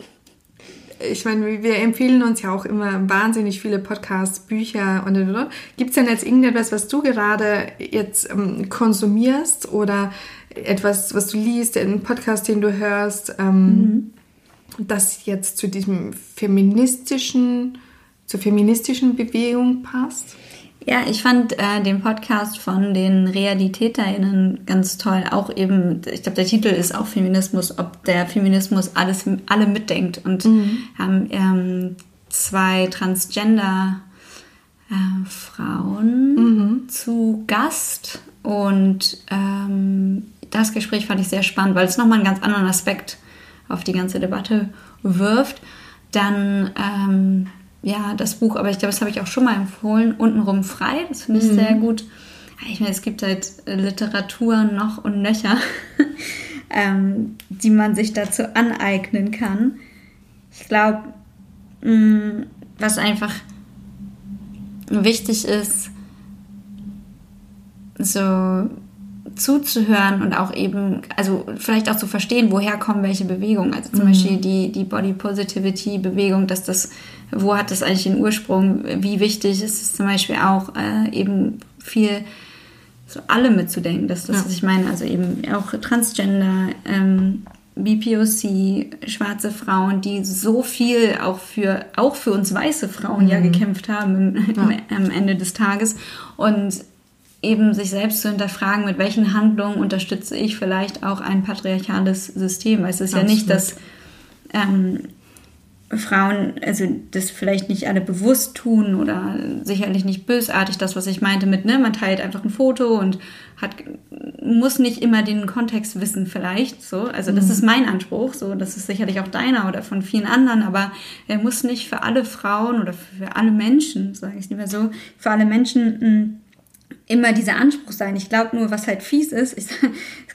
ich 0.99 1.25
meine, 1.25 1.63
wir 1.63 1.75
empfehlen 1.77 2.23
uns 2.23 2.41
ja 2.41 2.53
auch 2.53 2.65
immer 2.65 3.09
wahnsinnig 3.09 3.61
viele 3.61 3.79
Podcasts, 3.79 4.39
Bücher 4.39 5.03
und 5.05 5.15
und 5.15 5.35
und. 5.35 5.49
Gibt 5.77 5.91
es 5.91 5.95
denn 5.95 6.07
jetzt 6.07 6.25
irgendetwas, 6.25 6.71
was 6.71 6.87
du 6.87 7.01
gerade 7.01 7.67
jetzt 7.79 8.29
ähm, 8.29 8.69
konsumierst 8.69 9.71
oder 9.71 10.11
etwas, 10.49 11.13
was 11.13 11.27
du 11.27 11.37
liest, 11.37 11.77
einen 11.77 12.01
Podcast, 12.01 12.47
den 12.47 12.61
du 12.61 12.73
hörst, 12.73 13.35
ähm, 13.37 13.65
mhm. 13.67 14.13
das 14.87 15.25
jetzt 15.25 15.57
zu 15.57 15.67
diesem 15.67 16.13
feministischen, 16.13 17.77
zur 18.25 18.39
feministischen 18.39 19.15
Bewegung 19.15 19.83
passt? 19.83 20.35
Ja, 20.89 21.01
ich 21.05 21.21
fand 21.21 21.59
äh, 21.59 21.83
den 21.83 22.01
Podcast 22.01 22.59
von 22.59 22.93
den 22.93 23.27
RealitäterInnen 23.27 24.65
ganz 24.65 24.97
toll. 24.97 25.25
Auch 25.29 25.53
eben, 25.53 26.01
ich 26.09 26.23
glaube, 26.23 26.37
der 26.37 26.45
Titel 26.45 26.69
ist 26.69 26.95
auch 26.95 27.07
Feminismus, 27.07 27.77
ob 27.77 28.05
der 28.05 28.25
Feminismus 28.25 28.95
alles, 28.95 29.25
alle 29.47 29.67
mitdenkt. 29.67 30.21
Und 30.23 30.45
mhm. 30.45 30.77
haben 30.97 31.27
ähm, 31.31 31.95
zwei 32.29 32.87
Transgender 32.87 33.99
äh, 34.89 35.25
Frauen 35.27 36.35
mhm. 36.35 36.89
zu 36.89 37.43
Gast. 37.47 38.21
Und 38.41 39.17
ähm, 39.29 40.31
das 40.51 40.71
Gespräch 40.71 41.05
fand 41.05 41.19
ich 41.19 41.27
sehr 41.27 41.43
spannend, 41.43 41.75
weil 41.75 41.85
es 41.85 41.97
nochmal 41.97 42.19
einen 42.19 42.27
ganz 42.27 42.41
anderen 42.41 42.65
Aspekt 42.65 43.17
auf 43.67 43.83
die 43.83 43.91
ganze 43.91 44.21
Debatte 44.21 44.69
wirft. 45.03 45.61
Dann 46.13 46.71
ähm, 46.77 47.47
ja, 47.87 48.15
das 48.15 48.35
Buch, 48.35 48.57
aber 48.57 48.69
ich 48.69 48.79
glaube, 48.79 48.91
das 48.91 48.99
habe 48.99 49.09
ich 49.09 49.21
auch 49.21 49.27
schon 49.27 49.45
mal 49.45 49.55
empfohlen, 49.55 50.11
Untenrum 50.11 50.65
frei, 50.65 51.05
das 51.07 51.23
finde 51.23 51.39
ich 51.39 51.49
mhm. 51.49 51.55
sehr 51.55 51.73
gut. 51.75 52.03
Ich 52.69 52.81
meine, 52.81 52.91
es 52.91 53.01
gibt 53.01 53.23
halt 53.23 53.49
Literatur 53.65 54.65
noch 54.65 55.05
und 55.05 55.21
nöcher, 55.21 55.55
ähm, 56.69 57.37
die 57.47 57.69
man 57.69 57.95
sich 57.95 58.11
dazu 58.11 58.53
aneignen 58.55 59.31
kann. 59.31 59.75
Ich 60.51 60.67
glaube, 60.67 61.03
mm, 61.81 62.43
was 62.77 62.97
einfach 62.97 63.33
wichtig 64.89 65.47
ist, 65.47 65.89
so 67.99 68.69
zuzuhören 69.35 70.21
und 70.23 70.33
auch 70.33 70.53
eben, 70.53 71.03
also 71.15 71.45
vielleicht 71.55 71.89
auch 71.89 71.95
zu 71.95 72.07
verstehen, 72.07 72.51
woher 72.51 72.77
kommen 72.77 73.03
welche 73.03 73.23
Bewegungen. 73.23 73.73
Also 73.73 73.91
zum 73.91 74.01
mhm. 74.01 74.09
Beispiel 74.09 74.37
die, 74.37 74.71
die 74.73 74.83
Body 74.83 75.13
Positivity 75.13 75.99
Bewegung, 75.99 76.47
dass 76.47 76.63
das, 76.63 76.89
wo 77.31 77.55
hat 77.55 77.71
das 77.71 77.83
eigentlich 77.83 78.03
den 78.03 78.19
Ursprung? 78.19 78.83
Wie 79.03 79.19
wichtig 79.19 79.61
ist 79.61 79.81
es 79.81 79.93
zum 79.93 80.05
Beispiel 80.05 80.37
auch 80.37 80.73
äh, 80.75 81.09
eben 81.11 81.59
viel 81.79 82.21
so 83.07 83.21
alle 83.27 83.51
mitzudenken, 83.51 84.07
dass 84.07 84.25
das, 84.25 84.37
ja. 84.37 84.45
was 84.45 84.51
ich 84.51 84.63
meine, 84.63 84.89
also 84.89 85.05
eben 85.05 85.41
auch 85.53 85.71
Transgender, 85.79 86.69
ähm, 86.85 87.43
BPOC, 87.75 89.09
schwarze 89.09 89.51
Frauen, 89.51 90.01
die 90.01 90.25
so 90.25 90.63
viel 90.63 91.17
auch 91.21 91.39
für, 91.39 91.85
auch 91.95 92.15
für 92.15 92.31
uns 92.31 92.53
weiße 92.53 92.89
Frauen 92.89 93.25
mhm. 93.25 93.29
ja 93.29 93.39
gekämpft 93.39 93.87
haben 93.87 94.35
im, 94.35 94.71
ja. 94.71 94.77
am 94.95 95.09
Ende 95.09 95.35
des 95.35 95.53
Tages. 95.53 95.95
Und 96.35 96.73
eben 97.41 97.73
sich 97.73 97.91
selbst 97.91 98.21
zu 98.21 98.29
hinterfragen, 98.29 98.85
mit 98.85 98.97
welchen 98.97 99.33
Handlungen 99.33 99.77
unterstütze 99.77 100.35
ich 100.35 100.57
vielleicht 100.57 101.03
auch 101.03 101.21
ein 101.21 101.43
patriarchales 101.43 102.27
System. 102.27 102.81
Weil 102.81 102.89
es 102.89 103.01
ist 103.01 103.13
Absolut. 103.13 103.29
ja 103.29 103.35
nicht, 103.35 103.49
dass 103.49 103.75
ähm, 104.53 105.01
Frauen, 105.89 106.55
also 106.65 106.85
das 107.11 107.31
vielleicht 107.31 107.69
nicht 107.69 107.87
alle 107.87 108.01
bewusst 108.01 108.55
tun 108.55 108.95
oder 108.95 109.39
sicherlich 109.63 110.03
nicht 110.03 110.25
bösartig, 110.25 110.77
das, 110.77 110.97
was 110.97 111.07
ich 111.07 111.21
meinte 111.21 111.45
mit, 111.45 111.63
ne, 111.63 111.79
man 111.79 111.93
teilt 111.93 112.19
einfach 112.19 112.43
ein 112.43 112.49
Foto 112.49 112.99
und 112.99 113.19
hat, 113.55 113.71
muss 114.41 114.79
nicht 114.79 115.01
immer 115.01 115.23
den 115.23 115.45
Kontext 115.45 116.01
wissen 116.01 116.27
vielleicht, 116.27 116.83
so. 116.83 117.03
Also 117.03 117.31
das 117.31 117.45
mhm. 117.45 117.51
ist 117.51 117.63
mein 117.63 117.85
Anspruch, 117.87 118.33
so. 118.33 118.53
Das 118.53 118.75
ist 118.75 118.87
sicherlich 118.87 119.21
auch 119.21 119.29
deiner 119.29 119.69
oder 119.69 119.81
von 119.81 120.01
vielen 120.01 120.25
anderen, 120.25 120.61
aber 120.61 120.91
er 121.29 121.37
muss 121.37 121.63
nicht 121.63 121.87
für 121.87 122.03
alle 122.03 122.25
Frauen 122.25 122.81
oder 122.81 122.91
für 122.91 123.37
alle 123.37 123.51
Menschen, 123.51 124.13
sage 124.13 124.37
ich 124.39 124.49
lieber 124.49 124.67
so, 124.67 124.89
für 125.17 125.31
alle 125.31 125.45
Menschen 125.45 126.01
hm, 126.01 126.39
immer 127.07 127.31
dieser 127.31 127.55
Anspruch 127.55 127.93
sein. 127.93 128.15
Ich 128.15 128.29
glaube 128.29 128.55
nur, 128.57 128.69
was 128.69 128.87
halt 128.87 129.01
fies 129.01 129.31
ist, 129.31 129.57
es 129.57 129.69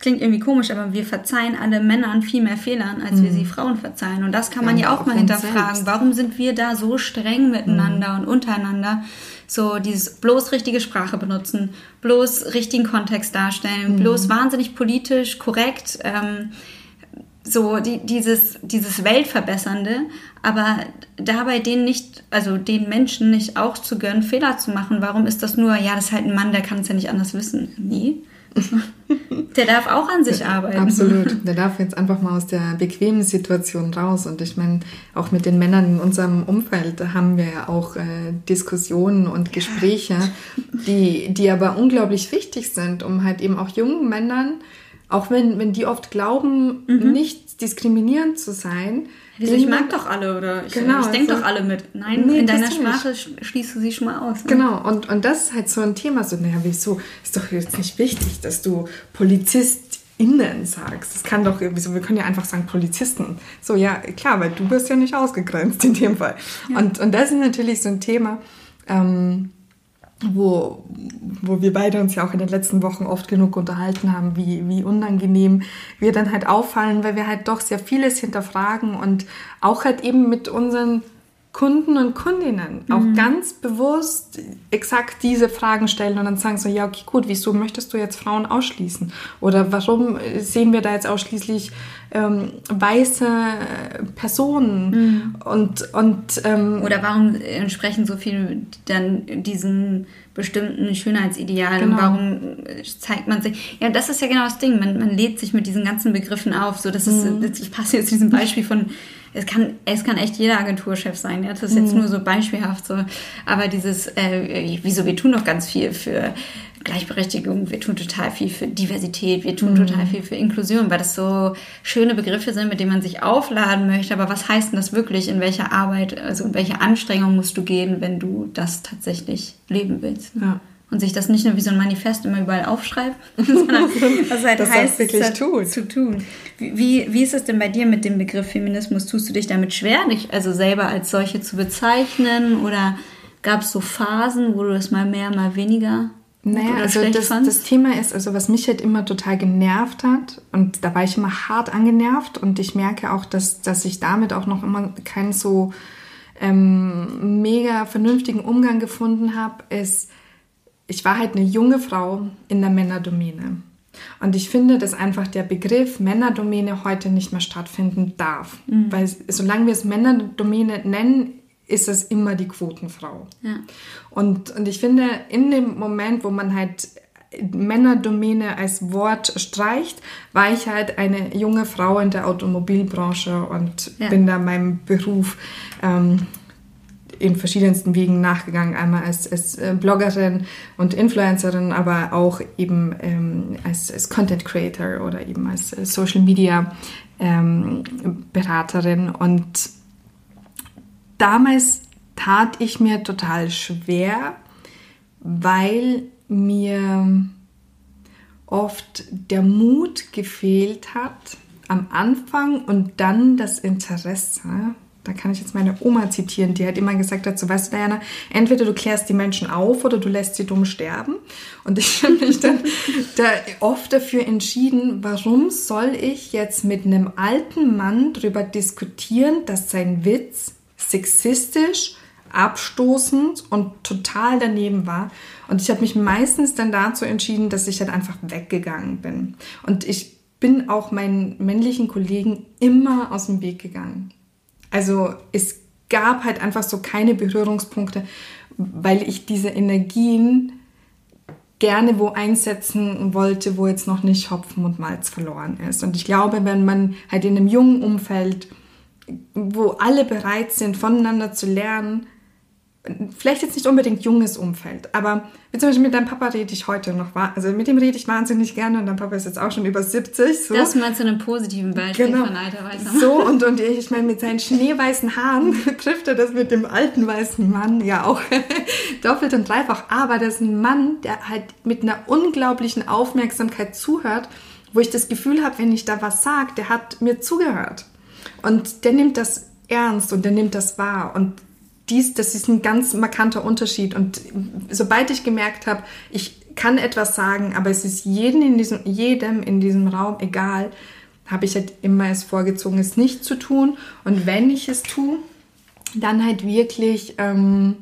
klingt 0.00 0.20
irgendwie 0.20 0.40
komisch, 0.40 0.70
aber 0.70 0.92
wir 0.92 1.04
verzeihen 1.04 1.56
alle 1.56 1.80
Männern 1.80 2.22
viel 2.22 2.42
mehr 2.42 2.56
Fehlern, 2.56 3.02
als 3.02 3.16
mhm. 3.16 3.24
wir 3.24 3.32
sie 3.32 3.44
Frauen 3.44 3.76
verzeihen. 3.76 4.24
Und 4.24 4.32
das 4.32 4.50
kann 4.50 4.64
man 4.64 4.78
ja, 4.78 4.84
ja 4.84 4.94
auch, 4.94 5.02
auch 5.02 5.06
mal 5.06 5.16
hinterfragen. 5.16 5.74
Selbst. 5.74 5.86
Warum 5.86 6.12
sind 6.12 6.38
wir 6.38 6.54
da 6.54 6.74
so 6.74 6.96
streng 6.98 7.50
miteinander 7.50 8.14
mhm. 8.14 8.20
und 8.20 8.28
untereinander? 8.28 9.04
So 9.46 9.78
dieses 9.78 10.14
bloß 10.14 10.52
richtige 10.52 10.80
Sprache 10.80 11.18
benutzen, 11.18 11.74
bloß 12.00 12.54
richtigen 12.54 12.84
Kontext 12.84 13.34
darstellen, 13.34 13.96
mhm. 13.96 14.00
bloß 14.00 14.30
wahnsinnig 14.30 14.74
politisch 14.74 15.38
korrekt. 15.38 15.98
Ähm, 16.04 16.52
so 17.44 17.80
die, 17.80 17.98
dieses, 18.04 18.58
dieses 18.62 19.04
Weltverbessernde, 19.04 20.06
aber 20.42 20.78
dabei 21.16 21.58
den 21.58 21.84
nicht, 21.84 22.24
also 22.30 22.56
den 22.56 22.88
Menschen 22.88 23.30
nicht 23.30 23.56
auch 23.56 23.78
zu 23.78 23.98
gönnen, 23.98 24.22
Fehler 24.22 24.58
zu 24.58 24.70
machen. 24.70 24.98
Warum 25.00 25.26
ist 25.26 25.42
das 25.42 25.56
nur, 25.56 25.76
ja, 25.76 25.94
das 25.94 26.06
ist 26.06 26.12
halt 26.12 26.26
ein 26.26 26.34
Mann, 26.34 26.52
der 26.52 26.62
kann 26.62 26.78
es 26.78 26.88
ja 26.88 26.94
nicht 26.94 27.10
anders 27.10 27.34
wissen. 27.34 27.68
Nee. 27.76 28.16
der 29.56 29.64
darf 29.66 29.86
auch 29.86 30.08
an 30.08 30.24
sich 30.24 30.44
arbeiten. 30.44 30.78
Absolut. 30.78 31.46
Der 31.46 31.54
darf 31.54 31.78
jetzt 31.78 31.96
einfach 31.96 32.20
mal 32.20 32.36
aus 32.36 32.46
der 32.46 32.74
bequemen 32.78 33.22
Situation 33.22 33.92
raus. 33.94 34.26
Und 34.26 34.40
ich 34.40 34.56
meine, 34.56 34.80
auch 35.14 35.32
mit 35.32 35.46
den 35.46 35.58
Männern 35.58 35.94
in 35.96 36.00
unserem 36.00 36.42
Umfeld 36.44 37.00
haben 37.14 37.38
wir 37.38 37.46
ja 37.46 37.68
auch 37.68 37.96
äh, 37.96 38.32
Diskussionen 38.48 39.26
und 39.26 39.52
Gespräche, 39.52 40.16
die, 40.86 41.32
die 41.32 41.50
aber 41.50 41.78
unglaublich 41.78 42.30
wichtig 42.30 42.70
sind, 42.70 43.02
um 43.02 43.24
halt 43.24 43.40
eben 43.40 43.58
auch 43.58 43.70
jungen 43.70 44.08
Männern 44.08 44.60
auch 45.12 45.30
wenn, 45.30 45.58
wenn 45.58 45.72
die 45.72 45.86
oft 45.86 46.10
glauben, 46.10 46.84
mhm. 46.86 47.12
nicht 47.12 47.60
diskriminierend 47.60 48.38
zu 48.38 48.52
sein. 48.52 49.08
Wieso, 49.38 49.54
ich 49.54 49.66
mag 49.66 49.90
doch 49.90 50.06
alle 50.06 50.36
oder 50.36 50.66
ich, 50.66 50.72
genau, 50.72 51.00
ich 51.00 51.06
denke 51.06 51.32
also, 51.32 51.42
doch 51.42 51.48
alle 51.48 51.62
mit. 51.62 51.94
Nein, 51.94 52.24
nee, 52.26 52.40
in 52.40 52.46
deiner 52.46 52.70
Sprache 52.70 53.10
nicht. 53.10 53.44
schließt 53.44 53.74
du 53.74 53.80
sie 53.80 53.92
schon 53.92 54.06
mal 54.06 54.18
aus. 54.18 54.44
Ne? 54.44 54.50
Genau, 54.50 54.86
und, 54.86 55.08
und 55.08 55.24
das 55.24 55.44
ist 55.44 55.54
halt 55.54 55.68
so 55.68 55.80
ein 55.80 55.94
Thema. 55.94 56.24
So, 56.24 56.36
naja, 56.36 56.56
wieso? 56.62 57.00
Ist 57.22 57.36
doch 57.36 57.50
jetzt 57.50 57.76
nicht 57.78 57.98
wichtig, 57.98 58.40
dass 58.40 58.62
du 58.62 58.88
PolizistInnen 59.14 60.66
sagst. 60.66 61.14
Das 61.14 61.22
kann 61.22 61.44
doch, 61.44 61.60
wieso, 61.60 61.94
wir 61.94 62.00
können 62.00 62.18
ja 62.18 62.24
einfach 62.24 62.44
sagen 62.44 62.66
Polizisten. 62.66 63.38
So, 63.60 63.74
ja, 63.74 63.94
klar, 64.16 64.38
weil 64.40 64.50
du 64.50 64.68
bist 64.68 64.88
ja 64.88 64.96
nicht 64.96 65.14
ausgegrenzt 65.14 65.84
in 65.84 65.94
dem 65.94 66.16
Fall. 66.16 66.36
Ja. 66.68 66.78
Und, 66.78 67.00
und 67.00 67.12
das 67.12 67.30
ist 67.30 67.38
natürlich 67.38 67.82
so 67.82 67.88
ein 67.88 68.00
Thema, 68.00 68.38
ähm, 68.86 69.50
wo, 70.32 70.84
wo 71.42 71.60
wir 71.60 71.72
beide 71.72 72.00
uns 72.00 72.14
ja 72.14 72.26
auch 72.26 72.32
in 72.32 72.38
den 72.38 72.48
letzten 72.48 72.82
Wochen 72.82 73.06
oft 73.06 73.28
genug 73.28 73.56
unterhalten 73.56 74.12
haben, 74.12 74.36
wie, 74.36 74.68
wie 74.68 74.84
unangenehm 74.84 75.62
wir 75.98 76.12
dann 76.12 76.32
halt 76.32 76.46
auffallen, 76.46 77.04
weil 77.04 77.16
wir 77.16 77.26
halt 77.26 77.48
doch 77.48 77.60
sehr 77.60 77.78
vieles 77.78 78.18
hinterfragen 78.18 78.94
und 78.94 79.26
auch 79.60 79.84
halt 79.84 80.02
eben 80.02 80.28
mit 80.28 80.48
unseren 80.48 81.02
Kunden 81.52 81.98
und 81.98 82.14
Kundinnen 82.14 82.80
auch 82.90 83.00
mhm. 83.00 83.14
ganz 83.14 83.52
bewusst 83.52 84.40
exakt 84.70 85.22
diese 85.22 85.50
Fragen 85.50 85.86
stellen 85.86 86.16
und 86.16 86.24
dann 86.24 86.38
sagen 86.38 86.56
so, 86.56 86.68
ja, 86.68 86.86
okay, 86.86 87.02
gut, 87.04 87.28
wieso 87.28 87.52
möchtest 87.52 87.92
du 87.92 87.98
jetzt 87.98 88.18
Frauen 88.18 88.46
ausschließen? 88.46 89.12
Oder 89.40 89.70
warum 89.70 90.18
sehen 90.38 90.72
wir 90.72 90.80
da 90.80 90.92
jetzt 90.92 91.06
ausschließlich 91.06 91.70
ähm, 92.12 92.52
weiße 92.68 93.26
Personen? 94.14 94.90
Mhm. 94.90 95.34
Und, 95.44 95.94
und, 95.94 96.42
ähm, 96.44 96.82
Oder 96.82 97.02
warum 97.02 97.34
entsprechen 97.34 98.06
so 98.06 98.16
viele 98.16 98.58
dann 98.86 99.42
diesen 99.42 100.06
bestimmten 100.34 100.94
Schönheitsidealen 100.94 101.90
genau. 101.90 102.02
warum 102.02 102.40
zeigt 102.98 103.28
man 103.28 103.42
sich. 103.42 103.76
Ja, 103.80 103.90
das 103.90 104.08
ist 104.08 104.20
ja 104.20 104.28
genau 104.28 104.44
das 104.44 104.58
Ding. 104.58 104.78
Man, 104.78 104.98
man 104.98 105.10
lädt 105.10 105.38
sich 105.38 105.52
mit 105.52 105.66
diesen 105.66 105.84
ganzen 105.84 106.12
Begriffen 106.12 106.54
auf. 106.54 106.78
So, 106.78 106.90
das, 106.90 107.06
ist, 107.06 107.24
mhm. 107.24 107.40
das 107.40 107.68
passt 107.68 107.92
jetzt 107.92 108.08
zu 108.08 108.14
diesem 108.14 108.30
Beispiel 108.30 108.64
von 108.64 108.86
es 109.34 109.46
kann, 109.46 109.74
es 109.86 110.04
kann 110.04 110.18
echt 110.18 110.36
jeder 110.36 110.60
Agenturchef 110.60 111.16
sein. 111.16 111.42
Ja? 111.42 111.50
Das 111.50 111.62
ist 111.62 111.76
jetzt 111.76 111.94
mhm. 111.94 112.00
nur 112.00 112.08
so 112.08 112.20
beispielhaft 112.20 112.86
so. 112.86 112.98
Aber 113.46 113.68
dieses, 113.68 114.08
äh, 114.08 114.78
wieso, 114.82 115.06
wir 115.06 115.16
tun 115.16 115.32
doch 115.32 115.44
ganz 115.44 115.68
viel 115.68 115.92
für 115.92 116.34
Gleichberechtigung, 116.84 117.70
wir 117.70 117.80
tun 117.80 117.96
total 117.96 118.30
viel 118.30 118.48
für 118.48 118.66
Diversität, 118.66 119.44
wir 119.44 119.56
tun 119.56 119.74
mhm. 119.74 119.86
total 119.86 120.06
viel 120.06 120.22
für 120.22 120.34
Inklusion, 120.34 120.90
weil 120.90 120.98
das 120.98 121.14
so 121.14 121.54
schöne 121.82 122.14
Begriffe 122.14 122.52
sind, 122.52 122.68
mit 122.68 122.80
denen 122.80 122.90
man 122.90 123.02
sich 123.02 123.22
aufladen 123.22 123.86
möchte. 123.86 124.14
Aber 124.14 124.28
was 124.28 124.48
heißt 124.48 124.72
denn 124.72 124.76
das 124.76 124.92
wirklich? 124.92 125.28
In 125.28 125.40
welcher 125.40 125.72
Arbeit, 125.72 126.20
also 126.20 126.44
in 126.44 126.54
welche 126.54 126.80
Anstrengung 126.80 127.36
musst 127.36 127.56
du 127.56 127.62
gehen, 127.62 128.00
wenn 128.00 128.18
du 128.18 128.50
das 128.52 128.82
tatsächlich 128.82 129.54
leben 129.68 130.02
willst? 130.02 130.36
Ne? 130.36 130.42
Ja 130.42 130.60
und 130.92 131.00
sich 131.00 131.14
das 131.14 131.30
nicht 131.30 131.46
nur 131.46 131.56
wie 131.56 131.62
so 131.62 131.70
ein 131.70 131.78
Manifest 131.78 132.26
immer 132.26 132.40
überall 132.40 132.66
aufschreibt, 132.66 133.16
sondern 133.38 133.84
was 134.28 134.44
halt 134.44 134.60
das 134.60 134.70
heißt, 134.70 134.98
wirklich 134.98 135.22
halt 135.22 135.36
tut. 135.36 135.66
zu 135.66 135.88
tun. 135.88 136.18
Wie, 136.58 137.06
wie 137.08 137.22
ist 137.22 137.32
es 137.32 137.44
denn 137.44 137.58
bei 137.58 137.68
dir 137.68 137.86
mit 137.86 138.04
dem 138.04 138.18
Begriff 138.18 138.52
Feminismus? 138.52 139.06
Tust 139.06 139.26
du 139.28 139.32
dich 139.32 139.46
damit 139.46 139.72
schwer, 139.72 140.00
dich 140.10 140.32
also 140.32 140.52
selber 140.52 140.86
als 140.86 141.10
solche 141.10 141.40
zu 141.40 141.56
bezeichnen? 141.56 142.60
Oder 142.62 142.98
gab 143.40 143.62
es 143.62 143.72
so 143.72 143.80
Phasen, 143.80 144.54
wo 144.54 144.64
du 144.64 144.74
das 144.74 144.90
mal 144.90 145.06
mehr, 145.06 145.34
mal 145.34 145.56
weniger 145.56 146.10
naja, 146.44 146.74
also 146.74 147.00
das, 147.08 147.28
das, 147.28 147.62
Thema 147.62 147.98
ist, 148.00 148.12
also 148.12 148.34
was 148.34 148.48
mich 148.48 148.66
halt 148.66 148.80
immer 148.80 149.04
total 149.04 149.38
genervt 149.38 150.02
hat, 150.02 150.42
und 150.50 150.84
da 150.84 150.92
war 150.92 151.04
ich 151.04 151.16
immer 151.16 151.48
hart 151.48 151.72
angenervt 151.72 152.36
und 152.36 152.58
ich 152.58 152.74
merke 152.74 153.12
auch, 153.12 153.24
dass, 153.24 153.62
dass 153.62 153.84
ich 153.84 154.00
damit 154.00 154.32
auch 154.32 154.46
noch 154.46 154.64
immer 154.64 154.92
keinen 155.04 155.32
so 155.32 155.72
ähm, 156.40 157.42
mega 157.42 157.86
vernünftigen 157.86 158.40
Umgang 158.40 158.80
gefunden 158.80 159.36
habe, 159.36 159.62
ist, 159.70 160.10
ich 160.88 161.04
war 161.04 161.16
halt 161.16 161.36
eine 161.36 161.44
junge 161.44 161.78
Frau 161.78 162.26
in 162.48 162.60
der 162.60 162.70
Männerdomäne. 162.70 163.58
Und 164.20 164.34
ich 164.34 164.50
finde, 164.50 164.78
dass 164.78 164.94
einfach 164.94 165.28
der 165.28 165.44
Begriff 165.44 166.00
Männerdomäne 166.00 166.82
heute 166.82 167.08
nicht 167.08 167.30
mehr 167.30 167.40
stattfinden 167.40 168.14
darf. 168.16 168.58
Mhm. 168.66 168.90
Weil 168.90 169.08
solange 169.28 169.66
wir 169.66 169.72
es 169.72 169.84
Männerdomäne 169.84 170.80
nennen, 170.84 171.34
ist 171.72 171.88
es 171.88 172.04
immer 172.04 172.34
die 172.34 172.48
Quotenfrau. 172.48 173.26
Ja. 173.42 173.56
Und, 174.10 174.50
und 174.50 174.68
ich 174.68 174.78
finde, 174.78 175.04
in 175.28 175.50
dem 175.50 175.78
Moment, 175.78 176.22
wo 176.22 176.30
man 176.30 176.54
halt 176.54 176.88
Männerdomäne 177.52 178.58
als 178.58 178.92
Wort 178.92 179.32
streicht, 179.36 180.02
war 180.32 180.52
ich 180.52 180.68
halt 180.68 180.98
eine 180.98 181.34
junge 181.34 181.64
Frau 181.64 181.98
in 181.98 182.10
der 182.10 182.26
Automobilbranche 182.26 183.44
und 183.44 183.92
ja. 183.98 184.08
bin 184.08 184.26
da 184.26 184.38
meinem 184.38 184.80
Beruf 184.84 185.38
ähm, 185.82 186.26
in 187.18 187.36
verschiedensten 187.36 187.94
Wegen 187.94 188.20
nachgegangen. 188.20 188.74
Einmal 188.74 189.04
als, 189.04 189.30
als 189.30 189.56
äh, 189.56 189.74
Bloggerin 189.78 190.44
und 190.76 190.92
Influencerin, 190.92 191.72
aber 191.72 192.12
auch 192.12 192.40
eben 192.58 192.94
ähm, 193.00 193.56
als, 193.64 193.90
als, 193.90 194.10
Content 194.10 194.44
Creator 194.44 195.06
oder 195.06 195.26
eben 195.26 195.48
als 195.48 195.72
äh, 195.72 195.86
Social 195.86 196.20
Media 196.20 196.72
ähm, 197.18 197.84
Beraterin. 198.32 199.08
Und 199.08 199.70
damals 201.22 201.82
tat 202.16 202.60
ich 202.60 202.80
mir 202.80 203.02
total 203.02 203.50
schwer, 203.50 204.36
weil 205.20 206.02
mir 206.28 207.24
oft 208.46 209.04
der 209.10 209.42
Mut 209.42 210.12
gefehlt 210.12 210.94
hat 210.94 211.36
am 211.68 211.86
Anfang 211.90 212.64
und 212.64 212.94
dann 212.98 213.36
das 213.36 213.58
Interesse 213.58 214.74
da 215.04 215.12
kann 215.12 215.32
ich 215.32 215.40
jetzt 215.40 215.54
meine 215.54 215.76
Oma 215.80 216.10
zitieren, 216.10 216.54
die 216.54 216.66
hat 216.66 216.78
immer 216.78 216.94
gesagt 216.94 217.26
dazu, 217.26 217.48
weißt 217.48 217.72
du, 217.72 217.76
Diana, 217.76 218.00
entweder 218.32 218.64
du 218.64 218.72
klärst 218.72 219.08
die 219.08 219.14
Menschen 219.14 219.50
auf 219.50 219.84
oder 219.84 219.98
du 219.98 220.08
lässt 220.08 220.36
sie 220.36 220.46
dumm 220.46 220.64
sterben. 220.64 221.16
Und 221.64 221.78
ich 221.78 222.04
habe 222.04 222.14
mich 222.14 222.38
dann 222.38 222.60
da 223.16 223.24
oft 223.58 223.92
dafür 223.92 224.26
entschieden, 224.26 225.02
warum 225.02 225.50
soll 225.50 225.96
ich 226.00 226.32
jetzt 226.32 226.64
mit 226.64 226.86
einem 226.86 227.10
alten 227.16 227.76
Mann 227.76 228.12
darüber 228.12 228.44
diskutieren, 228.44 229.44
dass 229.44 229.70
sein 229.70 230.04
Witz 230.04 230.54
sexistisch, 230.92 231.96
abstoßend 232.30 233.44
und 233.50 233.82
total 233.82 234.38
daneben 234.38 234.86
war. 234.86 235.10
Und 235.48 235.60
ich 235.60 235.70
habe 235.70 235.80
mich 235.80 235.96
meistens 235.96 236.54
dann 236.54 236.72
dazu 236.72 237.04
entschieden, 237.04 237.50
dass 237.50 237.68
ich 237.68 237.80
halt 237.80 237.90
einfach 237.90 238.16
weggegangen 238.22 238.98
bin. 238.98 239.34
Und 239.66 239.84
ich 239.84 240.16
bin 240.40 240.68
auch 240.68 240.90
meinen 240.90 241.36
männlichen 241.38 241.88
Kollegen 241.88 242.46
immer 242.58 243.12
aus 243.12 243.26
dem 243.26 243.42
Weg 243.42 243.60
gegangen. 243.60 244.12
Also 244.70 245.14
es 245.32 245.60
gab 245.88 246.24
halt 246.24 246.40
einfach 246.40 246.62
so 246.62 246.78
keine 246.78 247.14
Berührungspunkte, 247.14 248.04
weil 248.56 249.02
ich 249.02 249.26
diese 249.26 249.50
Energien 249.50 250.52
gerne 251.58 252.00
wo 252.00 252.08
einsetzen 252.08 253.14
wollte, 253.14 253.56
wo 253.56 253.68
jetzt 253.68 253.86
noch 253.86 254.02
nicht 254.02 254.32
Hopfen 254.32 254.64
und 254.64 254.80
Malz 254.80 255.10
verloren 255.10 255.58
ist. 255.68 255.84
Und 255.84 255.94
ich 255.94 256.04
glaube, 256.04 256.44
wenn 256.44 256.64
man 256.64 256.94
halt 257.08 257.24
in 257.24 257.36
einem 257.36 257.46
jungen 257.46 257.84
Umfeld, 257.84 258.48
wo 259.34 259.70
alle 259.70 260.04
bereit 260.04 260.52
sind, 260.52 260.76
voneinander 260.76 261.32
zu 261.32 261.46
lernen, 261.46 262.06
vielleicht 263.16 263.42
jetzt 263.42 263.54
nicht 263.54 263.66
unbedingt 263.66 264.02
junges 264.02 264.36
Umfeld, 264.36 264.92
aber 264.92 265.30
wie 265.52 265.58
zum 265.58 265.68
Beispiel 265.68 265.84
mit 265.84 265.94
deinem 265.94 266.06
Papa 266.06 266.28
rede 266.28 266.52
ich 266.52 266.66
heute 266.66 266.92
noch, 266.92 267.14
also 267.14 267.50
mit 267.50 267.68
dem 267.68 267.78
rede 267.78 267.96
ich 267.96 268.08
wahnsinnig 268.08 268.56
gerne 268.56 268.78
und 268.78 268.86
dein 268.86 268.96
Papa 268.96 269.14
ist 269.14 269.24
jetzt 269.24 269.38
auch 269.38 269.52
schon 269.52 269.64
über 269.66 269.84
70. 269.84 270.46
So. 270.46 270.54
Das 270.54 270.74
mal 270.74 270.92
zu 270.92 271.04
einem 271.04 271.18
positiven 271.18 271.74
Beispiel 271.74 272.06
genau. 272.06 272.24
von 272.26 272.34
alter 272.34 272.64
weißer 272.64 272.84
Mann. 272.84 273.00
So, 273.00 273.24
und, 273.24 273.44
und 273.44 273.60
ich 273.60 273.90
meine, 273.92 274.02
mit 274.02 274.18
seinen 274.18 274.40
schneeweißen 274.40 275.14
Haaren 275.14 275.54
trifft 275.78 276.08
er 276.08 276.16
das 276.16 276.32
mit 276.32 276.50
dem 276.50 276.64
alten 276.64 277.06
weißen 277.06 277.48
Mann 277.48 277.84
ja 277.84 278.04
auch 278.04 278.20
doppelt 279.02 279.32
und 279.34 279.48
dreifach, 279.48 279.84
aber 279.88 280.18
das 280.18 280.34
ist 280.34 280.40
ein 280.40 280.60
Mann, 280.60 281.00
der 281.02 281.28
halt 281.28 281.44
mit 281.62 281.82
einer 281.82 282.00
unglaublichen 282.08 282.88
Aufmerksamkeit 282.88 283.76
zuhört, 283.76 284.28
wo 284.72 284.80
ich 284.80 284.90
das 284.90 285.08
Gefühl 285.08 285.44
habe, 285.44 285.58
wenn 285.58 285.70
ich 285.70 285.84
da 285.84 286.02
was 286.02 286.24
sage, 286.24 286.52
der 286.56 286.68
hat 286.68 287.00
mir 287.00 287.20
zugehört. 287.20 287.84
Und 288.42 288.84
der 288.84 288.92
nimmt 288.92 289.16
das 289.16 289.46
ernst 289.68 290.12
und 290.12 290.24
der 290.24 290.32
nimmt 290.32 290.54
das 290.54 290.78
wahr 290.78 291.14
und 291.14 291.34
dies, 291.88 292.14
das 292.14 292.34
ist 292.34 292.48
ein 292.48 292.62
ganz 292.62 292.94
markanter 292.94 293.44
Unterschied. 293.44 293.94
Und 293.94 294.20
sobald 294.70 295.10
ich 295.10 295.24
gemerkt 295.24 295.66
habe, 295.66 295.82
ich 296.10 296.54
kann 296.54 296.78
etwas 296.78 297.16
sagen, 297.16 297.54
aber 297.54 297.70
es 297.70 297.84
ist 297.84 298.04
jedem 298.04 298.42
in 298.42 298.58
diesem, 298.58 298.80
jedem 298.84 299.42
in 299.42 299.60
diesem 299.60 299.88
Raum 299.88 300.16
egal, 300.20 300.70
habe 301.26 301.44
ich 301.44 301.54
halt 301.54 301.72
immer 301.82 302.08
es 302.08 302.24
vorgezogen, 302.24 302.78
es 302.78 302.96
nicht 302.96 303.24
zu 303.24 303.36
tun. 303.36 303.76
Und 304.04 304.26
wenn 304.26 304.50
ich 304.50 304.68
es 304.68 304.82
tue, 304.82 305.18
dann 305.94 306.24
halt 306.24 306.46
wirklich 306.46 307.14
ähm, 307.18 307.76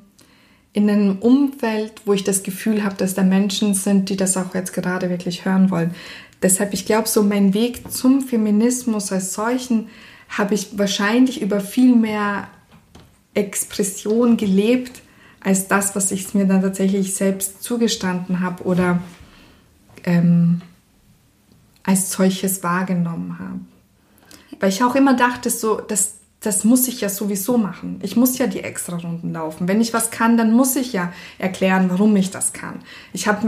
in 0.73 0.89
einem 0.89 1.19
Umfeld, 1.19 1.93
wo 2.05 2.13
ich 2.13 2.25
das 2.25 2.43
Gefühl 2.43 2.85
habe, 2.85 2.97
dass 2.97 3.15
da 3.15 3.23
Menschen 3.23 3.75
sind, 3.75 4.09
die 4.09 4.17
das 4.17 4.37
auch 4.37 4.55
jetzt 4.55 4.73
gerade 4.73 5.11
wirklich 5.11 5.45
hören 5.45 5.71
wollen. 5.71 5.95
Deshalb, 6.43 6.73
ich 6.73 6.87
glaube, 6.87 7.09
so 7.09 7.23
mein 7.23 7.55
Weg 7.55 7.91
zum 7.91 8.23
Feminismus 8.23 9.13
als 9.13 9.35
solchen 9.35 9.89
habe 10.31 10.55
ich 10.55 10.79
wahrscheinlich 10.79 11.43
über 11.43 11.61
viel 11.61 11.95
mehr 11.95 12.49
Expression 13.35 14.37
gelebt 14.37 15.03
als 15.41 15.69
das, 15.69 15.97
was 15.97 16.13
ich 16.13 16.35
mir 16.35 16.47
dann 16.47 16.63
tatsächlich 16.63 17.15
selbst 17.15 17.63
zugestanden 17.63 18.41
habe 18.41 18.65
oder 18.65 19.01
ähm, 20.05 20.61
als 21.83 22.13
solches 22.13 22.63
wahrgenommen 22.63 23.39
habe. 23.39 23.61
Weil 24.61 24.69
ich 24.69 24.85
auch 24.85 24.95
immer 24.95 25.15
dachte, 25.15 25.51
so, 25.51 25.81
das, 25.81 26.20
das 26.41 26.65
muss 26.65 26.89
ich 26.89 27.03
ja 27.03 27.11
sowieso 27.11 27.59
machen. 27.59 27.99
Ich 28.03 28.17
muss 28.17 28.39
ja 28.39 28.47
die 28.47 28.61
extra 28.61 28.97
Runden 28.97 29.35
laufen. 29.35 29.69
Wenn 29.69 29.81
ich 29.81 29.93
was 29.93 30.11
kann, 30.11 30.39
dann 30.39 30.53
muss 30.53 30.75
ich 30.75 30.95
ja 30.95 31.13
erklären, 31.39 31.91
warum 31.91 32.17
ich 32.17 32.31
das 32.31 32.55
kann. 32.55 32.81
Ich, 33.13 33.29
hab, 33.29 33.45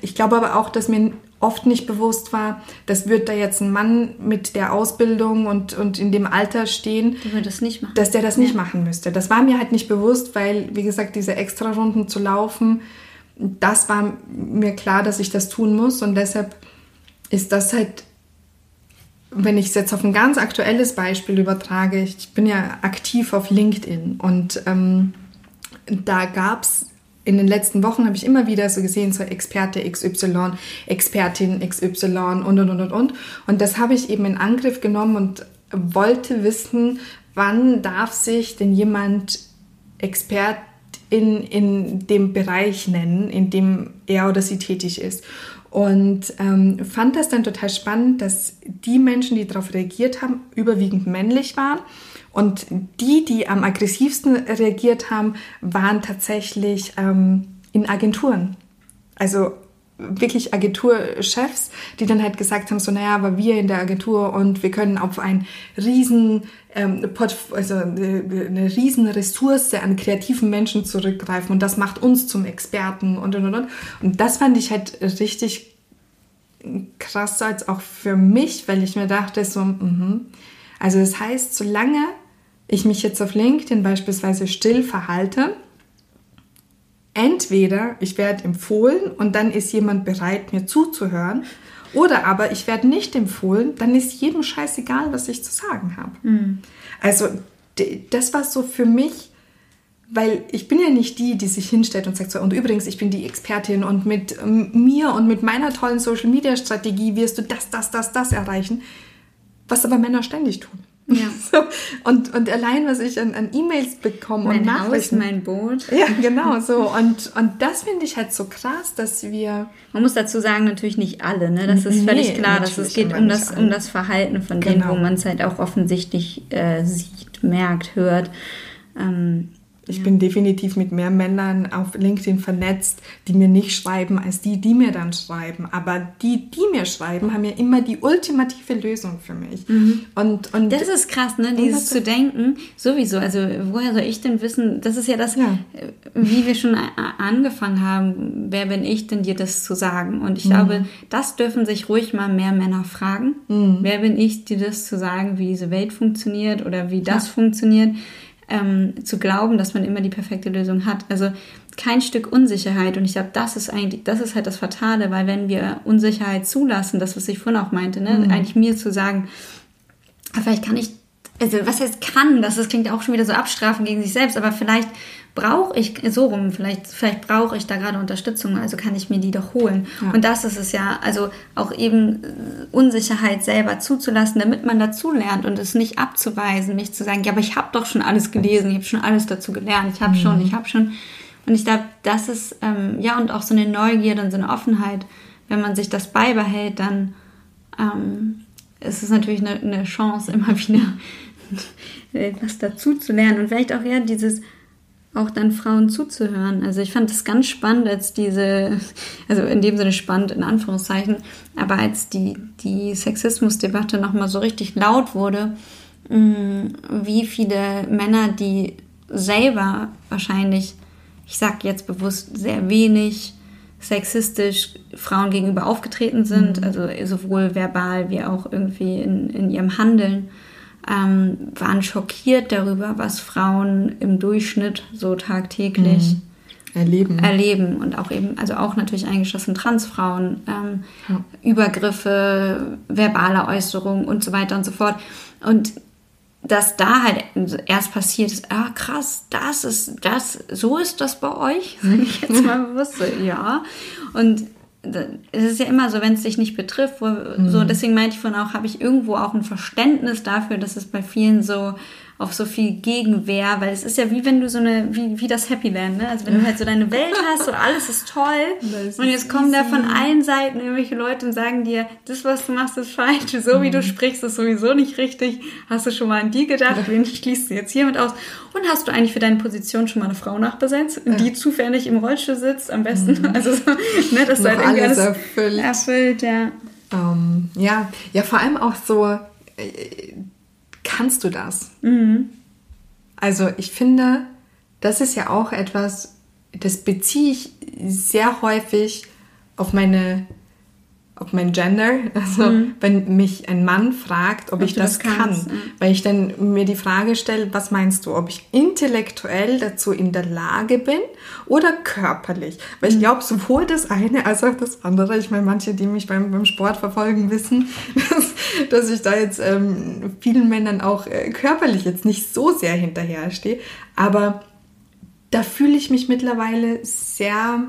ich 0.00 0.14
glaube 0.14 0.36
aber 0.36 0.54
auch, 0.54 0.70
dass 0.70 0.86
mir 0.86 1.12
oft 1.40 1.66
nicht 1.66 1.86
bewusst 1.86 2.32
war, 2.32 2.62
das 2.86 3.08
wird 3.08 3.28
da 3.28 3.32
jetzt 3.32 3.60
ein 3.60 3.72
Mann 3.72 4.14
mit 4.20 4.54
der 4.54 4.72
Ausbildung 4.72 5.46
und, 5.46 5.76
und 5.76 5.98
in 5.98 6.12
dem 6.12 6.26
Alter 6.26 6.66
stehen, 6.66 7.16
das 7.42 7.60
dass 7.94 8.10
der 8.12 8.22
das 8.22 8.36
nicht 8.36 8.54
ja. 8.54 8.62
machen 8.62 8.84
müsste. 8.84 9.10
Das 9.10 9.28
war 9.28 9.42
mir 9.42 9.58
halt 9.58 9.72
nicht 9.72 9.88
bewusst, 9.88 10.34
weil, 10.36 10.70
wie 10.72 10.84
gesagt, 10.84 11.16
diese 11.16 11.34
extra 11.34 11.72
Runden 11.72 12.08
zu 12.08 12.20
laufen, 12.20 12.80
das 13.36 13.88
war 13.88 14.14
mir 14.28 14.74
klar, 14.76 15.02
dass 15.02 15.18
ich 15.18 15.30
das 15.30 15.48
tun 15.48 15.76
muss 15.76 16.00
und 16.00 16.14
deshalb 16.14 16.54
ist 17.28 17.50
das 17.52 17.72
halt, 17.72 18.04
wenn 19.36 19.58
ich 19.58 19.66
es 19.66 19.74
jetzt 19.74 19.92
auf 19.92 20.04
ein 20.04 20.12
ganz 20.12 20.38
aktuelles 20.38 20.94
Beispiel 20.94 21.38
übertrage, 21.38 22.02
ich 22.02 22.30
bin 22.30 22.46
ja 22.46 22.78
aktiv 22.82 23.32
auf 23.32 23.50
LinkedIn 23.50 24.16
und 24.18 24.62
ähm, 24.66 25.14
da 25.86 26.24
gab 26.26 26.62
es 26.62 26.86
in 27.24 27.36
den 27.36 27.48
letzten 27.48 27.82
Wochen 27.82 28.06
habe 28.06 28.14
ich 28.14 28.24
immer 28.24 28.46
wieder 28.46 28.70
so 28.70 28.80
gesehen, 28.80 29.12
so 29.12 29.24
Experte 29.24 29.80
XY, 29.90 30.52
Expertin 30.86 31.58
XY 31.68 32.06
und, 32.06 32.60
und, 32.60 32.70
und, 32.70 32.80
und, 32.80 32.92
und. 32.92 33.14
Und 33.48 33.60
das 33.60 33.78
habe 33.78 33.94
ich 33.94 34.10
eben 34.10 34.24
in 34.24 34.36
Angriff 34.36 34.80
genommen 34.80 35.16
und 35.16 35.46
wollte 35.72 36.44
wissen, 36.44 37.00
wann 37.34 37.82
darf 37.82 38.12
sich 38.12 38.56
denn 38.56 38.72
jemand 38.72 39.40
Expert 39.98 40.58
in, 41.10 41.42
in 41.42 42.06
dem 42.06 42.32
Bereich 42.32 42.86
nennen, 42.86 43.28
in 43.28 43.50
dem 43.50 43.94
er 44.06 44.28
oder 44.28 44.40
sie 44.40 44.58
tätig 44.58 45.00
ist. 45.00 45.24
Und 45.76 46.32
ähm, 46.38 46.86
fand 46.86 47.16
das 47.16 47.28
dann 47.28 47.44
total 47.44 47.68
spannend, 47.68 48.22
dass 48.22 48.56
die 48.64 48.98
Menschen, 48.98 49.36
die 49.36 49.46
darauf 49.46 49.74
reagiert 49.74 50.22
haben, 50.22 50.40
überwiegend 50.54 51.06
männlich 51.06 51.58
waren 51.58 51.80
und 52.32 52.64
die, 52.98 53.26
die 53.26 53.46
am 53.46 53.62
aggressivsten 53.62 54.36
reagiert 54.36 55.10
haben, 55.10 55.34
waren 55.60 56.00
tatsächlich 56.00 56.94
ähm, 56.96 57.48
in 57.72 57.86
Agenturen. 57.86 58.56
Also 59.16 59.52
wirklich 59.98 60.52
Agenturchefs, 60.52 61.70
die 61.98 62.06
dann 62.06 62.22
halt 62.22 62.36
gesagt 62.36 62.70
haben, 62.70 62.78
so 62.78 62.92
naja, 62.92 63.14
aber 63.14 63.38
wir 63.38 63.58
in 63.58 63.66
der 63.66 63.80
Agentur 63.80 64.32
und 64.34 64.62
wir 64.62 64.70
können 64.70 64.98
auf 64.98 65.18
ein 65.18 65.46
riesen, 65.76 66.42
ähm, 66.74 67.08
also 67.52 67.74
eine 67.74 68.70
riesen 68.76 69.08
Ressource 69.08 69.72
an 69.74 69.96
kreativen 69.96 70.50
Menschen 70.50 70.84
zurückgreifen 70.84 71.50
und 71.50 71.60
das 71.60 71.76
macht 71.76 72.02
uns 72.02 72.28
zum 72.28 72.44
Experten 72.44 73.16
und 73.16 73.34
und 73.34 73.54
und. 73.54 73.68
Und 74.02 74.20
das 74.20 74.36
fand 74.36 74.58
ich 74.58 74.70
halt 74.70 75.00
richtig 75.00 75.74
krass 76.98 77.40
als 77.42 77.68
auch 77.68 77.80
für 77.80 78.16
mich, 78.16 78.68
weil 78.68 78.82
ich 78.82 78.96
mir 78.96 79.06
dachte 79.06 79.44
so, 79.44 79.60
mh. 79.60 80.20
also 80.78 80.98
das 80.98 81.20
heißt, 81.20 81.56
solange 81.56 82.04
ich 82.68 82.84
mich 82.84 83.02
jetzt 83.02 83.22
auf 83.22 83.34
LinkedIn 83.34 83.82
beispielsweise 83.82 84.46
still 84.46 84.82
verhalte, 84.82 85.54
entweder 87.16 87.96
ich 87.98 88.18
werde 88.18 88.44
empfohlen 88.44 89.10
und 89.10 89.34
dann 89.34 89.50
ist 89.50 89.72
jemand 89.72 90.04
bereit, 90.04 90.52
mir 90.52 90.66
zuzuhören, 90.66 91.44
oder 91.94 92.26
aber 92.26 92.52
ich 92.52 92.66
werde 92.66 92.86
nicht 92.86 93.16
empfohlen, 93.16 93.74
dann 93.76 93.94
ist 93.94 94.20
jedem 94.20 94.42
scheißegal, 94.42 95.12
was 95.12 95.28
ich 95.28 95.42
zu 95.42 95.50
sagen 95.50 95.96
habe. 95.96 96.12
Mhm. 96.22 96.58
Also 97.00 97.28
das 98.10 98.34
war 98.34 98.44
so 98.44 98.62
für 98.62 98.84
mich, 98.84 99.30
weil 100.10 100.44
ich 100.52 100.68
bin 100.68 100.78
ja 100.78 100.90
nicht 100.90 101.18
die, 101.18 101.36
die 101.38 101.48
sich 101.48 101.70
hinstellt 101.70 102.06
und 102.06 102.16
sagt 102.16 102.32
so, 102.32 102.40
und 102.40 102.52
übrigens, 102.52 102.86
ich 102.86 102.98
bin 102.98 103.10
die 103.10 103.24
Expertin 103.24 103.82
und 103.82 104.04
mit 104.04 104.36
mir 104.44 105.12
und 105.14 105.26
mit 105.26 105.42
meiner 105.42 105.72
tollen 105.72 105.98
Social-Media-Strategie 105.98 107.16
wirst 107.16 107.38
du 107.38 107.42
das, 107.42 107.70
das, 107.70 107.90
das, 107.90 108.12
das 108.12 108.32
erreichen, 108.32 108.82
was 109.66 109.84
aber 109.84 109.98
Männer 109.98 110.22
ständig 110.22 110.60
tun. 110.60 110.78
Ja. 111.08 111.26
So, 111.52 111.58
und, 112.02 112.34
und 112.34 112.50
allein, 112.50 112.86
was 112.86 112.98
ich 112.98 113.20
an, 113.20 113.34
an 113.34 113.50
E-Mails 113.52 113.96
bekomme 113.96 114.44
mein 114.44 114.58
und 114.58 114.66
Nachrichten. 114.66 115.16
Haus, 115.16 115.24
mein 115.24 115.44
Boot. 115.44 115.86
Ja, 115.92 116.06
genau, 116.20 116.58
so. 116.58 116.90
Und, 116.90 117.32
und 117.36 117.62
das 117.62 117.84
finde 117.84 118.04
ich 118.04 118.16
halt 118.16 118.32
so 118.32 118.46
krass, 118.46 118.94
dass 118.96 119.22
wir... 119.22 119.70
Man 119.92 120.02
muss 120.02 120.14
dazu 120.14 120.40
sagen, 120.40 120.64
natürlich 120.64 120.98
nicht 120.98 121.22
alle, 121.22 121.50
ne? 121.50 121.68
Das 121.68 121.86
ist 121.86 122.04
völlig 122.04 122.30
nee, 122.30 122.38
klar, 122.38 122.58
dass 122.58 122.76
es 122.78 122.94
geht 122.94 123.14
um 123.14 123.28
das, 123.28 123.52
um 123.52 123.70
das 123.70 123.88
Verhalten 123.88 124.42
von 124.42 124.60
genau. 124.60 124.74
denen, 124.74 124.88
wo 124.88 124.94
man 124.96 125.14
es 125.14 125.24
halt 125.24 125.40
auch 125.42 125.60
offensichtlich 125.60 126.42
äh, 126.50 126.84
sieht, 126.84 127.42
merkt, 127.42 127.94
hört. 127.94 128.28
Ähm, 128.98 129.50
ich 129.88 129.98
ja. 129.98 130.04
bin 130.04 130.18
definitiv 130.18 130.76
mit 130.76 130.90
mehr 130.90 131.10
Männern 131.10 131.72
auf 131.72 131.94
LinkedIn 131.94 132.40
vernetzt, 132.40 133.00
die 133.28 133.34
mir 133.34 133.48
nicht 133.48 133.72
schreiben, 133.72 134.18
als 134.18 134.40
die, 134.40 134.60
die 134.60 134.74
mir 134.74 134.90
dann 134.90 135.12
schreiben. 135.12 135.68
Aber 135.70 136.06
die, 136.22 136.50
die 136.50 136.64
mir 136.72 136.86
schreiben, 136.86 137.32
haben 137.32 137.44
ja 137.44 137.52
immer 137.52 137.82
die 137.82 137.98
ultimative 137.98 138.74
Lösung 138.74 139.20
für 139.24 139.34
mich. 139.34 139.68
Mhm. 139.68 140.00
Und, 140.14 140.52
und 140.54 140.72
das 140.72 140.88
ist 140.88 141.08
krass, 141.08 141.38
ne? 141.38 141.54
Dieses 141.56 141.86
zu 141.86 142.00
denken, 142.00 142.56
sowieso. 142.76 143.18
Also 143.18 143.38
woher 143.70 143.92
soll 143.92 144.02
ich 144.02 144.20
denn 144.20 144.40
wissen? 144.40 144.80
Das 144.80 144.96
ist 144.96 145.06
ja 145.06 145.16
das, 145.16 145.36
ja. 145.36 145.58
Äh, 145.72 145.92
wie 146.14 146.46
wir 146.46 146.54
schon 146.54 146.74
angefangen 147.18 147.80
haben. 147.80 148.46
Wer 148.50 148.66
bin 148.66 148.84
ich 148.84 149.06
denn, 149.06 149.22
dir 149.22 149.36
das 149.36 149.62
zu 149.62 149.74
sagen? 149.74 150.22
Und 150.22 150.38
ich 150.38 150.46
mhm. 150.46 150.50
glaube, 150.50 150.84
das 151.10 151.36
dürfen 151.36 151.64
sich 151.64 151.88
ruhig 151.88 152.12
mal 152.12 152.28
mehr 152.28 152.52
Männer 152.52 152.82
fragen. 152.82 153.36
Mhm. 153.48 153.78
Wer 153.82 153.98
bin 153.98 154.18
ich, 154.18 154.44
dir 154.44 154.58
das 154.58 154.86
zu 154.86 154.98
sagen, 154.98 155.38
wie 155.38 155.48
diese 155.48 155.70
Welt 155.70 155.92
funktioniert 155.92 156.66
oder 156.66 156.90
wie 156.90 157.02
das 157.02 157.26
ja. 157.26 157.32
funktioniert? 157.32 157.94
Ähm, 158.48 159.04
zu 159.04 159.18
glauben, 159.18 159.58
dass 159.58 159.74
man 159.74 159.84
immer 159.84 160.00
die 160.00 160.08
perfekte 160.08 160.50
Lösung 160.50 160.86
hat. 160.86 161.04
Also 161.08 161.32
kein 161.76 162.00
Stück 162.00 162.32
Unsicherheit. 162.32 162.96
Und 162.96 163.04
ich 163.04 163.12
glaube, 163.12 163.30
das 163.32 163.56
ist 163.56 163.70
eigentlich, 163.70 164.04
das 164.04 164.20
ist 164.20 164.34
halt 164.34 164.46
das 164.46 164.56
Fatale, 164.56 165.10
weil 165.10 165.26
wenn 165.26 165.48
wir 165.48 165.80
Unsicherheit 165.84 166.46
zulassen, 166.46 167.00
das, 167.00 167.16
was 167.16 167.28
ich 167.28 167.38
vorhin 167.38 167.60
auch 167.60 167.72
meinte, 167.72 168.00
ne, 168.00 168.18
mhm. 168.18 168.30
eigentlich 168.30 168.56
mir 168.56 168.76
zu 168.76 168.92
sagen, 168.92 169.28
ah, 170.34 170.40
vielleicht 170.42 170.64
kann 170.64 170.76
ich, 170.76 170.90
also 171.40 171.58
was 171.64 171.80
heißt 171.80 172.00
kann, 172.00 172.40
das, 172.40 172.56
das 172.56 172.68
klingt 172.68 172.90
auch 172.90 173.02
schon 173.02 173.14
wieder 173.14 173.26
so 173.26 173.32
abstrafen 173.32 173.84
gegen 173.84 174.02
sich 174.02 174.12
selbst, 174.12 174.36
aber 174.36 174.52
vielleicht 174.52 174.88
brauche 175.36 175.78
ich 175.78 175.94
so 176.08 176.26
rum, 176.26 176.50
vielleicht, 176.50 176.88
vielleicht 176.88 177.28
brauche 177.28 177.56
ich 177.56 177.66
da 177.66 177.76
gerade 177.76 177.98
Unterstützung, 177.98 178.58
also 178.58 178.76
kann 178.76 178.96
ich 178.96 179.10
mir 179.10 179.18
die 179.18 179.30
doch 179.30 179.54
holen. 179.54 179.86
Ja. 180.02 180.10
Und 180.10 180.24
das 180.24 180.44
ist 180.44 180.58
es 180.58 180.72
ja, 180.72 180.98
also 181.02 181.28
auch 181.54 181.72
eben 181.72 182.24
äh, 182.24 182.28
Unsicherheit 182.72 183.44
selber 183.44 183.78
zuzulassen, 183.78 184.40
damit 184.40 184.64
man 184.64 184.80
dazu 184.80 185.12
lernt 185.12 185.44
und 185.44 185.58
es 185.60 185.74
nicht 185.74 185.98
abzuweisen, 185.98 186.74
nicht 186.74 186.96
zu 186.96 187.04
sagen, 187.04 187.22
ja, 187.22 187.32
aber 187.32 187.40
ich 187.40 187.54
habe 187.54 187.68
doch 187.70 187.86
schon 187.86 188.02
alles 188.02 188.32
gelesen, 188.32 188.70
ich 188.70 188.76
habe 188.76 188.84
schon 188.84 189.02
alles 189.02 189.26
dazu 189.26 189.52
gelernt, 189.52 189.92
ich 189.94 190.00
habe 190.00 190.16
mhm. 190.16 190.20
schon, 190.20 190.40
ich 190.40 190.52
habe 190.54 190.68
schon. 190.68 190.92
Und 191.46 191.54
ich 191.54 191.64
glaube, 191.64 191.84
das 192.02 192.28
ist, 192.28 192.56
ähm, 192.62 192.96
ja, 193.00 193.18
und 193.18 193.30
auch 193.30 193.42
so 193.42 193.54
eine 193.54 193.68
Neugierde 193.68 194.22
und 194.22 194.32
so 194.32 194.38
eine 194.38 194.48
Offenheit, 194.48 195.06
wenn 195.48 195.60
man 195.60 195.76
sich 195.76 195.88
das 195.88 196.08
beibehält, 196.08 196.80
dann 196.80 197.14
ähm, 197.78 198.40
ist 198.80 199.02
es 199.02 199.10
natürlich 199.10 199.40
eine, 199.40 199.60
eine 199.60 199.84
Chance, 199.84 200.32
immer 200.32 200.58
wieder 200.58 200.80
was 202.40 202.58
dazu 202.58 202.94
zu 202.94 203.12
lernen 203.12 203.40
und 203.40 203.48
vielleicht 203.48 203.72
auch 203.72 203.84
ja 203.84 204.00
dieses 204.00 204.40
auch 205.16 205.30
dann 205.30 205.52
Frauen 205.52 205.88
zuzuhören. 205.88 206.64
Also 206.64 206.80
ich 206.80 206.92
fand 206.92 207.10
es 207.10 207.24
ganz 207.24 207.46
spannend, 207.46 207.88
als 207.88 208.12
diese, 208.12 208.78
also 209.28 209.42
in 209.42 209.62
dem 209.62 209.76
Sinne 209.76 209.92
spannend 209.92 210.30
in 210.30 210.42
Anführungszeichen, 210.42 211.16
aber 211.56 211.78
als 211.78 212.08
die, 212.08 212.36
die 212.60 212.94
Sexismusdebatte 212.94 213.98
nochmal 213.98 214.28
so 214.28 214.38
richtig 214.38 214.74
laut 214.74 215.14
wurde, 215.14 215.56
mm, 216.08 216.66
wie 217.04 217.26
viele 217.26 217.86
Männer, 217.88 218.28
die 218.28 218.76
selber 219.08 219.88
wahrscheinlich 220.08 220.74
ich 221.26 221.38
sag 221.38 221.64
jetzt 221.64 221.86
bewusst 221.86 222.36
sehr 222.38 222.68
wenig 222.70 223.34
sexistisch 223.80 224.74
Frauen 224.94 225.30
gegenüber 225.30 225.66
aufgetreten 225.66 226.24
sind, 226.24 226.60
mhm. 226.60 226.64
also 226.64 226.88
sowohl 227.04 227.54
verbal 227.54 228.08
wie 228.10 228.22
auch 228.22 228.50
irgendwie 228.50 229.00
in, 229.02 229.28
in 229.30 229.50
ihrem 229.50 229.76
Handeln, 229.76 230.28
ähm, 230.88 231.52
waren 231.54 231.82
schockiert 231.82 232.52
darüber, 232.52 232.94
was 232.96 233.20
Frauen 233.20 233.96
im 234.00 234.18
Durchschnitt 234.18 234.84
so 234.92 235.14
tagtäglich 235.14 236.14
mhm. 236.14 236.80
erleben. 236.80 237.18
erleben 237.18 237.76
und 237.76 237.98
auch 237.98 238.10
eben, 238.10 238.38
also 238.38 238.54
auch 238.54 238.76
natürlich 238.76 239.06
eingeschlossen 239.06 239.54
Transfrauen, 239.54 240.42
ähm, 240.46 240.84
ja. 241.08 241.24
Übergriffe, 241.42 242.78
verbale 242.88 243.46
Äußerungen 243.48 244.04
und 244.04 244.22
so 244.22 244.32
weiter 244.32 244.56
und 244.56 244.64
so 244.64 244.70
fort. 244.72 244.96
Und 245.44 245.72
dass 246.42 246.76
da 246.76 247.02
halt 247.02 247.24
erst 247.66 247.92
passiert 247.92 248.30
ist, 248.30 248.52
ah 248.52 248.70
krass, 248.74 249.24
das 249.30 249.64
ist 249.64 249.96
das, 250.02 250.38
so 250.50 250.78
ist 250.78 251.00
das 251.00 251.18
bei 251.18 251.34
euch, 251.34 251.78
sage 251.82 252.02
ich 252.02 252.20
jetzt 252.20 252.44
mal 252.44 252.66
bewusst, 252.66 252.94
ja. 253.24 253.64
Und 254.12 254.46
es 255.32 255.44
ist 255.44 255.60
ja 255.60 255.66
immer 255.66 255.90
so, 255.90 256.00
wenn 256.00 256.14
es 256.14 256.22
dich 256.22 256.38
nicht 256.38 256.56
betrifft, 256.56 257.00
wo, 257.00 257.06
mhm. 257.06 257.48
so 257.48 257.64
deswegen 257.64 257.94
meinte 257.94 258.16
ich 258.16 258.20
von 258.20 258.34
auch, 258.34 258.54
habe 258.54 258.66
ich 258.66 258.80
irgendwo 258.80 259.16
auch 259.16 259.34
ein 259.34 259.42
Verständnis 259.42 260.22
dafür, 260.22 260.58
dass 260.58 260.76
es 260.76 260.84
bei 260.86 261.02
vielen 261.02 261.42
so 261.42 261.74
auf 262.18 262.32
so 262.32 262.46
viel 262.46 262.72
Gegenwehr, 262.80 263.56
weil 263.60 263.68
es 263.68 263.84
ist 263.84 263.98
ja 263.98 264.10
wie 264.10 264.24
wenn 264.24 264.40
du 264.40 264.48
so 264.48 264.58
eine, 264.58 264.88
wie, 264.90 265.20
wie 265.20 265.26
das 265.26 265.50
Happy 265.50 265.68
Land, 265.68 265.98
ne? 265.98 266.08
Also 266.08 266.26
wenn 266.26 266.40
du 266.40 266.46
halt 266.46 266.58
so 266.58 266.64
deine 266.64 266.90
Welt 266.90 267.14
hast 267.30 267.46
und 267.46 267.54
alles 267.54 267.90
ist 267.90 268.08
toll 268.08 268.24
ist 268.88 268.98
und 268.98 269.06
jetzt 269.06 269.28
kommen 269.28 269.52
da 269.52 269.64
von 269.64 269.84
allen 269.84 270.22
Seiten 270.22 270.60
irgendwelche 270.60 270.94
Leute 270.94 271.26
und 271.26 271.32
sagen 271.32 271.64
dir, 271.64 271.86
das, 272.06 272.24
was 272.24 272.46
du 272.46 272.52
machst, 272.52 272.78
ist 272.78 272.92
falsch, 272.92 273.32
so 273.44 273.60
wie 273.60 273.70
du 273.70 273.78
mhm. 273.78 273.82
sprichst, 273.82 274.24
ist 274.24 274.36
sowieso 274.36 274.72
nicht 274.72 274.96
richtig. 274.96 275.40
Hast 275.68 275.86
du 275.86 275.90
schon 275.90 276.08
mal 276.08 276.22
an 276.22 276.30
die 276.30 276.46
gedacht? 276.46 276.76
Wen 276.86 277.04
schließt 277.04 277.50
du 277.50 277.54
jetzt 277.54 277.72
hiermit 277.72 277.98
aus? 277.98 278.12
Und 278.54 278.66
hast 278.66 278.88
du 278.88 278.92
eigentlich 278.92 279.12
für 279.12 279.18
deine 279.18 279.36
Position 279.36 279.86
schon 279.86 280.00
mal 280.00 280.06
eine 280.06 280.14
Frau 280.14 280.38
nachbesetzt, 280.38 281.02
die 281.04 281.34
zufällig 281.34 281.86
im 281.86 281.98
Rollstuhl 281.98 282.36
sitzt, 282.36 282.70
am 282.70 282.82
besten? 282.82 283.20
Mhm. 283.20 283.32
Also, 283.34 283.50
ne, 283.50 284.24
das 284.26 284.42
halt 284.42 284.58
irgendwie 284.60 284.80
alles, 284.80 284.98
alles 284.98 285.16
erfüllt. 285.16 285.58
erfüllt, 285.58 286.22
ja. 286.22 286.52
Um, 286.92 287.50
ähm, 287.56 287.62
ja, 287.62 287.88
ja, 288.12 288.22
vor 288.22 288.38
allem 288.38 288.56
auch 288.56 288.74
so, 288.76 289.06
äh, 289.56 290.14
kannst 290.86 291.24
du 291.24 291.30
das? 291.30 291.72
Mhm. 291.82 292.30
Also 293.16 293.50
ich 293.56 293.72
finde, 293.72 294.26
das 294.80 295.00
ist 295.00 295.16
ja 295.16 295.30
auch 295.30 295.52
etwas, 295.52 296.14
das 296.52 296.78
beziehe 296.78 297.32
ich 297.32 297.52
sehr 297.84 298.40
häufig 298.40 299.06
auf 299.56 299.72
meine 299.72 300.26
auf 301.18 301.32
mein 301.32 301.52
Gender, 301.52 301.92
also 302.12 302.50
mhm. 302.50 302.74
wenn 302.80 303.16
mich 303.16 303.48
ein 303.48 303.64
Mann 303.64 303.92
fragt, 303.92 304.52
ob, 304.52 304.60
ob 304.60 304.66
ich 304.66 304.74
das, 304.74 304.98
das 304.98 305.16
kann, 305.16 305.30
ja. 305.30 305.52
weil 305.78 305.90
ich 305.90 306.02
dann 306.02 306.52
mir 306.52 306.66
die 306.66 306.76
Frage 306.76 307.16
stelle, 307.16 307.48
was 307.52 307.70
meinst 307.70 308.04
du, 308.04 308.14
ob 308.14 308.28
ich 308.28 308.46
intellektuell 308.52 309.58
dazu 309.58 309.92
in 309.92 310.12
der 310.12 310.26
Lage 310.26 310.78
bin 310.78 310.98
oder 311.46 311.72
körperlich? 311.72 312.58
Weil 312.80 312.90
ich 312.90 312.96
mhm. 312.96 313.00
glaube, 313.00 313.22
sowohl 313.22 313.64
das 313.64 313.90
eine 313.90 314.26
als 314.26 314.44
auch 314.44 314.54
das 314.58 314.84
andere, 314.84 315.16
ich 315.16 315.30
meine, 315.30 315.46
manche, 315.46 315.72
die 315.72 315.86
mich 315.86 316.06
beim, 316.06 316.30
beim 316.30 316.44
Sport 316.44 316.76
verfolgen, 316.76 317.30
wissen, 317.30 317.68
dass, 317.94 318.34
dass 318.68 318.90
ich 318.90 319.00
da 319.00 319.16
jetzt 319.16 319.40
ähm, 319.40 320.16
vielen 320.20 320.50
Männern 320.50 320.82
auch 320.82 321.06
äh, 321.06 321.30
körperlich 321.30 321.84
jetzt 321.86 322.04
nicht 322.04 322.34
so 322.34 322.52
sehr 322.52 322.74
hinterherstehe, 322.74 323.60
aber 323.94 324.42
da 325.30 325.42
fühle 325.42 325.76
ich 325.76 325.88
mich 325.88 326.08
mittlerweile 326.08 326.84
sehr 326.84 327.62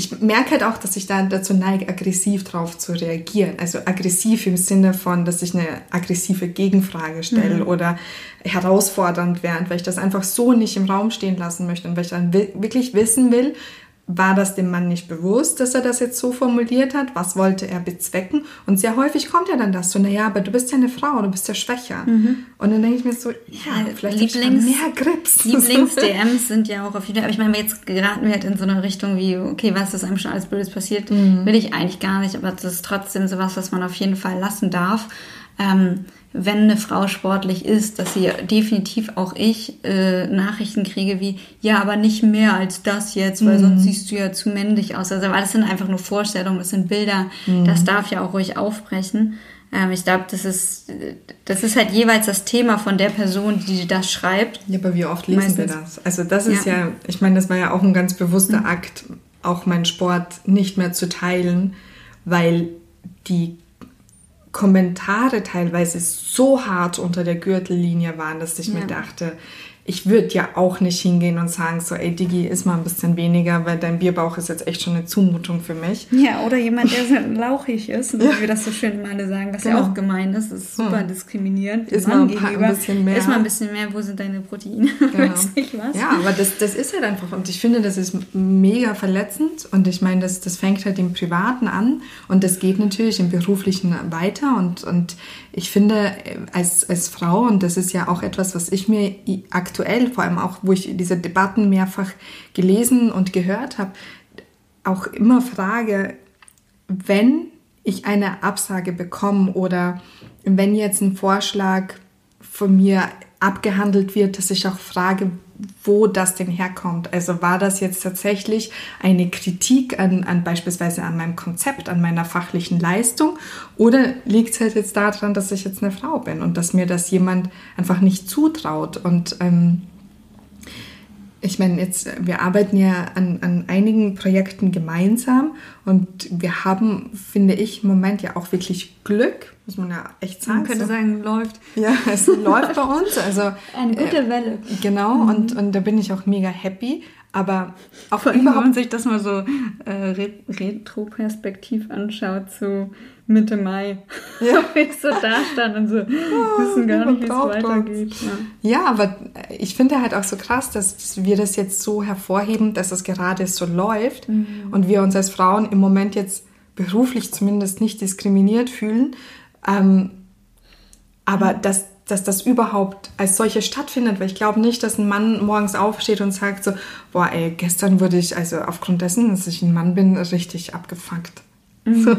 ich 0.00 0.20
merke 0.22 0.52
halt 0.52 0.62
auch, 0.62 0.78
dass 0.78 0.96
ich 0.96 1.06
da 1.06 1.22
dazu 1.22 1.52
neige, 1.52 1.86
aggressiv 1.86 2.44
drauf 2.44 2.78
zu 2.78 2.92
reagieren. 2.92 3.56
Also 3.58 3.80
aggressiv 3.84 4.46
im 4.46 4.56
Sinne 4.56 4.94
von, 4.94 5.26
dass 5.26 5.42
ich 5.42 5.54
eine 5.54 5.66
aggressive 5.90 6.48
Gegenfrage 6.48 7.22
stelle 7.22 7.56
mhm. 7.56 7.68
oder 7.68 7.98
herausfordernd 8.42 9.42
werde, 9.42 9.68
weil 9.68 9.76
ich 9.76 9.82
das 9.82 9.98
einfach 9.98 10.22
so 10.22 10.54
nicht 10.54 10.78
im 10.78 10.86
Raum 10.86 11.10
stehen 11.10 11.36
lassen 11.36 11.66
möchte 11.66 11.86
und 11.86 11.96
weil 11.96 12.04
ich 12.04 12.10
dann 12.10 12.32
wirklich 12.32 12.94
wissen 12.94 13.30
will, 13.30 13.54
war 14.16 14.34
das 14.34 14.54
dem 14.54 14.70
Mann 14.70 14.88
nicht 14.88 15.08
bewusst, 15.08 15.60
dass 15.60 15.74
er 15.74 15.82
das 15.82 16.00
jetzt 16.00 16.18
so 16.18 16.32
formuliert 16.32 16.94
hat? 16.94 17.14
Was 17.14 17.36
wollte 17.36 17.68
er 17.68 17.80
bezwecken? 17.80 18.44
Und 18.66 18.78
sehr 18.78 18.96
häufig 18.96 19.30
kommt 19.30 19.48
ja 19.48 19.56
dann 19.56 19.72
das 19.72 19.92
so, 19.92 19.98
naja, 19.98 20.26
aber 20.26 20.40
du 20.40 20.50
bist 20.50 20.70
ja 20.72 20.78
eine 20.78 20.88
Frau, 20.88 21.20
du 21.22 21.30
bist 21.30 21.46
ja 21.48 21.54
schwächer. 21.54 22.04
Mhm. 22.06 22.46
Und 22.58 22.72
dann 22.72 22.82
denke 22.82 22.98
ich 22.98 23.04
mir 23.04 23.12
so, 23.12 23.30
ja, 23.30 23.72
vielleicht 23.94 24.18
Lieblings, 24.18 24.64
mehr 24.64 24.92
Grips. 24.94 25.44
Lieblings-DMs 25.44 26.48
sind 26.48 26.68
ja 26.68 26.86
auch 26.86 26.94
auf 26.94 27.04
jeden 27.06 27.18
Fall, 27.18 27.24
aber 27.24 27.32
ich 27.32 27.38
meine, 27.38 27.56
jetzt 27.56 27.86
geraten 27.86 28.24
wir 28.24 28.32
halt 28.32 28.44
in 28.44 28.56
so 28.56 28.64
eine 28.64 28.82
Richtung 28.82 29.16
wie, 29.16 29.36
okay, 29.36 29.72
was 29.74 29.94
ist 29.94 30.04
einem 30.04 30.18
schon 30.18 30.32
alles 30.32 30.46
Blödes 30.46 30.70
passiert, 30.70 31.10
mhm. 31.10 31.46
will 31.46 31.54
ich 31.54 31.72
eigentlich 31.72 32.00
gar 32.00 32.20
nicht, 32.20 32.34
aber 32.34 32.50
das 32.50 32.64
ist 32.64 32.84
trotzdem 32.84 33.28
sowas, 33.28 33.56
was 33.56 33.70
man 33.70 33.82
auf 33.82 33.94
jeden 33.94 34.16
Fall 34.16 34.38
lassen 34.38 34.70
darf. 34.70 35.08
Ähm, 35.60 36.06
wenn 36.32 36.58
eine 36.58 36.76
Frau 36.76 37.08
sportlich 37.08 37.64
ist, 37.64 37.98
dass 37.98 38.14
sie 38.14 38.30
definitiv 38.48 39.12
auch 39.16 39.34
ich 39.34 39.84
äh, 39.84 40.28
Nachrichten 40.28 40.84
kriege 40.84 41.18
wie, 41.18 41.38
ja, 41.60 41.80
aber 41.80 41.96
nicht 41.96 42.22
mehr 42.22 42.54
als 42.54 42.82
das 42.82 43.16
jetzt, 43.16 43.44
weil 43.44 43.58
mhm. 43.58 43.62
sonst 43.62 43.82
siehst 43.82 44.10
du 44.10 44.14
ja 44.14 44.32
zu 44.32 44.48
männlich 44.48 44.96
aus. 44.96 45.10
Also, 45.10 45.28
weil 45.28 45.40
das 45.40 45.52
sind 45.52 45.64
einfach 45.64 45.88
nur 45.88 45.98
Vorstellungen, 45.98 46.58
das 46.58 46.70
sind 46.70 46.88
Bilder, 46.88 47.26
mhm. 47.46 47.64
das 47.64 47.82
darf 47.82 48.10
ja 48.12 48.24
auch 48.24 48.32
ruhig 48.32 48.56
aufbrechen. 48.56 49.38
Ähm, 49.72 49.90
ich 49.90 50.04
glaube, 50.04 50.24
das 50.30 50.44
ist, 50.44 50.92
das 51.46 51.64
ist 51.64 51.76
halt 51.76 51.90
jeweils 51.90 52.26
das 52.26 52.44
Thema 52.44 52.78
von 52.78 52.96
der 52.96 53.10
Person, 53.10 53.64
die 53.66 53.88
das 53.88 54.10
schreibt. 54.10 54.60
Ja, 54.68 54.78
aber 54.78 54.94
wie 54.94 55.06
oft 55.06 55.26
lesen 55.26 55.42
Meistens. 55.42 55.58
wir 55.58 55.66
das? 55.66 56.04
Also 56.04 56.22
das 56.22 56.46
ist 56.46 56.64
ja, 56.64 56.78
ja 56.78 56.92
ich 57.08 57.20
meine, 57.20 57.34
das 57.34 57.50
war 57.50 57.56
ja 57.56 57.72
auch 57.72 57.82
ein 57.82 57.94
ganz 57.94 58.14
bewusster 58.14 58.60
mhm. 58.60 58.66
Akt, 58.66 59.04
auch 59.42 59.66
meinen 59.66 59.84
Sport 59.84 60.46
nicht 60.46 60.76
mehr 60.76 60.92
zu 60.92 61.08
teilen, 61.08 61.74
weil 62.24 62.68
die 63.26 63.58
Kommentare 64.52 65.42
teilweise 65.42 66.00
so 66.00 66.66
hart 66.66 66.98
unter 66.98 67.22
der 67.22 67.36
Gürtellinie 67.36 68.18
waren, 68.18 68.40
dass 68.40 68.58
ich 68.58 68.68
ja. 68.68 68.74
mir 68.74 68.86
dachte, 68.86 69.36
ich 69.90 70.06
würde 70.06 70.28
ja 70.28 70.50
auch 70.54 70.78
nicht 70.78 71.00
hingehen 71.00 71.36
und 71.38 71.50
sagen, 71.50 71.80
so, 71.80 71.96
ey 71.96 72.14
Digi, 72.14 72.46
iss 72.46 72.64
mal 72.64 72.74
ein 72.76 72.84
bisschen 72.84 73.16
weniger, 73.16 73.66
weil 73.66 73.76
dein 73.76 73.98
Bierbauch 73.98 74.38
ist 74.38 74.48
jetzt 74.48 74.68
echt 74.68 74.82
schon 74.82 74.94
eine 74.94 75.04
Zumutung 75.04 75.60
für 75.60 75.74
mich. 75.74 76.06
Ja, 76.12 76.42
oder 76.46 76.56
jemand, 76.58 76.92
der 76.92 77.06
so 77.06 77.14
lauchig 77.40 77.88
ist, 77.88 78.16
wie 78.16 78.24
ja. 78.24 78.40
wir 78.40 78.46
das 78.46 78.64
so 78.64 78.70
schön 78.70 79.04
alle 79.04 79.26
sagen, 79.26 79.52
was 79.52 79.64
genau. 79.64 79.78
ja 79.78 79.82
auch 79.82 79.92
gemein 79.92 80.32
ist, 80.32 80.52
das 80.52 80.60
ist 80.60 80.76
super 80.76 81.00
hm. 81.00 81.08
diskriminierend. 81.08 81.90
Ist 81.90 82.06
mal 82.06 82.20
ein, 82.20 82.32
paar, 82.36 82.50
ein 82.50 82.76
bisschen 82.76 83.04
mehr. 83.04 83.16
Ist 83.16 83.26
mal 83.26 83.38
ein 83.38 83.42
bisschen 83.42 83.72
mehr, 83.72 83.92
wo 83.92 84.00
sind 84.00 84.20
deine 84.20 84.40
Proteine? 84.40 84.88
Genau. 85.10 85.32
Weiß 85.32 85.56
nicht 85.56 85.76
was. 85.76 85.96
Ja, 85.96 86.10
aber 86.20 86.30
das, 86.30 86.58
das 86.58 86.76
ist 86.76 86.94
halt 86.94 87.02
einfach, 87.02 87.32
und 87.32 87.48
ich 87.48 87.60
finde, 87.60 87.80
das 87.80 87.96
ist 87.96 88.14
mega 88.32 88.94
verletzend 88.94 89.66
und 89.72 89.88
ich 89.88 90.02
meine, 90.02 90.20
das, 90.20 90.40
das 90.40 90.56
fängt 90.56 90.84
halt 90.84 91.00
im 91.00 91.14
Privaten 91.14 91.66
an 91.66 92.02
und 92.28 92.44
das 92.44 92.60
geht 92.60 92.78
natürlich 92.78 93.18
im 93.18 93.30
Beruflichen 93.30 93.96
weiter 94.10 94.56
und, 94.56 94.84
und 94.84 95.16
ich 95.52 95.70
finde, 95.70 96.14
als, 96.52 96.88
als 96.88 97.08
Frau, 97.08 97.40
und 97.40 97.62
das 97.62 97.76
ist 97.76 97.92
ja 97.92 98.08
auch 98.08 98.22
etwas, 98.22 98.54
was 98.54 98.70
ich 98.70 98.88
mir 98.88 99.16
aktuell, 99.50 100.12
vor 100.12 100.24
allem 100.24 100.38
auch, 100.38 100.58
wo 100.62 100.72
ich 100.72 100.96
diese 100.96 101.16
Debatten 101.16 101.68
mehrfach 101.68 102.10
gelesen 102.54 103.10
und 103.10 103.32
gehört 103.32 103.78
habe, 103.78 103.92
auch 104.84 105.06
immer 105.08 105.42
frage, 105.42 106.14
wenn 106.88 107.46
ich 107.82 108.04
eine 108.04 108.42
Absage 108.42 108.92
bekomme 108.92 109.52
oder 109.52 110.00
wenn 110.44 110.74
jetzt 110.74 111.00
ein 111.02 111.16
Vorschlag 111.16 111.94
von 112.40 112.76
mir 112.76 113.02
abgehandelt 113.40 114.14
wird, 114.14 114.38
dass 114.38 114.50
ich 114.50 114.66
auch 114.66 114.78
frage, 114.78 115.30
wo 115.84 116.06
das 116.06 116.34
denn 116.34 116.48
herkommt. 116.48 117.12
Also 117.12 117.42
war 117.42 117.58
das 117.58 117.80
jetzt 117.80 118.02
tatsächlich 118.02 118.70
eine 119.00 119.30
Kritik 119.30 119.98
an, 119.98 120.24
an 120.24 120.44
beispielsweise 120.44 121.02
an 121.02 121.16
meinem 121.16 121.36
Konzept, 121.36 121.88
an 121.88 122.00
meiner 122.00 122.24
fachlichen 122.24 122.80
Leistung 122.80 123.38
oder 123.76 124.14
liegt 124.24 124.54
es 124.54 124.60
halt 124.60 124.74
jetzt 124.74 124.96
daran, 124.96 125.34
dass 125.34 125.52
ich 125.52 125.64
jetzt 125.64 125.82
eine 125.82 125.92
Frau 125.92 126.18
bin 126.18 126.42
und 126.42 126.56
dass 126.56 126.72
mir 126.72 126.86
das 126.86 127.10
jemand 127.10 127.50
einfach 127.76 128.00
nicht 128.00 128.28
zutraut 128.28 128.96
und 128.96 129.36
ähm, 129.40 129.82
ich 131.42 131.58
meine, 131.58 131.80
jetzt, 131.80 132.08
wir 132.20 132.42
arbeiten 132.42 132.76
ja 132.76 133.06
an, 133.14 133.38
an 133.40 133.64
einigen 133.68 134.14
Projekten 134.14 134.72
gemeinsam 134.72 135.56
und 135.86 136.28
wir 136.30 136.64
haben, 136.64 137.10
finde 137.14 137.54
ich, 137.54 137.82
im 137.82 137.88
Moment 137.88 138.20
ja 138.20 138.36
auch 138.36 138.52
wirklich 138.52 139.02
Glück, 139.04 139.54
muss 139.64 139.78
man 139.78 139.90
ja 139.90 140.04
echt 140.20 140.42
sagen. 140.42 140.58
Man 140.58 140.66
könnte 140.66 140.84
so. 140.84 140.88
sagen, 140.88 141.22
läuft. 141.22 141.60
Ja, 141.76 141.94
es 142.12 142.26
läuft 142.26 142.74
bei 142.74 142.82
uns. 142.82 143.16
Also, 143.16 143.52
Eine 143.76 143.96
gute 143.96 144.18
äh, 144.18 144.28
Welle. 144.28 144.58
Genau, 144.82 145.14
mhm. 145.14 145.28
und, 145.28 145.56
und 145.56 145.72
da 145.72 145.80
bin 145.80 145.98
ich 145.98 146.12
auch 146.12 146.26
mega 146.26 146.48
happy. 146.48 147.04
Aber 147.32 147.74
auch 148.10 148.20
Vor 148.20 148.32
allem, 148.32 148.44
wenn 148.44 148.54
man 148.54 148.74
sich 148.74 148.88
das 148.88 149.04
mal 149.04 149.20
so 149.20 149.44
äh, 149.84 150.34
retroperspektiv 150.48 151.88
anschaut 151.90 152.50
zu 152.50 152.90
Mitte 153.28 153.56
Mai. 153.56 153.98
Ja. 154.40 154.64
ich 154.74 155.00
so 155.00 155.08
da 155.08 155.36
stand 155.52 155.76
und 155.76 155.88
so 155.88 155.98
wissen 155.98 156.88
gar 156.88 157.06
nicht, 157.06 157.22
wie 157.22 157.24
es 157.26 157.30
weitergeht. 157.30 158.14
Ja. 158.62 158.70
ja. 158.70 158.84
aber 158.86 159.16
ich 159.56 159.76
finde 159.76 160.02
halt 160.02 160.14
auch 160.14 160.24
so 160.24 160.36
krass, 160.36 160.70
dass 160.70 161.24
wir 161.24 161.36
das 161.36 161.54
jetzt 161.54 161.82
so 161.82 162.02
hervorheben, 162.02 162.74
dass 162.74 162.90
es 162.90 163.04
gerade 163.04 163.46
so 163.46 163.64
läuft 163.64 164.28
mhm. 164.28 164.68
und 164.72 164.88
wir 164.88 165.02
uns 165.02 165.14
als 165.14 165.30
Frauen 165.30 165.70
im 165.70 165.78
Moment 165.78 166.16
jetzt 166.16 166.44
beruflich 166.74 167.32
zumindest 167.32 167.80
nicht 167.80 168.00
diskriminiert 168.00 168.68
fühlen. 168.68 169.14
Ähm, 169.66 170.10
aber 171.24 171.54
mhm. 171.54 171.62
dass 171.62 171.86
dass 172.10 172.24
das 172.24 172.42
überhaupt 172.42 173.10
als 173.16 173.36
solche 173.36 173.62
stattfindet, 173.62 174.20
weil 174.20 174.26
ich 174.26 174.34
glaube 174.34 174.60
nicht, 174.60 174.82
dass 174.82 174.98
ein 174.98 175.08
Mann 175.08 175.44
morgens 175.44 175.74
aufsteht 175.74 176.20
und 176.20 176.32
sagt 176.32 176.64
so, 176.64 176.72
boah, 177.12 177.30
ey, 177.32 177.50
gestern 177.50 178.00
wurde 178.00 178.18
ich, 178.18 178.36
also 178.36 178.60
aufgrund 178.60 179.02
dessen, 179.02 179.30
dass 179.30 179.46
ich 179.46 179.62
ein 179.62 179.72
Mann 179.72 179.94
bin, 179.94 180.16
richtig 180.16 180.74
abgefuckt. 180.74 181.42
Mhm. 181.84 182.02
So. 182.02 182.16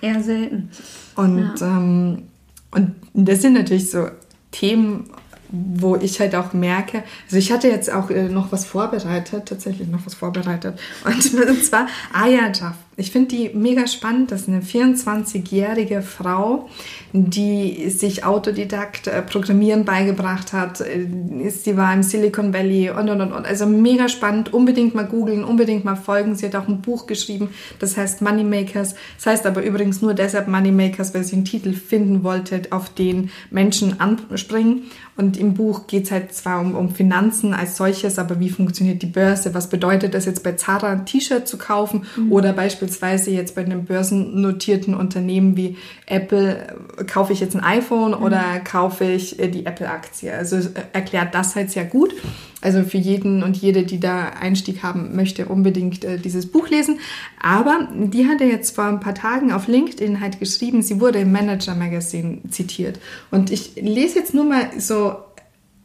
Eher 0.00 0.22
selten. 0.22 0.70
Und, 1.16 1.54
ja. 1.60 1.66
ähm, 1.66 2.22
und 2.70 2.94
das 3.12 3.42
sind 3.42 3.54
natürlich 3.54 3.90
so 3.90 4.08
Themen, 4.50 5.10
wo 5.50 5.96
ich 5.96 6.20
halt 6.20 6.34
auch 6.34 6.52
merke, 6.52 7.02
also 7.24 7.36
ich 7.36 7.50
hatte 7.50 7.68
jetzt 7.68 7.92
auch 7.92 8.10
äh, 8.10 8.28
noch 8.28 8.52
was 8.52 8.64
vorbereitet, 8.64 9.46
tatsächlich 9.46 9.88
noch 9.88 10.06
was 10.06 10.14
vorbereitet. 10.14 10.78
Und, 11.04 11.34
und 11.34 11.64
zwar 11.64 11.86
Aya 12.12 12.52
Jaff. 12.52 12.76
Ich 13.00 13.12
finde 13.12 13.28
die 13.28 13.50
mega 13.54 13.86
spannend. 13.86 14.30
Das 14.30 14.42
ist 14.42 14.48
eine 14.48 14.60
24-jährige 14.60 16.02
Frau, 16.02 16.68
die 17.14 17.88
sich 17.88 18.24
Autodidakt 18.24 19.06
äh, 19.06 19.22
Programmieren 19.22 19.86
beigebracht 19.86 20.52
hat. 20.52 20.82
Äh, 20.82 21.48
sie 21.48 21.78
war 21.78 21.94
im 21.94 22.02
Silicon 22.02 22.52
Valley 22.52 22.90
und 22.90 23.08
und 23.08 23.22
und. 23.22 23.32
und. 23.32 23.46
Also 23.46 23.66
mega 23.66 24.10
spannend. 24.10 24.52
Unbedingt 24.52 24.94
mal 24.94 25.06
googeln, 25.06 25.44
unbedingt 25.44 25.82
mal 25.82 25.96
folgen. 25.96 26.36
Sie 26.36 26.44
hat 26.44 26.54
auch 26.54 26.68
ein 26.68 26.82
Buch 26.82 27.06
geschrieben, 27.06 27.48
das 27.78 27.96
heißt 27.96 28.20
Moneymakers. 28.20 28.94
Das 29.16 29.26
heißt 29.26 29.46
aber 29.46 29.62
übrigens 29.62 30.02
nur 30.02 30.12
deshalb 30.12 30.46
Moneymakers, 30.46 31.14
weil 31.14 31.24
sie 31.24 31.36
einen 31.36 31.46
Titel 31.46 31.72
finden 31.72 32.22
wollte, 32.22 32.60
auf 32.68 32.90
den 32.90 33.30
Menschen 33.50 33.98
anspringen. 33.98 34.90
Und 35.16 35.36
im 35.38 35.54
Buch 35.54 35.86
geht 35.86 36.04
es 36.04 36.10
halt 36.10 36.34
zwar 36.34 36.60
um, 36.60 36.74
um 36.74 36.94
Finanzen 36.94 37.52
als 37.54 37.76
solches, 37.76 38.18
aber 38.18 38.40
wie 38.40 38.48
funktioniert 38.48 39.02
die 39.02 39.06
Börse? 39.06 39.54
Was 39.54 39.68
bedeutet 39.68 40.14
das 40.14 40.26
jetzt 40.26 40.42
bei 40.42 40.52
Zara 40.52 40.92
ein 40.92 41.06
T-Shirt 41.06 41.46
zu 41.46 41.58
kaufen 41.58 42.04
mhm. 42.16 42.32
oder 42.32 42.52
beispielsweise 42.52 42.89
jetzt 42.98 43.54
bei 43.54 43.64
einem 43.64 43.84
börsennotierten 43.84 44.94
Unternehmen 44.94 45.56
wie 45.56 45.76
Apple, 46.06 46.76
äh, 46.98 47.04
kaufe 47.04 47.32
ich 47.32 47.40
jetzt 47.40 47.54
ein 47.54 47.62
iPhone 47.62 48.12
mhm. 48.12 48.22
oder 48.22 48.60
kaufe 48.60 49.04
ich 49.04 49.38
äh, 49.38 49.48
die 49.48 49.66
Apple-Aktie? 49.66 50.32
Also 50.32 50.56
äh, 50.56 50.82
erklärt 50.92 51.34
das 51.34 51.56
halt 51.56 51.70
sehr 51.70 51.84
gut. 51.84 52.14
Also 52.62 52.82
für 52.82 52.98
jeden 52.98 53.42
und 53.42 53.56
jede, 53.56 53.84
die 53.84 54.00
da 54.00 54.30
Einstieg 54.40 54.82
haben 54.82 55.16
möchte, 55.16 55.46
unbedingt 55.46 56.04
äh, 56.04 56.18
dieses 56.18 56.46
Buch 56.46 56.68
lesen. 56.68 56.98
Aber 57.40 57.88
die 57.94 58.26
hat 58.26 58.40
er 58.40 58.48
jetzt 58.48 58.74
vor 58.74 58.84
ein 58.84 59.00
paar 59.00 59.14
Tagen 59.14 59.52
auf 59.52 59.66
LinkedIn 59.66 60.20
halt 60.20 60.40
geschrieben, 60.40 60.82
sie 60.82 61.00
wurde 61.00 61.20
im 61.20 61.32
Manager 61.32 61.74
Magazine 61.74 62.38
zitiert. 62.50 63.00
Und 63.30 63.50
ich 63.50 63.76
lese 63.76 64.18
jetzt 64.18 64.34
nur 64.34 64.44
mal 64.44 64.70
so 64.78 65.16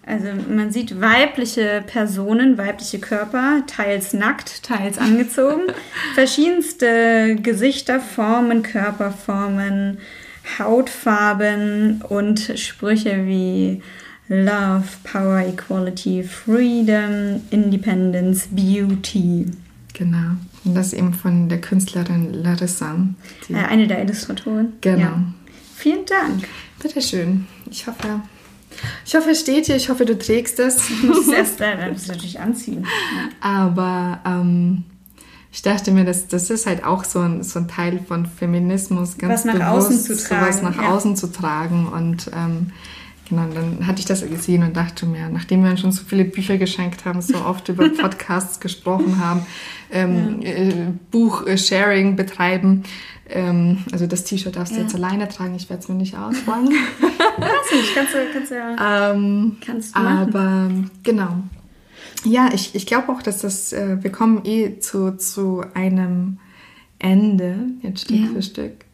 also 0.06 0.28
man 0.50 0.72
sieht 0.72 1.00
weibliche 1.00 1.84
Personen, 1.86 2.58
weibliche 2.58 3.00
Körper, 3.00 3.64
teils 3.68 4.14
nackt, 4.14 4.64
teils 4.64 4.98
angezogen, 4.98 5.64
verschiedenste 6.16 7.38
Gesichter, 7.42 8.00
Formen, 8.00 8.64
Körperformen, 8.64 10.00
Hautfarben 10.58 12.02
und 12.10 12.54
Sprüche 12.56 13.28
wie 13.28 13.84
Love, 14.30 14.86
Power, 15.04 15.40
Equality, 15.40 16.24
Freedom, 16.24 17.42
Independence, 17.50 18.48
Beauty. 18.52 19.48
Genau. 19.94 20.36
Und 20.64 20.76
das 20.76 20.94
eben 20.94 21.14
von 21.14 21.50
der 21.50 21.60
Künstlerin 21.60 22.34
Larissa. 22.34 22.96
Äh, 23.50 23.56
eine 23.56 23.88
der 23.88 24.04
Illustratoren. 24.04 24.74
Genau. 24.82 25.00
Ja. 25.00 25.24
Vielen 25.76 26.06
Dank. 26.06 26.48
Bitteschön. 26.82 27.48
Ich 27.72 27.88
hoffe, 27.88 28.22
ich 29.06 29.16
hoffe, 29.16 29.32
es 29.32 29.42
steht 29.42 29.66
hier. 29.66 29.76
Ich 29.76 29.90
hoffe, 29.90 30.06
du 30.06 30.18
trägst 30.18 30.60
es. 30.60 30.90
Ich 30.90 31.04
muss 31.04 31.28
es 31.28 31.34
erst 31.34 31.62
äh, 31.62 31.92
muss 31.92 32.08
natürlich 32.08 32.40
anziehen. 32.40 32.86
Aber 33.42 34.20
ähm, 34.26 34.84
ich 35.52 35.62
dachte 35.62 35.92
mir, 35.92 36.06
das, 36.06 36.28
das 36.28 36.50
ist 36.50 36.68
halt 36.68 36.84
auch 36.84 37.04
so 37.04 37.20
ein, 37.20 37.44
so 37.44 37.60
ein 37.60 37.68
Teil 37.68 38.00
von 38.08 38.26
Feminismus, 38.26 39.18
ganz 39.18 39.34
was 39.34 39.46
nach 39.46 39.54
bewusst, 39.72 39.88
außen 39.88 40.00
zu 40.00 40.16
tragen. 40.18 40.46
sowas 40.46 40.62
nach 40.62 40.82
ja. 40.82 40.90
außen 40.90 41.16
zu 41.16 41.28
tragen. 41.32 41.88
Und 41.88 42.30
ähm, 42.36 42.72
Genau, 43.30 43.48
dann 43.54 43.86
hatte 43.86 44.00
ich 44.00 44.06
das 44.06 44.28
gesehen 44.28 44.64
und 44.64 44.76
dachte 44.76 45.06
mir, 45.06 45.30
nachdem 45.30 45.64
wir 45.64 45.70
uns 45.70 45.82
schon 45.82 45.92
so 45.92 46.04
viele 46.04 46.26
Bücher 46.26 46.58
geschenkt 46.58 47.06
haben, 47.06 47.22
so 47.22 47.38
oft 47.38 47.70
über 47.70 47.88
Podcasts 48.02 48.60
gesprochen 48.60 49.24
haben, 49.24 49.46
ähm, 49.92 50.42
ja. 50.42 50.50
äh, 50.50 50.74
Buch-Sharing 51.12 52.16
betreiben, 52.16 52.84
ähm, 53.30 53.84
also 53.92 54.08
das 54.08 54.24
T-Shirt 54.24 54.56
darfst 54.56 54.74
du 54.74 54.78
ja. 54.78 54.84
jetzt 54.84 54.96
alleine 54.96 55.30
tragen, 55.30 55.56
ich 55.56 55.70
werde 55.70 55.84
es 55.84 55.90
mir 55.90 55.96
nicht 55.96 56.18
ausbauen. 56.18 56.70
Weiß 57.38 57.72
nicht, 57.72 57.94
kannst 57.94 58.14
du, 58.14 58.18
kannst 58.34 58.52
du 58.52 58.56
ja. 58.56 59.12
Ähm, 59.12 59.58
kannst 59.64 59.96
du 59.96 60.00
machen. 60.00 60.36
Aber 60.36 60.72
genau. 61.04 61.44
Ja, 62.26 62.50
ich, 62.54 62.74
ich 62.74 62.86
glaube 62.86 63.12
auch, 63.12 63.22
dass 63.22 63.42
das, 63.42 63.72
äh, 63.72 63.98
wir 64.02 64.12
kommen 64.12 64.42
eh 64.46 64.80
zu, 64.80 65.16
zu 65.18 65.64
einem 65.74 66.40
Ende, 66.98 67.68
jetzt 67.82 68.02
Stück 68.02 68.18
ja. 68.18 68.28
für 68.34 68.42
Stück. 68.42 68.86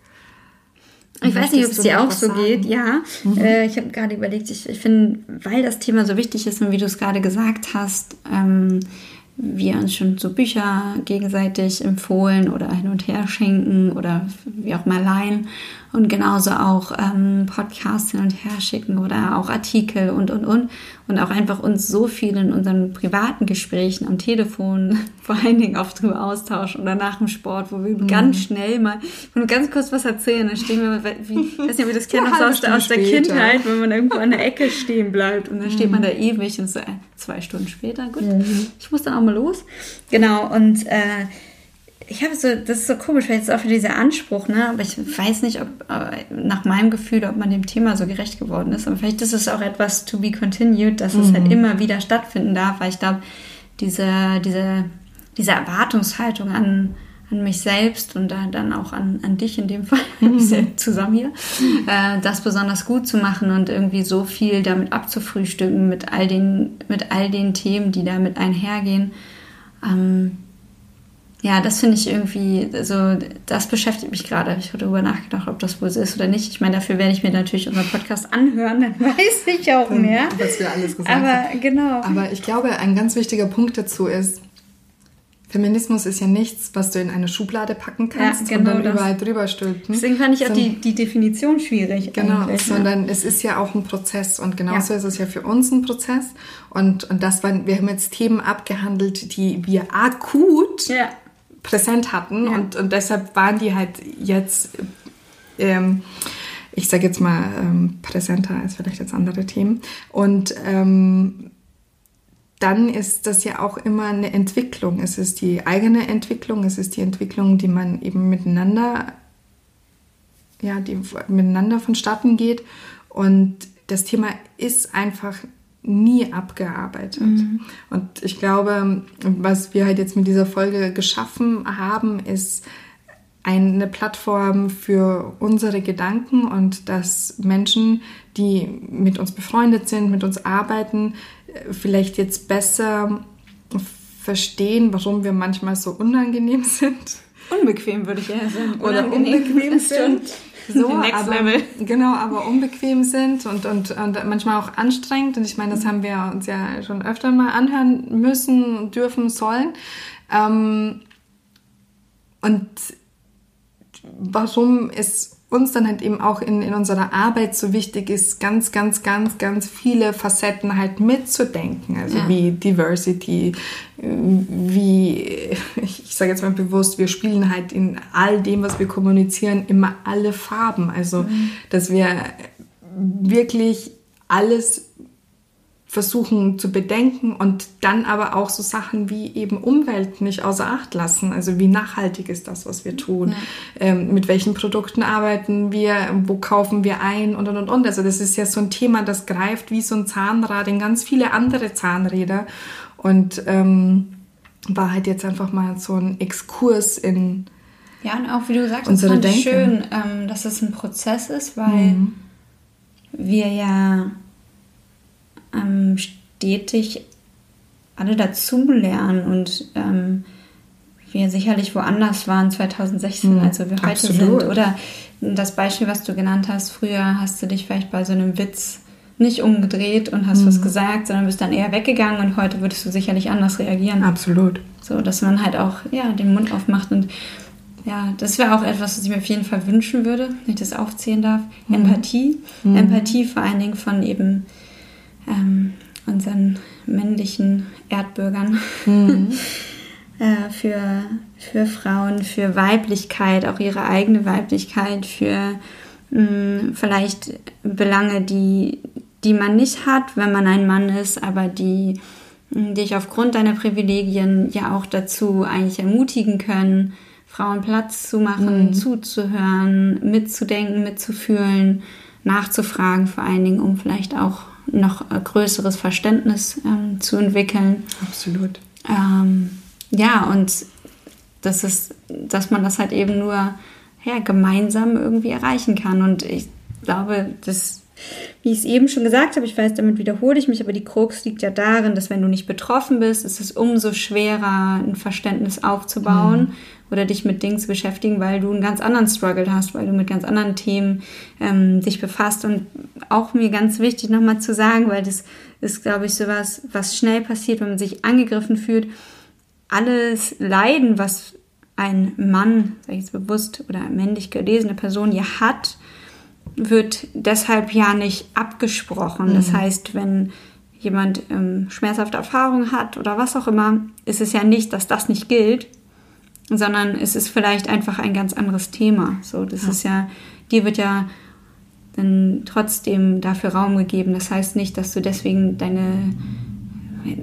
Ich 1.24 1.34
weiß 1.34 1.52
nicht, 1.54 1.66
ob 1.66 1.72
es 1.72 1.80
dir 1.80 2.02
auch 2.02 2.12
so 2.12 2.28
sagen? 2.28 2.44
geht. 2.44 2.66
Ja, 2.66 3.02
mhm. 3.24 3.38
äh, 3.38 3.66
ich 3.66 3.78
habe 3.78 3.88
gerade 3.90 4.16
überlegt, 4.16 4.50
ich, 4.50 4.68
ich 4.68 4.80
finde, 4.80 5.20
weil 5.28 5.64
das 5.64 5.80
Thema 5.80 6.06
so 6.06 6.18
wichtig 6.18 6.46
ist 6.46 6.62
und 6.62 6.72
wie 6.72 6.78
du 6.78 6.86
es 6.86 6.98
gerade 6.98 7.22
gesagt 7.22 7.74
hast, 7.74 8.18
ähm, 8.32 8.82
wir 9.38 9.76
uns 9.76 9.94
schon 9.94 10.18
so 10.18 10.34
Bücher 10.34 10.96
gegenseitig 11.04 11.84
empfohlen 11.84 12.50
oder 12.50 12.72
hin 12.74 12.90
und 12.90 13.08
her 13.08 13.28
schenken 13.28 13.92
oder 13.92 14.28
wie 14.46 14.74
auch 14.74 14.86
mal 14.86 15.04
leihen 15.04 15.48
und 15.96 16.10
genauso 16.10 16.52
auch 16.52 16.92
ähm, 17.00 17.46
Podcasts 17.48 18.12
hin 18.12 18.20
und 18.20 18.32
her 18.32 18.60
schicken 18.60 18.98
oder 18.98 19.38
auch 19.38 19.50
Artikel 19.50 20.10
und 20.10 20.30
und 20.30 20.46
und 20.46 20.70
und 21.08 21.20
auch 21.20 21.30
einfach 21.30 21.60
uns 21.60 21.88
so 21.88 22.08
viel 22.08 22.36
in 22.36 22.52
unseren 22.52 22.92
privaten 22.94 23.46
Gesprächen 23.46 24.08
am 24.08 24.18
Telefon 24.18 25.00
vor 25.22 25.36
allen 25.36 25.60
Dingen 25.60 25.78
oft 25.78 26.02
drüber 26.02 26.24
austauschen 26.24 26.82
oder 26.82 26.96
nach 26.96 27.20
dem 27.20 27.28
Sport, 27.28 27.72
wo 27.72 27.84
wir 27.84 27.98
mhm. 27.98 28.08
ganz 28.08 28.38
schnell 28.40 28.80
mal, 28.80 29.00
wir 29.34 29.46
ganz 29.46 29.72
kurz 29.72 29.92
was 29.92 30.06
erzählen, 30.06 30.48
dann 30.48 30.58
stehen 30.58 30.82
wir, 30.82 31.04
wie, 31.28 31.42
ich 31.42 31.58
weiß 31.58 31.78
nicht, 31.78 31.82
ob 31.82 31.88
ihr 31.88 31.94
das 31.94 32.08
kennt, 32.08 32.28
so 32.38 32.44
aus, 32.44 32.62
der, 32.62 32.76
aus 32.76 32.88
der 32.88 32.98
Kindheit, 32.98 33.66
wenn 33.66 33.80
man 33.80 33.92
irgendwo 33.92 34.18
an 34.18 34.32
der 34.32 34.46
Ecke 34.46 34.70
stehen 34.70 35.12
bleibt 35.12 35.50
und 35.50 35.60
dann 35.60 35.68
mhm. 35.68 35.74
steht 35.74 35.92
man 35.92 36.02
da 36.02 36.10
ewig 36.10 36.60
und 36.60 36.70
so 36.70 36.80
äh, 36.80 36.86
zwei 37.16 37.42
Stunden 37.42 37.68
später, 37.68 38.08
gut, 38.10 38.24
mhm. 38.24 38.68
ich 38.80 38.92
muss 38.92 39.04
dann 39.04 39.14
auch 39.14 39.22
mal 39.22 39.34
los. 39.34 39.64
Genau, 40.12 40.54
und 40.54 40.86
äh, 40.88 41.26
ich 42.08 42.24
habe 42.24 42.36
so, 42.36 42.50
das 42.50 42.80
ist 42.80 42.88
so 42.88 42.96
komisch, 42.96 43.30
weil 43.30 43.38
jetzt 43.38 43.50
auch 43.50 43.60
für 43.60 43.68
dieser 43.68 43.96
Anspruch, 43.96 44.48
ne? 44.48 44.70
Aber 44.70 44.82
ich 44.82 44.98
weiß 44.98 45.42
nicht, 45.42 45.62
ob 45.62 45.68
äh, 45.90 46.24
nach 46.30 46.64
meinem 46.64 46.92
Gefühl, 46.92 47.26
ob 47.26 47.36
man 47.36 47.50
dem 47.50 47.66
Thema 47.66 47.98
so 47.98 48.06
gerecht 48.06 48.40
geworden 48.40 48.74
ist. 48.74 48.88
Aber 48.88 48.98
vielleicht 48.98 49.22
ist 49.22 49.34
es 49.34 49.48
auch 49.48 49.62
etwas 49.62 50.06
to 50.06 50.20
be 50.20 50.32
continued, 50.32 51.02
dass 51.02 51.16
mhm. 51.16 51.22
es 51.22 51.34
halt 51.34 51.46
mhm. 51.46 51.52
immer 51.52 51.80
wieder 51.80 52.02
stattfinden 52.02 52.54
darf, 52.54 52.80
weil 52.80 52.90
ich 52.90 53.00
glaube, 53.00 53.24
diese, 53.80 54.40
diese, 54.44 54.86
diese 55.36 55.52
Erwartungshaltung 55.52 56.52
an, 56.52 56.96
an 57.32 57.44
mich 57.44 57.62
selbst 57.62 58.16
und 58.16 58.30
dann 58.30 58.72
auch 58.72 58.94
an, 58.94 59.22
an 59.24 59.38
dich 59.38 59.58
in 59.58 59.68
dem 59.68 59.86
Fall, 59.86 60.00
mhm. 60.20 60.78
zusammen 60.78 61.16
hier, 61.16 61.32
äh, 61.88 62.22
das 62.22 62.42
besonders 62.42 62.86
gut 62.86 63.08
zu 63.08 63.18
machen 63.18 63.50
und 63.50 63.70
irgendwie 63.70 64.04
so 64.04 64.26
viel 64.26 64.62
damit 64.62 64.94
abzufrühstücken 64.94 65.90
mit 65.90 66.14
all 66.14 66.28
den, 66.28 66.78
mit 66.88 67.12
all 67.12 67.32
den 67.32 67.56
Themen, 67.56 67.92
die 67.92 68.04
damit 68.04 68.38
einhergehen. 68.38 69.12
Ähm, 69.84 70.38
ja, 71.46 71.62
das 71.62 71.80
finde 71.80 71.96
ich 71.96 72.10
irgendwie, 72.10 72.68
also 72.74 73.18
das 73.46 73.68
beschäftigt 73.68 74.10
mich 74.10 74.28
gerade. 74.28 74.56
Ich 74.60 74.70
habe 74.70 74.80
darüber 74.80 75.04
nachgedacht, 75.04 75.48
ob 75.48 75.60
das 75.60 75.80
wohl 75.80 75.92
so 75.92 76.02
ist 76.02 76.16
oder 76.16 76.26
nicht. 76.26 76.50
Ich 76.50 76.60
meine, 76.60 76.78
dafür 76.78 76.98
werde 76.98 77.12
ich 77.14 77.22
mir 77.22 77.30
natürlich 77.30 77.68
unseren 77.68 77.86
Podcast 77.86 78.34
anhören, 78.34 78.82
dann 78.82 79.00
weiß 79.00 79.60
ich 79.60 79.72
auch 79.72 79.92
mehr. 79.92 80.24
Was 80.40 80.60
wir 80.60 80.72
alles 80.72 80.98
gesagt 80.98 81.16
Aber 81.16 81.28
haben. 81.28 81.62
genau. 81.62 82.02
Aber 82.02 82.32
ich 82.32 82.42
glaube, 82.42 82.72
ein 82.80 82.96
ganz 82.96 83.16
wichtiger 83.16 83.46
Punkt 83.46 83.78
dazu 83.78 84.08
ist, 84.08 84.42
Feminismus 85.48 86.08
ist 86.08 86.20
ja 86.20 86.26
nichts, 86.26 86.72
was 86.74 86.90
du 86.90 87.00
in 87.00 87.12
eine 87.12 87.28
Schublade 87.28 87.76
packen 87.76 88.10
kannst 88.10 88.50
ja, 88.50 88.58
genau 88.58 88.72
und 88.72 88.78
dann 88.78 88.84
das. 88.84 88.94
überall 88.96 89.16
drüber 89.16 89.48
stülpen. 89.48 89.94
Deswegen 89.94 90.18
fand 90.18 90.34
ich 90.34 90.48
auch 90.48 90.52
die, 90.52 90.82
die 90.82 90.96
Definition 90.96 91.60
schwierig. 91.60 92.12
Genau, 92.12 92.48
sondern 92.58 93.06
ja. 93.06 93.12
es 93.12 93.24
ist 93.24 93.44
ja 93.44 93.58
auch 93.60 93.76
ein 93.76 93.84
Prozess 93.84 94.40
und 94.40 94.58
genauso 94.58 94.94
ja. 94.94 94.98
ist 94.98 95.06
es 95.06 95.20
ja 95.20 95.28
für 95.28 95.44
uns 95.44 95.72
ein 95.72 95.84
Prozess. 95.84 96.26
Und, 96.72 97.04
und 97.04 97.22
das 97.22 97.44
waren, 97.44 97.68
wir 97.68 97.76
haben 97.76 97.88
jetzt 97.88 98.14
Themen 98.14 98.42
abgehandelt, 98.42 99.38
die 99.38 99.62
wir 99.68 99.94
akut 99.94 100.88
präsent 101.66 102.12
hatten 102.12 102.48
und, 102.48 102.76
und 102.76 102.94
deshalb 102.94 103.36
waren 103.36 103.58
die 103.58 103.74
halt 103.74 104.00
jetzt, 104.20 104.78
ähm, 105.58 106.04
ich 106.72 106.88
sage 106.88 107.08
jetzt 107.08 107.20
mal, 107.20 107.44
ähm, 107.60 108.00
präsenter 108.04 108.56
als 108.62 108.76
vielleicht 108.76 109.00
jetzt 109.00 109.14
andere 109.14 109.46
Themen. 109.46 109.82
Und 110.12 110.54
ähm, 110.64 111.50
dann 112.60 112.88
ist 112.88 113.26
das 113.26 113.44
ja 113.44 113.60
auch 113.60 113.78
immer 113.78 114.06
eine 114.06 114.32
Entwicklung. 114.32 115.00
Es 115.02 115.18
ist 115.18 115.42
die 115.42 115.66
eigene 115.66 116.08
Entwicklung, 116.08 116.64
es 116.64 116.78
ist 116.78 116.96
die 116.96 117.02
Entwicklung, 117.02 117.58
die 117.58 117.68
man 117.68 118.02
eben 118.02 118.30
miteinander, 118.30 119.14
ja, 120.62 120.80
die 120.80 121.00
miteinander 121.28 121.80
vonstatten 121.80 122.38
geht. 122.38 122.64
Und 123.10 123.58
das 123.88 124.04
Thema 124.04 124.28
ist 124.58 124.94
einfach 124.94 125.38
nie 125.88 126.34
abgearbeitet. 126.34 127.22
Mhm. 127.22 127.62
Und 127.90 128.24
ich 128.24 128.40
glaube, 128.40 129.04
was 129.22 129.74
wir 129.74 129.86
halt 129.86 129.98
jetzt 129.98 130.16
mit 130.16 130.28
dieser 130.28 130.46
Folge 130.46 130.92
geschaffen 130.92 131.78
haben, 131.78 132.20
ist 132.20 132.66
eine 133.44 133.86
Plattform 133.86 134.72
für 134.72 135.36
unsere 135.40 135.82
Gedanken 135.82 136.46
und 136.48 136.90
dass 136.90 137.38
Menschen, 137.38 138.02
die 138.38 138.68
mit 138.90 139.20
uns 139.20 139.34
befreundet 139.34 139.88
sind, 139.88 140.10
mit 140.10 140.24
uns 140.24 140.46
arbeiten, 140.46 141.14
vielleicht 141.72 142.18
jetzt 142.18 142.48
besser 142.48 143.24
verstehen, 144.20 144.92
warum 144.92 145.24
wir 145.24 145.32
manchmal 145.32 145.76
so 145.76 145.92
unangenehm 145.92 146.64
sind. 146.64 147.18
Unbequem 147.52 148.08
würde 148.08 148.22
ich 148.22 148.30
eher 148.32 148.50
sagen. 148.50 148.82
Oder 148.82 149.12
unbequem 149.14 149.78
sind. 149.78 150.22
So, 150.74 150.90
aber, 150.90 151.62
genau, 151.80 152.16
aber 152.16 152.48
unbequem 152.48 153.04
sind 153.04 153.46
und, 153.46 153.66
und, 153.66 153.92
und 153.92 154.26
manchmal 154.26 154.60
auch 154.60 154.78
anstrengend. 154.78 155.38
Und 155.38 155.46
ich 155.46 155.58
meine, 155.58 155.76
das 155.76 155.86
haben 155.86 156.02
wir 156.02 156.32
uns 156.34 156.48
ja 156.48 156.82
schon 156.82 157.02
öfter 157.04 157.32
mal 157.32 157.52
anhören 157.52 158.20
müssen, 158.20 158.92
dürfen, 158.92 159.30
sollen. 159.30 159.74
Ähm, 160.32 161.02
und 162.42 162.70
warum 164.20 164.90
es 164.90 165.35
uns 165.56 165.72
dann 165.72 165.88
halt 165.88 166.02
eben 166.02 166.22
auch 166.22 166.42
in, 166.42 166.62
in 166.62 166.74
unserer 166.74 167.14
Arbeit 167.14 167.56
so 167.56 167.74
wichtig 167.74 168.10
ist, 168.10 168.40
ganz, 168.40 168.72
ganz, 168.72 169.02
ganz, 169.02 169.38
ganz 169.38 169.68
viele 169.68 170.14
Facetten 170.14 170.78
halt 170.78 171.00
mitzudenken. 171.00 171.98
Also 171.98 172.18
ja. 172.18 172.28
wie 172.28 172.52
Diversity, 172.52 173.54
wie, 173.98 175.50
ich 175.82 176.16
sage 176.16 176.32
jetzt 176.32 176.44
mal 176.44 176.52
bewusst, 176.52 177.00
wir 177.00 177.08
spielen 177.08 177.54
halt 177.54 177.72
in 177.72 178.00
all 178.14 178.42
dem, 178.42 178.62
was 178.62 178.80
wir 178.80 178.88
kommunizieren, 178.88 179.66
immer 179.68 179.96
alle 180.04 180.34
Farben. 180.34 180.90
Also, 180.90 181.24
mhm. 181.24 181.52
dass 181.70 181.90
wir 181.90 182.08
wirklich 182.98 183.92
alles 184.28 184.90
versuchen 185.96 186.60
zu 186.60 186.74
bedenken 186.74 187.34
und 187.34 187.68
dann 187.80 188.04
aber 188.04 188.36
auch 188.36 188.50
so 188.50 188.62
Sachen 188.62 189.10
wie 189.10 189.34
eben 189.34 189.56
Umwelt 189.56 190.20
nicht 190.20 190.44
außer 190.44 190.68
Acht 190.68 190.94
lassen. 190.94 191.32
Also 191.32 191.58
wie 191.58 191.70
nachhaltig 191.70 192.28
ist 192.28 192.50
das, 192.50 192.66
was 192.66 192.84
wir 192.84 192.98
tun? 192.98 193.30
Ja. 193.30 193.36
Ähm, 193.80 194.14
mit 194.14 194.28
welchen 194.28 194.56
Produkten 194.56 195.04
arbeiten 195.04 195.72
wir? 195.72 195.96
Wo 196.26 196.36
kaufen 196.36 196.84
wir 196.84 197.00
ein? 197.00 197.34
Und, 197.34 197.48
und, 197.48 197.56
und, 197.56 197.70
und. 197.70 197.88
Also 197.88 198.04
das 198.04 198.20
ist 198.20 198.36
ja 198.36 198.46
so 198.46 198.60
ein 198.60 198.70
Thema, 198.70 199.04
das 199.04 199.26
greift 199.26 199.72
wie 199.72 199.82
so 199.82 199.96
ein 199.96 200.06
Zahnrad 200.06 200.68
in 200.68 200.80
ganz 200.80 201.06
viele 201.06 201.32
andere 201.32 201.74
Zahnräder. 201.74 202.46
Und 202.98 203.44
ähm, 203.46 204.16
war 204.68 204.92
halt 204.92 205.08
jetzt 205.08 205.24
einfach 205.24 205.54
mal 205.54 205.78
so 205.78 205.96
ein 205.96 206.20
Exkurs 206.20 206.98
in 206.98 207.46
Ja, 208.04 208.18
und 208.18 208.30
auch 208.30 208.50
wie 208.50 208.56
du 208.56 208.68
sagst, 208.68 208.92
das 208.92 209.06
fand 209.06 209.26
schön, 209.28 209.86
ähm, 209.92 210.28
dass 210.28 210.44
es 210.44 210.62
ein 210.62 210.74
Prozess 210.74 211.30
ist, 211.30 211.56
weil 211.56 211.94
mhm. 211.94 212.16
wir 213.14 213.48
ja 213.48 214.12
ähm, 215.56 215.98
stetig 215.98 217.02
alle 217.96 218.16
dazulernen 218.16 219.24
und 219.24 219.66
ähm, 219.76 220.26
wir 221.12 221.30
sicherlich 221.30 221.76
woanders 221.76 222.28
waren 222.28 222.52
2016, 222.52 223.36
mhm, 223.36 223.40
als 223.40 223.60
wir 223.60 223.68
heute 223.68 223.84
absolut. 223.84 224.42
sind. 224.42 224.50
Oder 224.52 224.76
das 225.22 225.56
Beispiel, 225.56 225.88
was 225.88 226.04
du 226.04 226.14
genannt 226.14 226.48
hast, 226.50 226.72
früher 226.72 227.22
hast 227.22 227.42
du 227.42 227.48
dich 227.48 227.66
vielleicht 227.66 227.90
bei 227.90 228.04
so 228.04 228.12
einem 228.12 228.38
Witz 228.38 228.82
nicht 229.18 229.42
umgedreht 229.42 230.10
und 230.10 230.28
hast 230.28 230.42
mhm. 230.42 230.48
was 230.48 230.62
gesagt, 230.62 231.08
sondern 231.08 231.26
bist 231.26 231.40
dann 231.40 231.54
eher 231.54 231.72
weggegangen 231.72 232.20
und 232.20 232.36
heute 232.36 232.60
würdest 232.60 232.86
du 232.86 232.92
sicherlich 232.92 233.30
anders 233.30 233.60
reagieren. 233.60 234.04
Absolut. 234.04 234.60
So, 234.82 235.00
dass 235.02 235.22
man 235.22 235.44
halt 235.44 235.56
auch 235.56 235.78
ja, 235.92 236.12
den 236.12 236.34
Mund 236.34 236.52
aufmacht 236.52 236.92
und 236.92 237.10
ja, 237.86 238.14
das 238.18 238.40
wäre 238.40 238.56
auch 238.56 238.64
etwas, 238.64 238.98
was 238.98 239.04
ich 239.04 239.10
mir 239.10 239.18
auf 239.18 239.26
jeden 239.26 239.46
Fall 239.46 239.68
wünschen 239.68 240.06
würde, 240.06 240.30
wenn 240.30 240.56
ich 240.56 240.60
das 240.60 240.74
aufzählen 240.74 241.22
darf. 241.22 241.42
Mhm. 241.68 241.76
Empathie. 241.76 242.38
Mhm. 242.64 242.76
Empathie 242.76 243.26
vor 243.26 243.44
allen 243.44 243.60
Dingen 243.60 243.76
von 243.76 244.04
eben 244.04 244.46
ähm, 245.28 245.74
unseren 246.06 246.60
männlichen 246.86 247.68
Erdbürgern. 247.90 248.60
Mhm. 248.86 249.32
äh, 250.20 250.50
für, 250.52 251.04
für 251.38 251.66
Frauen, 251.66 252.24
für 252.24 252.56
Weiblichkeit, 252.56 253.46
auch 253.46 253.60
ihre 253.60 253.86
eigene 253.86 254.26
Weiblichkeit, 254.26 255.06
für 255.06 255.60
mh, 256.10 256.22
mm, 256.22 256.74
vielleicht 256.74 257.34
Belange, 257.64 258.22
die, 258.22 258.80
die 259.24 259.34
man 259.34 259.56
nicht 259.56 259.86
hat, 259.86 260.16
wenn 260.16 260.32
man 260.32 260.48
ein 260.48 260.68
Mann 260.68 260.90
ist, 260.90 261.24
aber 261.24 261.48
die 261.48 262.00
mm, 262.52 262.76
dich 262.76 262.96
aufgrund 262.96 263.36
deiner 263.36 263.54
Privilegien 263.54 264.50
ja 264.52 264.76
auch 264.76 264.86
dazu 264.86 265.44
eigentlich 265.44 265.80
ermutigen 265.80 266.38
können, 266.38 266.94
Frauen 267.26 267.62
Platz 267.62 268.10
zu 268.10 268.22
machen, 268.22 268.68
mhm. 268.68 268.74
zuzuhören, 268.74 270.00
mitzudenken, 270.10 270.84
mitzufühlen, 270.84 271.84
nachzufragen, 272.24 273.08
vor 273.08 273.26
allen 273.26 273.44
Dingen, 273.44 273.60
um 273.60 273.76
vielleicht 273.76 274.16
auch 274.16 274.44
noch 274.72 275.06
größeres 275.10 275.76
Verständnis 275.76 276.62
ähm, 276.66 277.00
zu 277.02 277.18
entwickeln. 277.18 277.84
Absolut. 278.02 278.60
Ähm, 278.88 279.50
ja, 279.92 280.26
und 280.26 280.66
das 281.42 281.64
ist, 281.64 281.96
dass 282.08 282.52
man 282.52 282.64
das 282.64 282.80
halt 282.80 282.92
eben 282.92 283.20
nur 283.20 283.54
ja, 284.04 284.20
gemeinsam 284.20 284.96
irgendwie 284.96 285.30
erreichen 285.30 285.76
kann. 285.76 286.02
Und 286.02 286.24
ich 286.24 286.48
glaube, 286.84 287.32
das, 287.46 287.84
wie 288.44 288.52
ich 288.52 288.60
es 288.60 288.66
eben 288.66 288.88
schon 288.88 289.04
gesagt 289.04 289.36
habe, 289.36 289.46
ich 289.46 289.58
weiß, 289.58 289.74
damit 289.74 289.98
wiederhole 289.98 290.38
ich 290.38 290.48
mich, 290.48 290.62
aber 290.62 290.74
die 290.74 290.84
Krux 290.84 291.26
liegt 291.26 291.42
ja 291.42 291.50
darin, 291.50 291.96
dass 291.96 292.10
wenn 292.10 292.22
du 292.22 292.28
nicht 292.28 292.48
betroffen 292.48 293.00
bist, 293.00 293.26
ist 293.26 293.40
es 293.40 293.52
umso 293.52 293.94
schwerer, 293.94 294.82
ein 294.86 294.96
Verständnis 294.96 295.64
aufzubauen. 295.64 296.40
Mhm 296.40 296.54
oder 296.92 297.06
dich 297.06 297.26
mit 297.26 297.42
Dingen 297.42 297.58
zu 297.58 297.68
beschäftigen, 297.68 298.20
weil 298.20 298.40
du 298.40 298.52
einen 298.52 298.62
ganz 298.62 298.80
anderen 298.80 299.08
Struggle 299.08 299.52
hast, 299.52 299.74
weil 299.74 299.86
du 299.86 299.92
mit 299.92 300.08
ganz 300.08 300.24
anderen 300.24 300.56
Themen 300.56 301.04
ähm, 301.40 301.82
dich 301.82 302.00
befasst. 302.00 302.46
Und 302.46 302.68
auch 303.10 303.34
mir 303.34 303.50
ganz 303.50 303.80
wichtig 303.80 304.10
nochmal 304.10 304.40
zu 304.40 304.54
sagen, 304.54 304.88
weil 304.88 305.04
das 305.04 305.24
ist, 305.62 305.82
glaube 305.82 306.06
ich, 306.06 306.14
sowas, 306.14 306.62
was 306.72 306.96
schnell 306.98 307.22
passiert, 307.22 307.60
wenn 307.60 307.70
man 307.70 307.78
sich 307.78 308.06
angegriffen 308.06 308.58
fühlt. 308.58 308.88
Alles 309.68 310.36
Leiden, 310.40 310.98
was 311.00 311.34
ein 311.76 312.14
Mann, 312.18 312.76
sage 312.82 312.98
ich 312.98 313.06
jetzt 313.06 313.12
bewusst, 313.12 313.64
oder 313.68 313.80
männlich 313.90 314.30
gelesene 314.30 314.76
Person 314.76 315.12
ja 315.12 315.40
hat, 315.40 315.78
wird 316.56 317.08
deshalb 317.14 317.74
ja 317.74 317.94
nicht 317.94 318.28
abgesprochen. 318.34 319.30
Mhm. 319.30 319.34
Das 319.36 319.54
heißt, 319.54 319.94
wenn 319.94 320.32
jemand 320.80 321.24
ähm, 321.30 321.68
schmerzhafte 321.70 322.18
Erfahrungen 322.18 322.72
hat 322.72 322.98
oder 322.98 323.18
was 323.18 323.36
auch 323.36 323.48
immer, 323.48 323.82
ist 324.06 324.22
es 324.22 324.34
ja 324.34 324.44
nicht, 324.44 324.72
dass 324.72 324.88
das 324.88 325.10
nicht 325.10 325.28
gilt, 325.28 325.68
sondern 326.50 326.90
es 326.96 327.16
ist 327.16 327.30
vielleicht 327.30 327.70
einfach 327.70 328.00
ein 328.00 328.14
ganz 328.14 328.34
anderes 328.34 328.72
Thema. 328.72 329.18
So, 329.22 329.46
das 329.46 329.64
ja. 329.64 329.70
ist 329.70 329.84
ja, 329.84 330.10
dir 330.52 330.64
wird 330.64 330.78
ja 330.78 331.08
dann 331.96 332.44
trotzdem 332.46 333.22
dafür 333.22 333.52
Raum 333.52 333.78
gegeben. 333.78 334.14
Das 334.14 334.30
heißt 334.30 334.56
nicht, 334.56 334.78
dass 334.78 334.94
du 334.94 335.02
deswegen 335.02 335.58
deine 335.58 336.14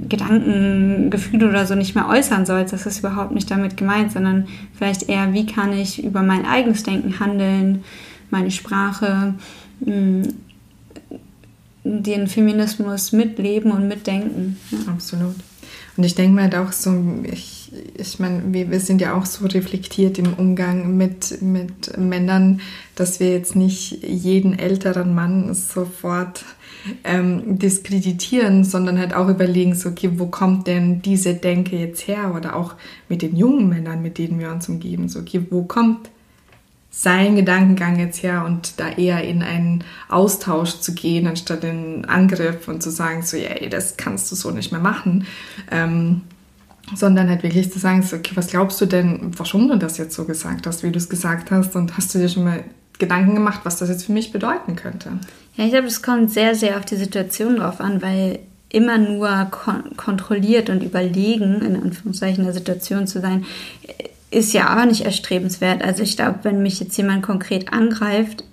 Gedanken, 0.09 1.11
Gefühle 1.11 1.49
oder 1.49 1.67
so 1.67 1.75
nicht 1.75 1.95
mehr 1.95 2.09
äußern 2.09 2.47
sollst. 2.47 2.73
Das 2.73 2.87
ist 2.87 3.01
überhaupt 3.01 3.33
nicht 3.33 3.51
damit 3.51 3.77
gemeint, 3.77 4.13
sondern 4.13 4.47
vielleicht 4.75 5.09
eher, 5.09 5.33
wie 5.33 5.47
kann 5.47 5.73
ich 5.73 6.03
über 6.03 6.23
mein 6.23 6.47
eigenes 6.47 6.85
Denken 6.85 7.19
handeln, 7.21 7.85
meine 8.33 8.51
Sprache, 8.51 9.35
hm, 9.85 10.23
den 11.85 12.27
Feminismus 12.29 13.13
mitleben 13.13 13.73
und 13.73 13.89
mitdenken. 13.89 14.57
Ja. 14.71 14.93
Absolut. 14.93 15.35
Und 15.97 16.05
ich 16.05 16.15
denke 16.15 16.35
mir 16.35 16.43
halt 16.43 16.55
auch 16.55 16.73
so, 16.73 16.93
ich, 17.25 17.71
ich 17.97 18.19
meine, 18.19 18.43
wir, 18.53 18.71
wir 18.71 18.81
sind 18.81 19.01
ja 19.01 19.15
auch 19.15 19.27
so 19.27 19.47
reflektiert 19.47 20.19
im 20.19 20.33
Umgang 20.35 20.97
mit, 20.97 21.43
mit 21.43 21.99
Männern, 21.99 22.61
dass 22.95 23.21
wir 23.21 23.31
jetzt 23.33 23.57
nicht 23.57 24.03
jeden 24.03 24.59
älteren 24.59 25.15
Mann 25.15 25.53
sofort 25.55 26.45
ähm, 27.05 27.59
diskreditieren, 27.59 28.65
sondern 28.65 28.99
halt 28.99 29.15
auch 29.15 29.29
überlegen, 29.29 29.75
so, 29.75 29.91
okay, 29.91 30.13
wo 30.17 30.27
kommt 30.27 30.67
denn 30.67 31.03
diese 31.03 31.35
Denke 31.35 31.77
jetzt 31.77 32.09
her? 32.09 32.35
Oder 32.35 32.57
auch 32.57 32.75
mit 33.09 33.23
den 33.23 33.37
jungen 33.37 33.69
Männern, 33.69 34.03
mit 34.03 34.19
denen 34.19 34.39
wir 34.39 34.51
uns 34.51 34.69
umgeben, 34.69 35.09
so, 35.09 35.21
okay, 35.21 35.45
wo 35.51 35.63
kommt 35.65 36.11
sein 36.95 37.37
Gedankengang 37.37 37.99
jetzt 37.99 38.23
her 38.23 38.45
und 38.45 38.79
da 38.79 38.91
eher 38.91 39.25
in 39.25 39.43
einen 39.43 39.83
Austausch 40.11 40.81
zu 40.81 40.95
gehen, 40.95 41.27
anstatt 41.27 41.65
in 41.65 42.05
Angriff 42.05 42.69
und 42.69 42.83
zu 42.83 42.91
sagen, 42.91 43.23
so, 43.23 43.39
ey, 43.39 43.71
das 43.71 43.97
kannst 43.97 44.31
du 44.31 44.37
so 44.37 44.51
nicht 44.51 44.73
mehr 44.73 44.81
machen. 44.81 45.27
Ähm, 45.71 46.21
sondern 46.95 47.31
halt 47.31 47.43
wirklich 47.43 47.73
zu 47.73 47.79
sagen, 47.79 48.03
so, 48.03 48.17
okay, 48.17 48.33
was 48.35 48.49
glaubst 48.49 48.79
du 48.81 48.87
denn, 48.87 49.33
warum 49.39 49.69
du 49.69 49.79
das 49.79 49.97
jetzt 49.97 50.15
so 50.15 50.27
gesagt 50.27 50.67
hast, 50.67 50.83
wie 50.83 50.91
du 50.91 50.99
es 50.99 51.09
gesagt 51.09 51.51
hast 51.51 51.75
und 51.75 51.97
hast 51.97 52.15
du 52.15 52.19
dir 52.19 52.29
schon 52.29 52.45
mal 52.45 52.63
Gedanken 52.99 53.35
gemacht, 53.35 53.61
was 53.65 53.79
das 53.79 53.89
jetzt 53.89 54.05
für 54.05 54.13
mich 54.13 54.31
bedeuten 54.31 54.77
könnte? 54.77 55.13
Ja, 55.57 55.65
ich 55.65 55.71
glaube, 55.71 55.87
es 55.87 56.03
kommt 56.03 56.31
sehr, 56.31 56.55
sehr 56.55 56.77
auf 56.77 56.85
die 56.85 56.97
Situation 56.97 57.57
drauf 57.57 57.81
an, 57.81 58.03
weil 58.03 58.41
immer 58.69 58.99
nur 58.99 59.49
kon 59.51 59.97
kontrolliert 59.97 60.69
und 60.69 60.83
überlegen, 60.83 61.63
in 61.63 61.77
Anführungszeichen, 61.77 62.45
der 62.45 62.53
Situation 62.53 63.07
zu 63.07 63.21
sein, 63.21 63.47
ist 64.33 64.53
ja 64.53 64.67
aber 64.69 64.87
nicht 64.87 65.05
erstrebenswert. 65.05 65.83
Also 65.83 66.03
ich 66.03 66.17
glaube, 66.17 66.41
wenn 66.43 66.63
mich 66.63 66.81
jetzt 66.81 66.97
jemand 66.97 67.23
konkret 67.23 67.73
angreift, 67.73 68.45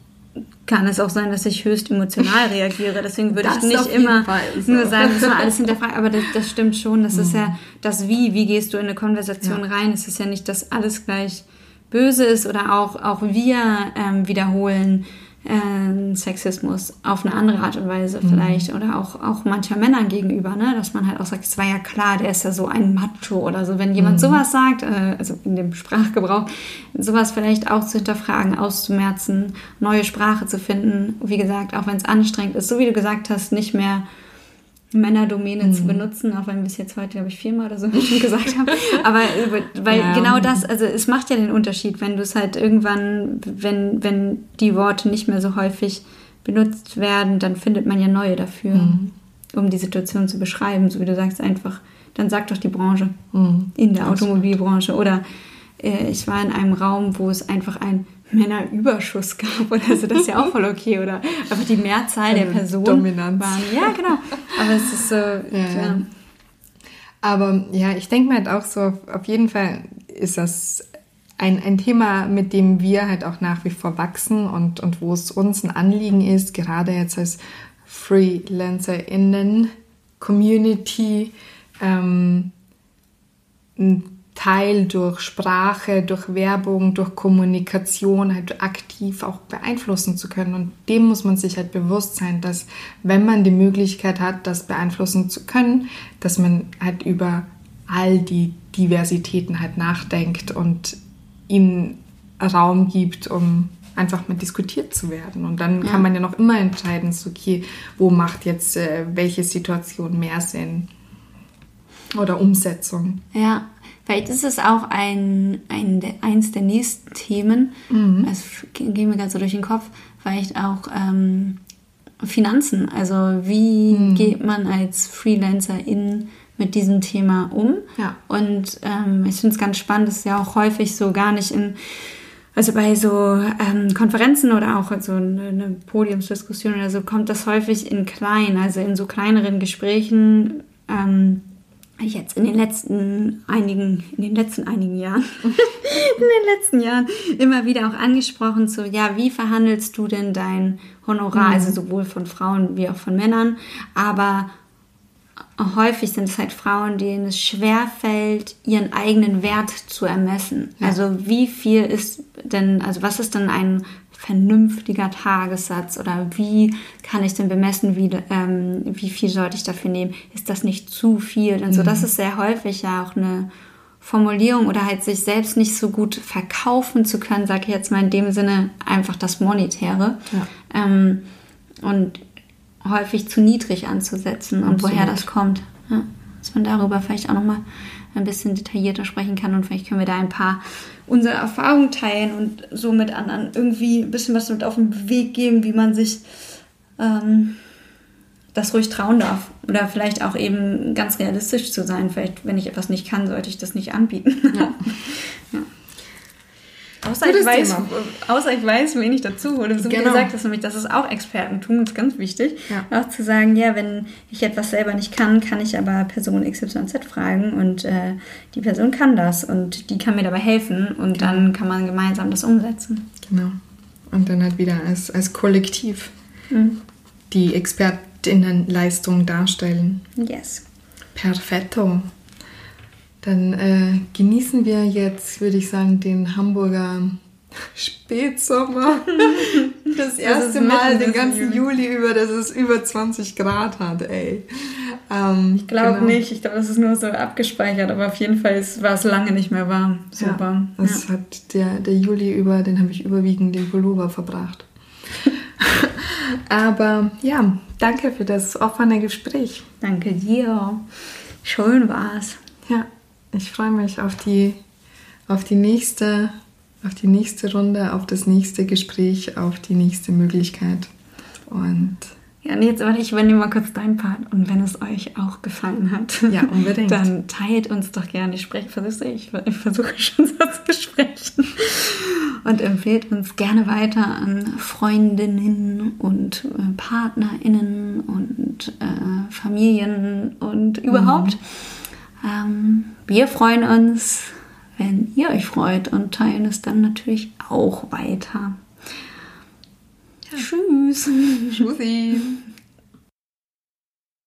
kann 0.66 0.86
es 0.86 1.00
auch 1.00 1.10
sein, 1.10 1.32
dass 1.32 1.46
ich 1.46 1.66
höchst 1.66 1.90
emotional 1.90 2.48
reagiere. 2.52 3.02
Deswegen 3.02 3.36
würde 3.36 3.50
ich 3.58 3.64
nicht 3.64 3.88
immer 3.88 4.24
so. 4.60 4.72
nur 4.72 4.86
sagen, 4.86 5.12
dass 5.14 5.28
man 5.28 5.38
alles 5.38 5.58
hinterfragt. 5.58 5.98
Aber 5.98 6.10
das, 6.10 6.24
das 6.34 6.50
stimmt 6.50 6.76
schon. 6.76 7.04
Das 7.04 7.16
mhm. 7.16 7.22
ist 7.22 7.34
ja 7.34 7.58
das 7.82 8.08
Wie. 8.08 8.34
Wie 8.34 8.46
gehst 8.46 8.74
du 8.74 8.78
in 8.78 8.86
eine 8.86 8.96
Konversation 8.96 9.62
ja. 9.62 9.76
rein? 9.76 9.92
Es 9.92 10.08
ist 10.08 10.20
ja 10.20 10.26
nicht, 10.26 10.48
dass 10.48 10.72
alles 10.72 11.06
gleich 11.06 11.44
böse 11.90 12.24
ist 12.24 12.46
oder 12.46 12.80
auch, 12.80 12.96
auch 13.02 13.22
wir 13.22 13.58
ähm, 13.96 14.28
wiederholen 14.28 15.06
äh, 15.46 16.16
Sexismus 16.16 16.94
auf 17.04 17.26
eine 17.26 17.34
andere 17.34 17.60
Art 17.60 17.78
und 17.78 17.88
Weise 17.88 18.20
mhm. 18.22 18.30
vielleicht 18.30 18.74
oder 18.74 19.00
auch, 19.00 19.16
auch 19.22 19.46
mancher 19.46 19.78
Männern 19.78 20.08
gegenüber, 20.08 20.56
ne? 20.56 20.74
dass 20.76 20.94
man 20.94 21.08
halt 21.08 21.20
auch 21.20 21.26
sagt, 21.26 21.46
es 21.46 21.58
war 21.58 21.66
ja 21.66 21.80
klar, 21.80 22.18
der 22.18 22.32
ist 22.32 22.44
ja 22.44 22.52
so 22.52 22.68
ein 22.68 22.94
Macho 22.94 23.48
oder 23.48 23.66
so. 23.66 23.80
Wenn 23.80 23.96
jemand 23.96 24.16
mhm. 24.16 24.20
sowas 24.20 24.52
sagt, 24.52 24.84
äh, 24.84 25.16
also 25.18 25.40
in 25.46 25.56
dem 25.56 25.74
Sprachgebrauch, 25.74 26.46
sowas 26.98 27.32
vielleicht 27.32 27.72
auch 27.72 27.86
zu 27.86 28.00
hinterfragen, 28.00 28.58
auszumerzen, 28.58 29.54
neue 29.80 30.04
Sprache 30.04 30.46
zu 30.46 30.60
finden, 30.60 31.16
wie 31.24 31.38
gesagt, 31.38 31.76
auch 31.76 31.88
wenn 31.88 31.98
es 31.98 32.06
anstrengend 32.06 32.56
ist, 32.56 32.68
so 32.68 32.80
wie 32.80 32.86
du 32.86 32.94
gesagt 32.94 33.30
hast, 33.30 33.52
nicht 33.52 33.74
mehr 33.74 34.04
Männerdomäne 34.92 35.66
mhm. 35.66 35.74
zu 35.74 35.86
benutzen, 35.86 36.36
auch 36.36 36.48
wenn 36.48 36.58
wir 36.58 36.66
es 36.66 36.78
jetzt 36.78 36.98
heute, 36.98 37.10
glaube 37.10 37.28
ich, 37.28 37.38
viermal 37.38 37.68
oder 37.68 37.78
so 37.78 37.92
schon 38.02 38.20
gesagt 38.20 38.58
haben. 38.58 38.68
Aber 39.04 39.22
weil 39.84 40.00
ja. 40.00 40.14
genau 40.14 40.40
das, 40.40 40.66
also 40.66 40.86
es 40.86 41.08
macht 41.08 41.30
ja 41.30 41.36
den 41.36 41.52
Unterschied, 41.52 42.02
wenn 42.02 42.16
du 42.16 42.24
es 42.24 42.36
halt 42.36 42.56
irgendwann, 42.56 43.40
wenn, 43.46 44.04
wenn 44.04 44.46
die 44.60 44.76
Worte 44.76 45.10
nicht 45.10 45.28
mehr 45.28 45.42
so 45.42 45.56
häufig 45.56 46.02
benutzt 46.44 46.98
werden, 46.98 47.38
dann 47.38 47.56
findet 47.56 47.86
man 47.86 48.02
ja 48.02 48.08
neue 48.08 48.36
dafür, 48.36 48.76
mhm. 48.76 49.12
um 49.56 49.70
die 49.70 49.78
Situation 49.78 50.28
zu 50.28 50.40
beschreiben, 50.40 50.90
so 50.90 51.00
wie 51.00 51.06
du 51.06 51.16
sagst, 51.16 51.40
einfach, 51.42 51.82
dann 52.16 52.30
sagt 52.30 52.50
doch 52.50 52.58
die 52.58 52.70
Branche 52.70 53.10
mhm. 53.32 53.72
in 53.76 53.94
der 53.94 54.10
Automobilbranche. 54.10 54.96
Oder 54.96 55.24
äh, 55.84 56.10
ich 56.10 56.28
war 56.28 56.42
in 56.42 56.52
einem 56.52 56.74
Raum, 56.74 57.20
wo 57.20 57.30
es 57.30 57.48
einfach 57.48 57.80
ein 57.80 58.08
Männerüberschuss 58.32 59.38
gab 59.38 59.72
oder 59.72 59.96
so, 59.96 60.08
das 60.08 60.22
ist 60.22 60.28
ja 60.28 60.42
auch 60.42 60.52
voll 60.52 60.66
okay, 60.66 61.00
oder? 61.00 61.22
Aber 61.50 61.64
die 61.68 61.78
Mehrzahl 61.78 62.36
der 62.36 62.46
Personen 62.46 62.86
Dominanz. 62.86 63.42
waren, 63.42 63.62
ja, 63.74 63.92
genau. 63.92 64.18
Aber 64.60 64.74
es 64.76 64.94
ist 64.94 65.10
so, 65.10 65.16
ja. 65.16 65.42
klar. 65.42 66.02
Aber 67.22 67.66
ja, 67.72 67.92
ich 67.92 68.08
denke 68.08 68.30
mir 68.30 68.36
halt 68.36 68.48
auch 68.48 68.66
so, 68.66 68.94
auf 69.12 69.26
jeden 69.26 69.50
Fall 69.50 69.82
ist 70.08 70.38
das 70.38 70.90
ein, 71.38 71.62
ein 71.64 71.78
Thema, 71.78 72.28
mit 72.28 72.54
dem 72.54 72.82
wir 72.82 73.08
halt 73.08 73.24
auch 73.24 73.42
nach 73.42 73.66
wie 73.66 73.70
vor 73.70 73.98
wachsen 73.98 74.48
und, 74.48 74.80
und 74.80 75.02
wo 75.02 75.14
es 75.14 75.32
uns 75.32 75.64
ein 75.64 75.72
Anliegen 75.72 76.22
ist, 76.22 76.54
gerade 76.54 76.92
jetzt 76.92 77.18
als 77.18 77.40
FreelancerInnen 77.86 79.70
Community, 80.20 81.34
ähm, 81.82 82.52
Teil 84.40 84.86
durch 84.86 85.20
Sprache, 85.20 86.02
durch 86.02 86.34
Werbung, 86.34 86.94
durch 86.94 87.14
Kommunikation 87.14 88.34
halt 88.34 88.64
aktiv 88.64 89.22
auch 89.22 89.40
beeinflussen 89.40 90.16
zu 90.16 90.30
können. 90.30 90.54
Und 90.54 90.72
dem 90.88 91.08
muss 91.08 91.26
man 91.26 91.36
sich 91.36 91.58
halt 91.58 91.74
bewusst 91.74 92.16
sein, 92.16 92.40
dass 92.40 92.66
wenn 93.04 93.26
man 93.26 93.44
die 93.44 93.52
Möglichkeit 93.52 94.22
hat, 94.22 94.48
das 94.48 94.66
beeinflussen 94.66 95.30
zu 95.30 95.46
können, 95.46 95.90
dass 96.22 96.38
man 96.38 96.68
halt 96.80 97.04
über 97.04 97.48
all 97.86 98.20
die 98.20 98.54
Diversitäten 98.78 99.60
halt 99.60 99.76
nachdenkt 99.76 100.52
und 100.52 100.96
ihnen 101.50 101.98
Raum 102.42 102.88
gibt, 102.88 103.28
um 103.28 103.68
einfach 103.98 104.30
mal 104.30 104.36
diskutiert 104.36 104.96
zu 104.96 105.10
werden. 105.10 105.44
Und 105.44 105.60
dann 105.60 105.84
ja. 105.84 105.92
kann 105.92 106.02
man 106.02 106.16
ja 106.16 106.22
noch 106.22 106.40
immer 106.40 106.58
entscheiden, 106.58 107.12
so, 107.12 107.30
okay, 107.32 107.66
wo 107.98 108.10
macht 108.10 108.46
jetzt 108.46 108.78
äh, 108.78 109.06
welche 109.14 109.44
Situation 109.44 110.18
mehr 110.18 110.40
Sinn 110.40 110.88
oder 112.18 112.40
Umsetzung. 112.40 113.20
Ja, 113.34 113.68
Vielleicht 114.10 114.30
ist 114.30 114.44
es 114.44 114.58
auch 114.58 114.90
ein, 114.90 115.62
ein 115.70 116.02
eins 116.22 116.52
der 116.52 116.64
nächsten 116.64 117.14
Themen, 117.14 117.74
mhm. 117.92 118.26
das 118.28 118.44
gehen 118.74 119.08
mir 119.08 119.18
gerade 119.18 119.30
so 119.30 119.38
durch 119.38 119.52
den 119.52 119.62
Kopf, 119.62 119.84
vielleicht 120.18 120.56
auch 120.56 120.88
ähm, 120.92 121.58
Finanzen. 122.24 122.90
Also 122.90 123.14
wie 123.44 123.94
mhm. 123.94 124.16
geht 124.16 124.44
man 124.44 124.66
als 124.66 125.06
Freelancerin 125.06 126.30
mit 126.58 126.74
diesem 126.74 127.02
Thema 127.02 127.52
um? 127.54 127.76
Ja. 128.00 128.16
Und 128.28 128.80
ähm, 128.82 129.28
ich 129.28 129.36
finde 129.36 129.54
es 129.54 129.60
ganz 129.60 129.78
spannend, 129.78 130.08
das 130.08 130.18
ist 130.18 130.26
ja 130.26 130.42
auch 130.42 130.56
häufig 130.56 130.96
so 130.96 131.12
gar 131.12 131.32
nicht 131.32 131.52
in 131.52 131.76
also 132.56 132.74
bei 132.74 132.96
so 132.96 133.36
ähm, 133.36 133.94
Konferenzen 133.94 134.54
oder 134.54 134.80
auch 134.80 134.92
so 135.02 135.14
eine, 135.14 135.50
eine, 135.50 135.76
Podiumsdiskussion 135.86 136.74
oder 136.74 136.90
so 136.90 137.02
kommt 137.02 137.30
das 137.30 137.46
häufig 137.46 137.92
in 137.92 138.08
klein, 138.08 138.58
also 138.58 138.80
in 138.80 138.96
so 138.96 139.06
kleineren 139.06 139.60
Gesprächen 139.60 140.64
ähm, 140.88 141.42
jetzt 142.02 142.38
in 142.38 142.46
den 142.46 142.56
letzten 142.56 143.44
einigen, 143.48 144.04
in 144.18 144.24
den 144.24 144.36
letzten 144.36 144.68
einigen 144.68 144.98
Jahren, 144.98 145.24
in 145.44 145.50
den 145.52 146.56
letzten 146.56 146.80
Jahren 146.82 147.08
immer 147.38 147.66
wieder 147.66 147.88
auch 147.90 147.94
angesprochen 147.94 148.68
so, 148.68 148.84
ja, 148.84 149.18
wie 149.18 149.30
verhandelst 149.30 149.98
du 149.98 150.08
denn 150.08 150.34
dein 150.34 150.80
Honorar, 151.08 151.50
mhm. 151.50 151.54
also 151.56 151.72
sowohl 151.72 152.06
von 152.06 152.26
Frauen 152.26 152.78
wie 152.78 152.90
auch 152.90 152.96
von 152.96 153.16
Männern, 153.16 153.58
aber 153.94 154.50
häufig 155.76 156.12
sind 156.12 156.30
es 156.30 156.38
halt 156.38 156.54
Frauen, 156.54 156.98
denen 156.98 157.28
es 157.28 157.40
schwer 157.40 157.92
fällt, 158.00 158.56
ihren 158.66 158.94
eigenen 158.94 159.44
Wert 159.44 159.70
zu 159.70 160.06
ermessen. 160.06 160.76
Ja. 160.80 160.88
Also 160.88 161.28
wie 161.28 161.48
viel 161.48 161.84
ist 161.84 162.24
denn, 162.44 162.82
also 162.82 163.02
was 163.02 163.20
ist 163.20 163.36
denn 163.36 163.50
ein 163.50 163.86
vernünftiger 164.20 165.10
Tagessatz 165.10 165.98
oder 165.98 166.28
wie 166.36 166.76
kann 167.04 167.24
ich 167.24 167.36
denn 167.36 167.48
bemessen, 167.48 167.96
wie, 167.96 168.10
ähm, 168.30 168.82
wie 168.84 169.10
viel 169.10 169.30
sollte 169.30 169.56
ich 169.56 169.64
dafür 169.64 169.90
nehmen? 169.90 170.14
Ist 170.34 170.50
das 170.50 170.66
nicht 170.66 170.90
zu 170.90 171.20
viel? 171.20 171.64
Und 171.64 171.72
so, 171.72 171.84
das 171.84 172.00
mhm. 172.00 172.06
ist 172.06 172.16
sehr 172.18 172.36
häufig 172.36 172.82
ja 172.82 173.02
auch 173.02 173.16
eine 173.16 173.50
Formulierung 174.02 174.68
oder 174.68 174.86
halt 174.86 175.06
sich 175.06 175.22
selbst 175.24 175.56
nicht 175.56 175.78
so 175.78 175.90
gut 175.90 176.16
verkaufen 176.16 177.06
zu 177.06 177.18
können, 177.18 177.48
sage 177.48 177.64
ich 177.68 177.70
jetzt 177.70 177.92
mal 177.92 178.04
in 178.04 178.10
dem 178.10 178.34
Sinne 178.34 178.72
einfach 178.86 179.16
das 179.16 179.40
Monetäre. 179.40 180.18
Ja. 180.34 180.84
Ähm, 180.84 181.22
und 181.82 182.20
häufig 182.90 183.30
zu 183.30 183.40
niedrig 183.40 183.88
anzusetzen 183.88 184.64
und 184.64 184.76
Absolut. 184.76 184.98
woher 184.98 185.06
das 185.06 185.28
kommt. 185.28 185.62
Ja, 185.90 186.04
dass 186.40 186.56
man 186.56 186.66
darüber 186.66 187.00
vielleicht 187.00 187.30
auch 187.30 187.36
nochmal 187.36 187.60
ein 188.16 188.24
bisschen 188.24 188.56
detaillierter 188.56 189.06
sprechen 189.06 189.36
kann 189.36 189.54
und 189.54 189.66
vielleicht 189.66 189.88
können 189.88 190.00
wir 190.00 190.08
da 190.08 190.20
ein 190.20 190.30
paar 190.30 190.62
unsere 191.08 191.36
Erfahrungen 191.36 191.92
teilen 191.92 192.34
und 192.34 192.68
so 192.72 192.92
mit 192.92 193.14
anderen 193.14 193.52
irgendwie 193.54 194.02
ein 194.02 194.12
bisschen 194.12 194.36
was 194.36 194.50
mit 194.50 194.64
auf 194.64 194.76
den 194.76 195.10
Weg 195.10 195.34
geben, 195.34 195.64
wie 195.64 195.74
man 195.74 195.94
sich 195.94 196.20
ähm, 197.00 197.56
das 198.54 198.74
ruhig 198.74 198.90
trauen 198.90 199.20
darf. 199.20 199.50
Oder 199.68 199.88
vielleicht 199.88 200.24
auch 200.24 200.36
eben 200.36 200.96
ganz 200.96 201.20
realistisch 201.20 201.72
zu 201.72 201.86
sein. 201.86 202.10
Vielleicht, 202.10 202.46
wenn 202.46 202.58
ich 202.58 202.68
etwas 202.68 202.90
nicht 202.90 203.08
kann, 203.08 203.28
sollte 203.28 203.50
ich 203.50 203.58
das 203.58 203.76
nicht 203.76 203.94
anbieten. 203.94 204.36
Ja. 204.56 204.74
ja. 205.54 205.60
Außer 207.08 207.28
ich, 207.30 207.46
weiß, 207.46 207.76
außer 208.28 208.54
ich 208.54 208.66
weiß, 208.66 208.96
wen 208.96 209.14
ich 209.14 209.22
dazu 209.22 209.58
hole. 209.58 209.80
So 209.80 209.88
genau. 209.88 210.02
wie 210.02 210.06
gesagt 210.06 210.34
hast, 210.34 210.44
nämlich, 210.44 210.62
das 210.62 210.76
ist 210.76 210.92
auch 210.92 211.10
Expertentum, 211.10 211.80
das 211.80 211.92
ist 211.92 211.96
ganz 211.96 212.18
wichtig. 212.18 212.58
Ja. 212.70 213.00
Auch 213.00 213.08
zu 213.10 213.24
sagen, 213.24 213.56
ja, 213.56 213.74
wenn 213.76 214.08
ich 214.32 214.44
etwas 214.44 214.72
selber 214.72 214.94
nicht 214.94 215.16
kann, 215.16 215.40
kann 215.40 215.62
ich 215.62 215.78
aber 215.78 216.04
Person 216.06 216.50
XYZ 216.50 217.06
fragen 217.10 217.54
und 217.54 217.86
äh, 217.86 218.16
die 218.54 218.62
Person 218.62 218.92
kann 218.92 219.16
das 219.16 219.46
und 219.46 219.90
die 219.90 219.98
kann 219.98 220.16
mir 220.16 220.24
dabei 220.24 220.40
helfen 220.40 220.88
und 220.88 221.20
genau. 221.20 221.32
dann 221.32 221.54
kann 221.54 221.70
man 221.70 221.86
gemeinsam 221.86 222.32
das 222.32 222.44
umsetzen. 222.44 223.10
Genau. 223.30 223.52
Und 224.12 224.28
dann 224.28 224.44
halt 224.44 224.58
wieder 224.58 224.78
als, 224.86 225.10
als 225.10 225.32
Kollektiv 225.32 226.10
mhm. 226.50 226.82
die 227.32 227.56
Expertinnenleistung 227.56 229.26
darstellen. 229.26 230.02
Yes. 230.18 230.66
Perfetto. 231.16 232.02
Dann 233.22 233.54
äh, 233.54 234.00
genießen 234.14 234.66
wir 234.66 234.86
jetzt, 234.86 235.42
würde 235.42 235.58
ich 235.58 235.70
sagen, 235.70 236.00
den 236.00 236.36
Hamburger 236.38 237.02
Spätsommer. 237.76 239.00
das 239.98 240.16
das 240.18 240.20
erste 240.20 240.62
Mal 240.62 240.98
den 240.98 241.14
ganzen 241.14 241.52
Juli. 241.52 241.88
Juli. 241.88 241.96
über, 241.96 242.14
dass 242.14 242.30
es 242.30 242.52
über 242.52 242.84
20 242.84 243.36
Grad 243.36 243.80
hat, 243.80 244.02
ey. 244.04 244.44
Ähm, 245.12 245.56
ich 245.56 245.68
glaube 245.68 246.00
genau. 246.00 246.06
nicht. 246.06 246.32
Ich 246.32 246.42
glaube, 246.42 246.58
das 246.58 246.70
ist 246.70 246.78
nur 246.78 246.96
so 246.96 247.08
abgespeichert. 247.08 247.92
Aber 247.92 248.08
auf 248.08 248.16
jeden 248.16 248.38
Fall 248.38 248.64
war 248.82 248.94
es 248.94 249.04
lange 249.04 249.32
nicht 249.32 249.52
mehr 249.52 249.68
warm. 249.68 250.00
Super. 250.12 250.68
Ja, 250.78 250.84
das 250.84 251.08
ja. 251.08 251.14
hat 251.14 251.54
der, 251.54 251.80
der 251.80 251.96
Juli 251.96 252.34
über, 252.34 252.62
den 252.62 252.80
habe 252.80 252.92
ich 252.92 253.04
überwiegend 253.04 253.56
den 253.56 253.70
Pullover 253.70 254.10
verbracht. 254.10 254.66
aber 256.50 257.12
ja, 257.22 257.58
danke 257.80 258.12
für 258.12 258.26
das 258.26 258.60
offene 258.60 259.00
Gespräch. 259.00 259.64
Danke 259.82 260.14
dir. 260.14 260.80
Schön 261.44 261.90
war's. 261.90 262.36
Ja, 262.68 262.86
ich 263.34 263.52
freue 263.52 263.72
mich 263.72 264.02
auf 264.02 264.16
die, 264.16 264.54
auf 265.28 265.44
die 265.44 265.56
nächste 265.56 266.32
auf 266.86 266.96
die 266.96 267.08
nächste 267.08 267.52
Runde, 267.52 267.94
auf 267.94 268.06
das 268.06 268.26
nächste 268.26 268.66
Gespräch, 268.66 269.38
auf 269.38 269.60
die 269.60 269.76
nächste 269.76 270.12
Möglichkeit. 270.12 270.88
Und 271.48 271.98
ja, 272.42 272.56
nee, 272.56 272.68
jetzt 272.68 272.80
warte 272.80 273.02
ich 273.02 273.12
übernehme 273.12 273.40
mal 273.40 273.50
kurz 273.50 273.74
deinen 273.74 273.98
Part. 273.98 274.32
Und 274.32 274.50
wenn 274.50 274.64
es 274.64 274.82
euch 274.82 275.18
auch 275.18 275.42
gefallen 275.42 275.92
hat, 275.92 276.22
ja, 276.32 276.44
unbedingt. 276.44 276.90
dann 276.92 277.28
teilt 277.28 277.68
uns 277.68 277.92
doch 277.92 278.08
gerne 278.08 278.32
die 278.32 278.38
Sprechversuche. 278.38 279.10
Ich, 279.10 279.32
ich 279.46 279.56
versuche 279.58 279.98
schon 279.98 280.26
so 280.26 280.34
zu 280.66 280.82
sprechen. 280.82 281.46
Und 282.46 282.62
empfehlt 282.62 283.12
uns 283.12 283.36
gerne 283.36 283.68
weiter 283.68 284.06
an 284.06 284.54
Freundinnen 284.58 285.96
und 286.00 286.46
äh, 286.46 286.74
PartnerInnen 286.78 288.00
und 288.00 288.70
äh, 288.80 289.32
Familien 289.32 290.38
und 290.40 290.78
überhaupt. 290.78 291.36
Mhm. 291.36 291.79
Ähm, 292.24 292.86
wir 293.08 293.28
freuen 293.28 293.64
uns 293.64 294.32
wenn 294.80 295.12
ihr 295.16 295.30
euch 295.30 295.46
freut 295.46 295.90
und 295.90 296.14
teilen 296.14 296.46
es 296.46 296.62
dann 296.62 296.82
natürlich 296.82 297.32
auch 297.50 297.92
weiter. 297.92 298.54
Ja. 300.32 300.38
Tschüss. 300.38 301.10
Tschüssi. 301.52 302.22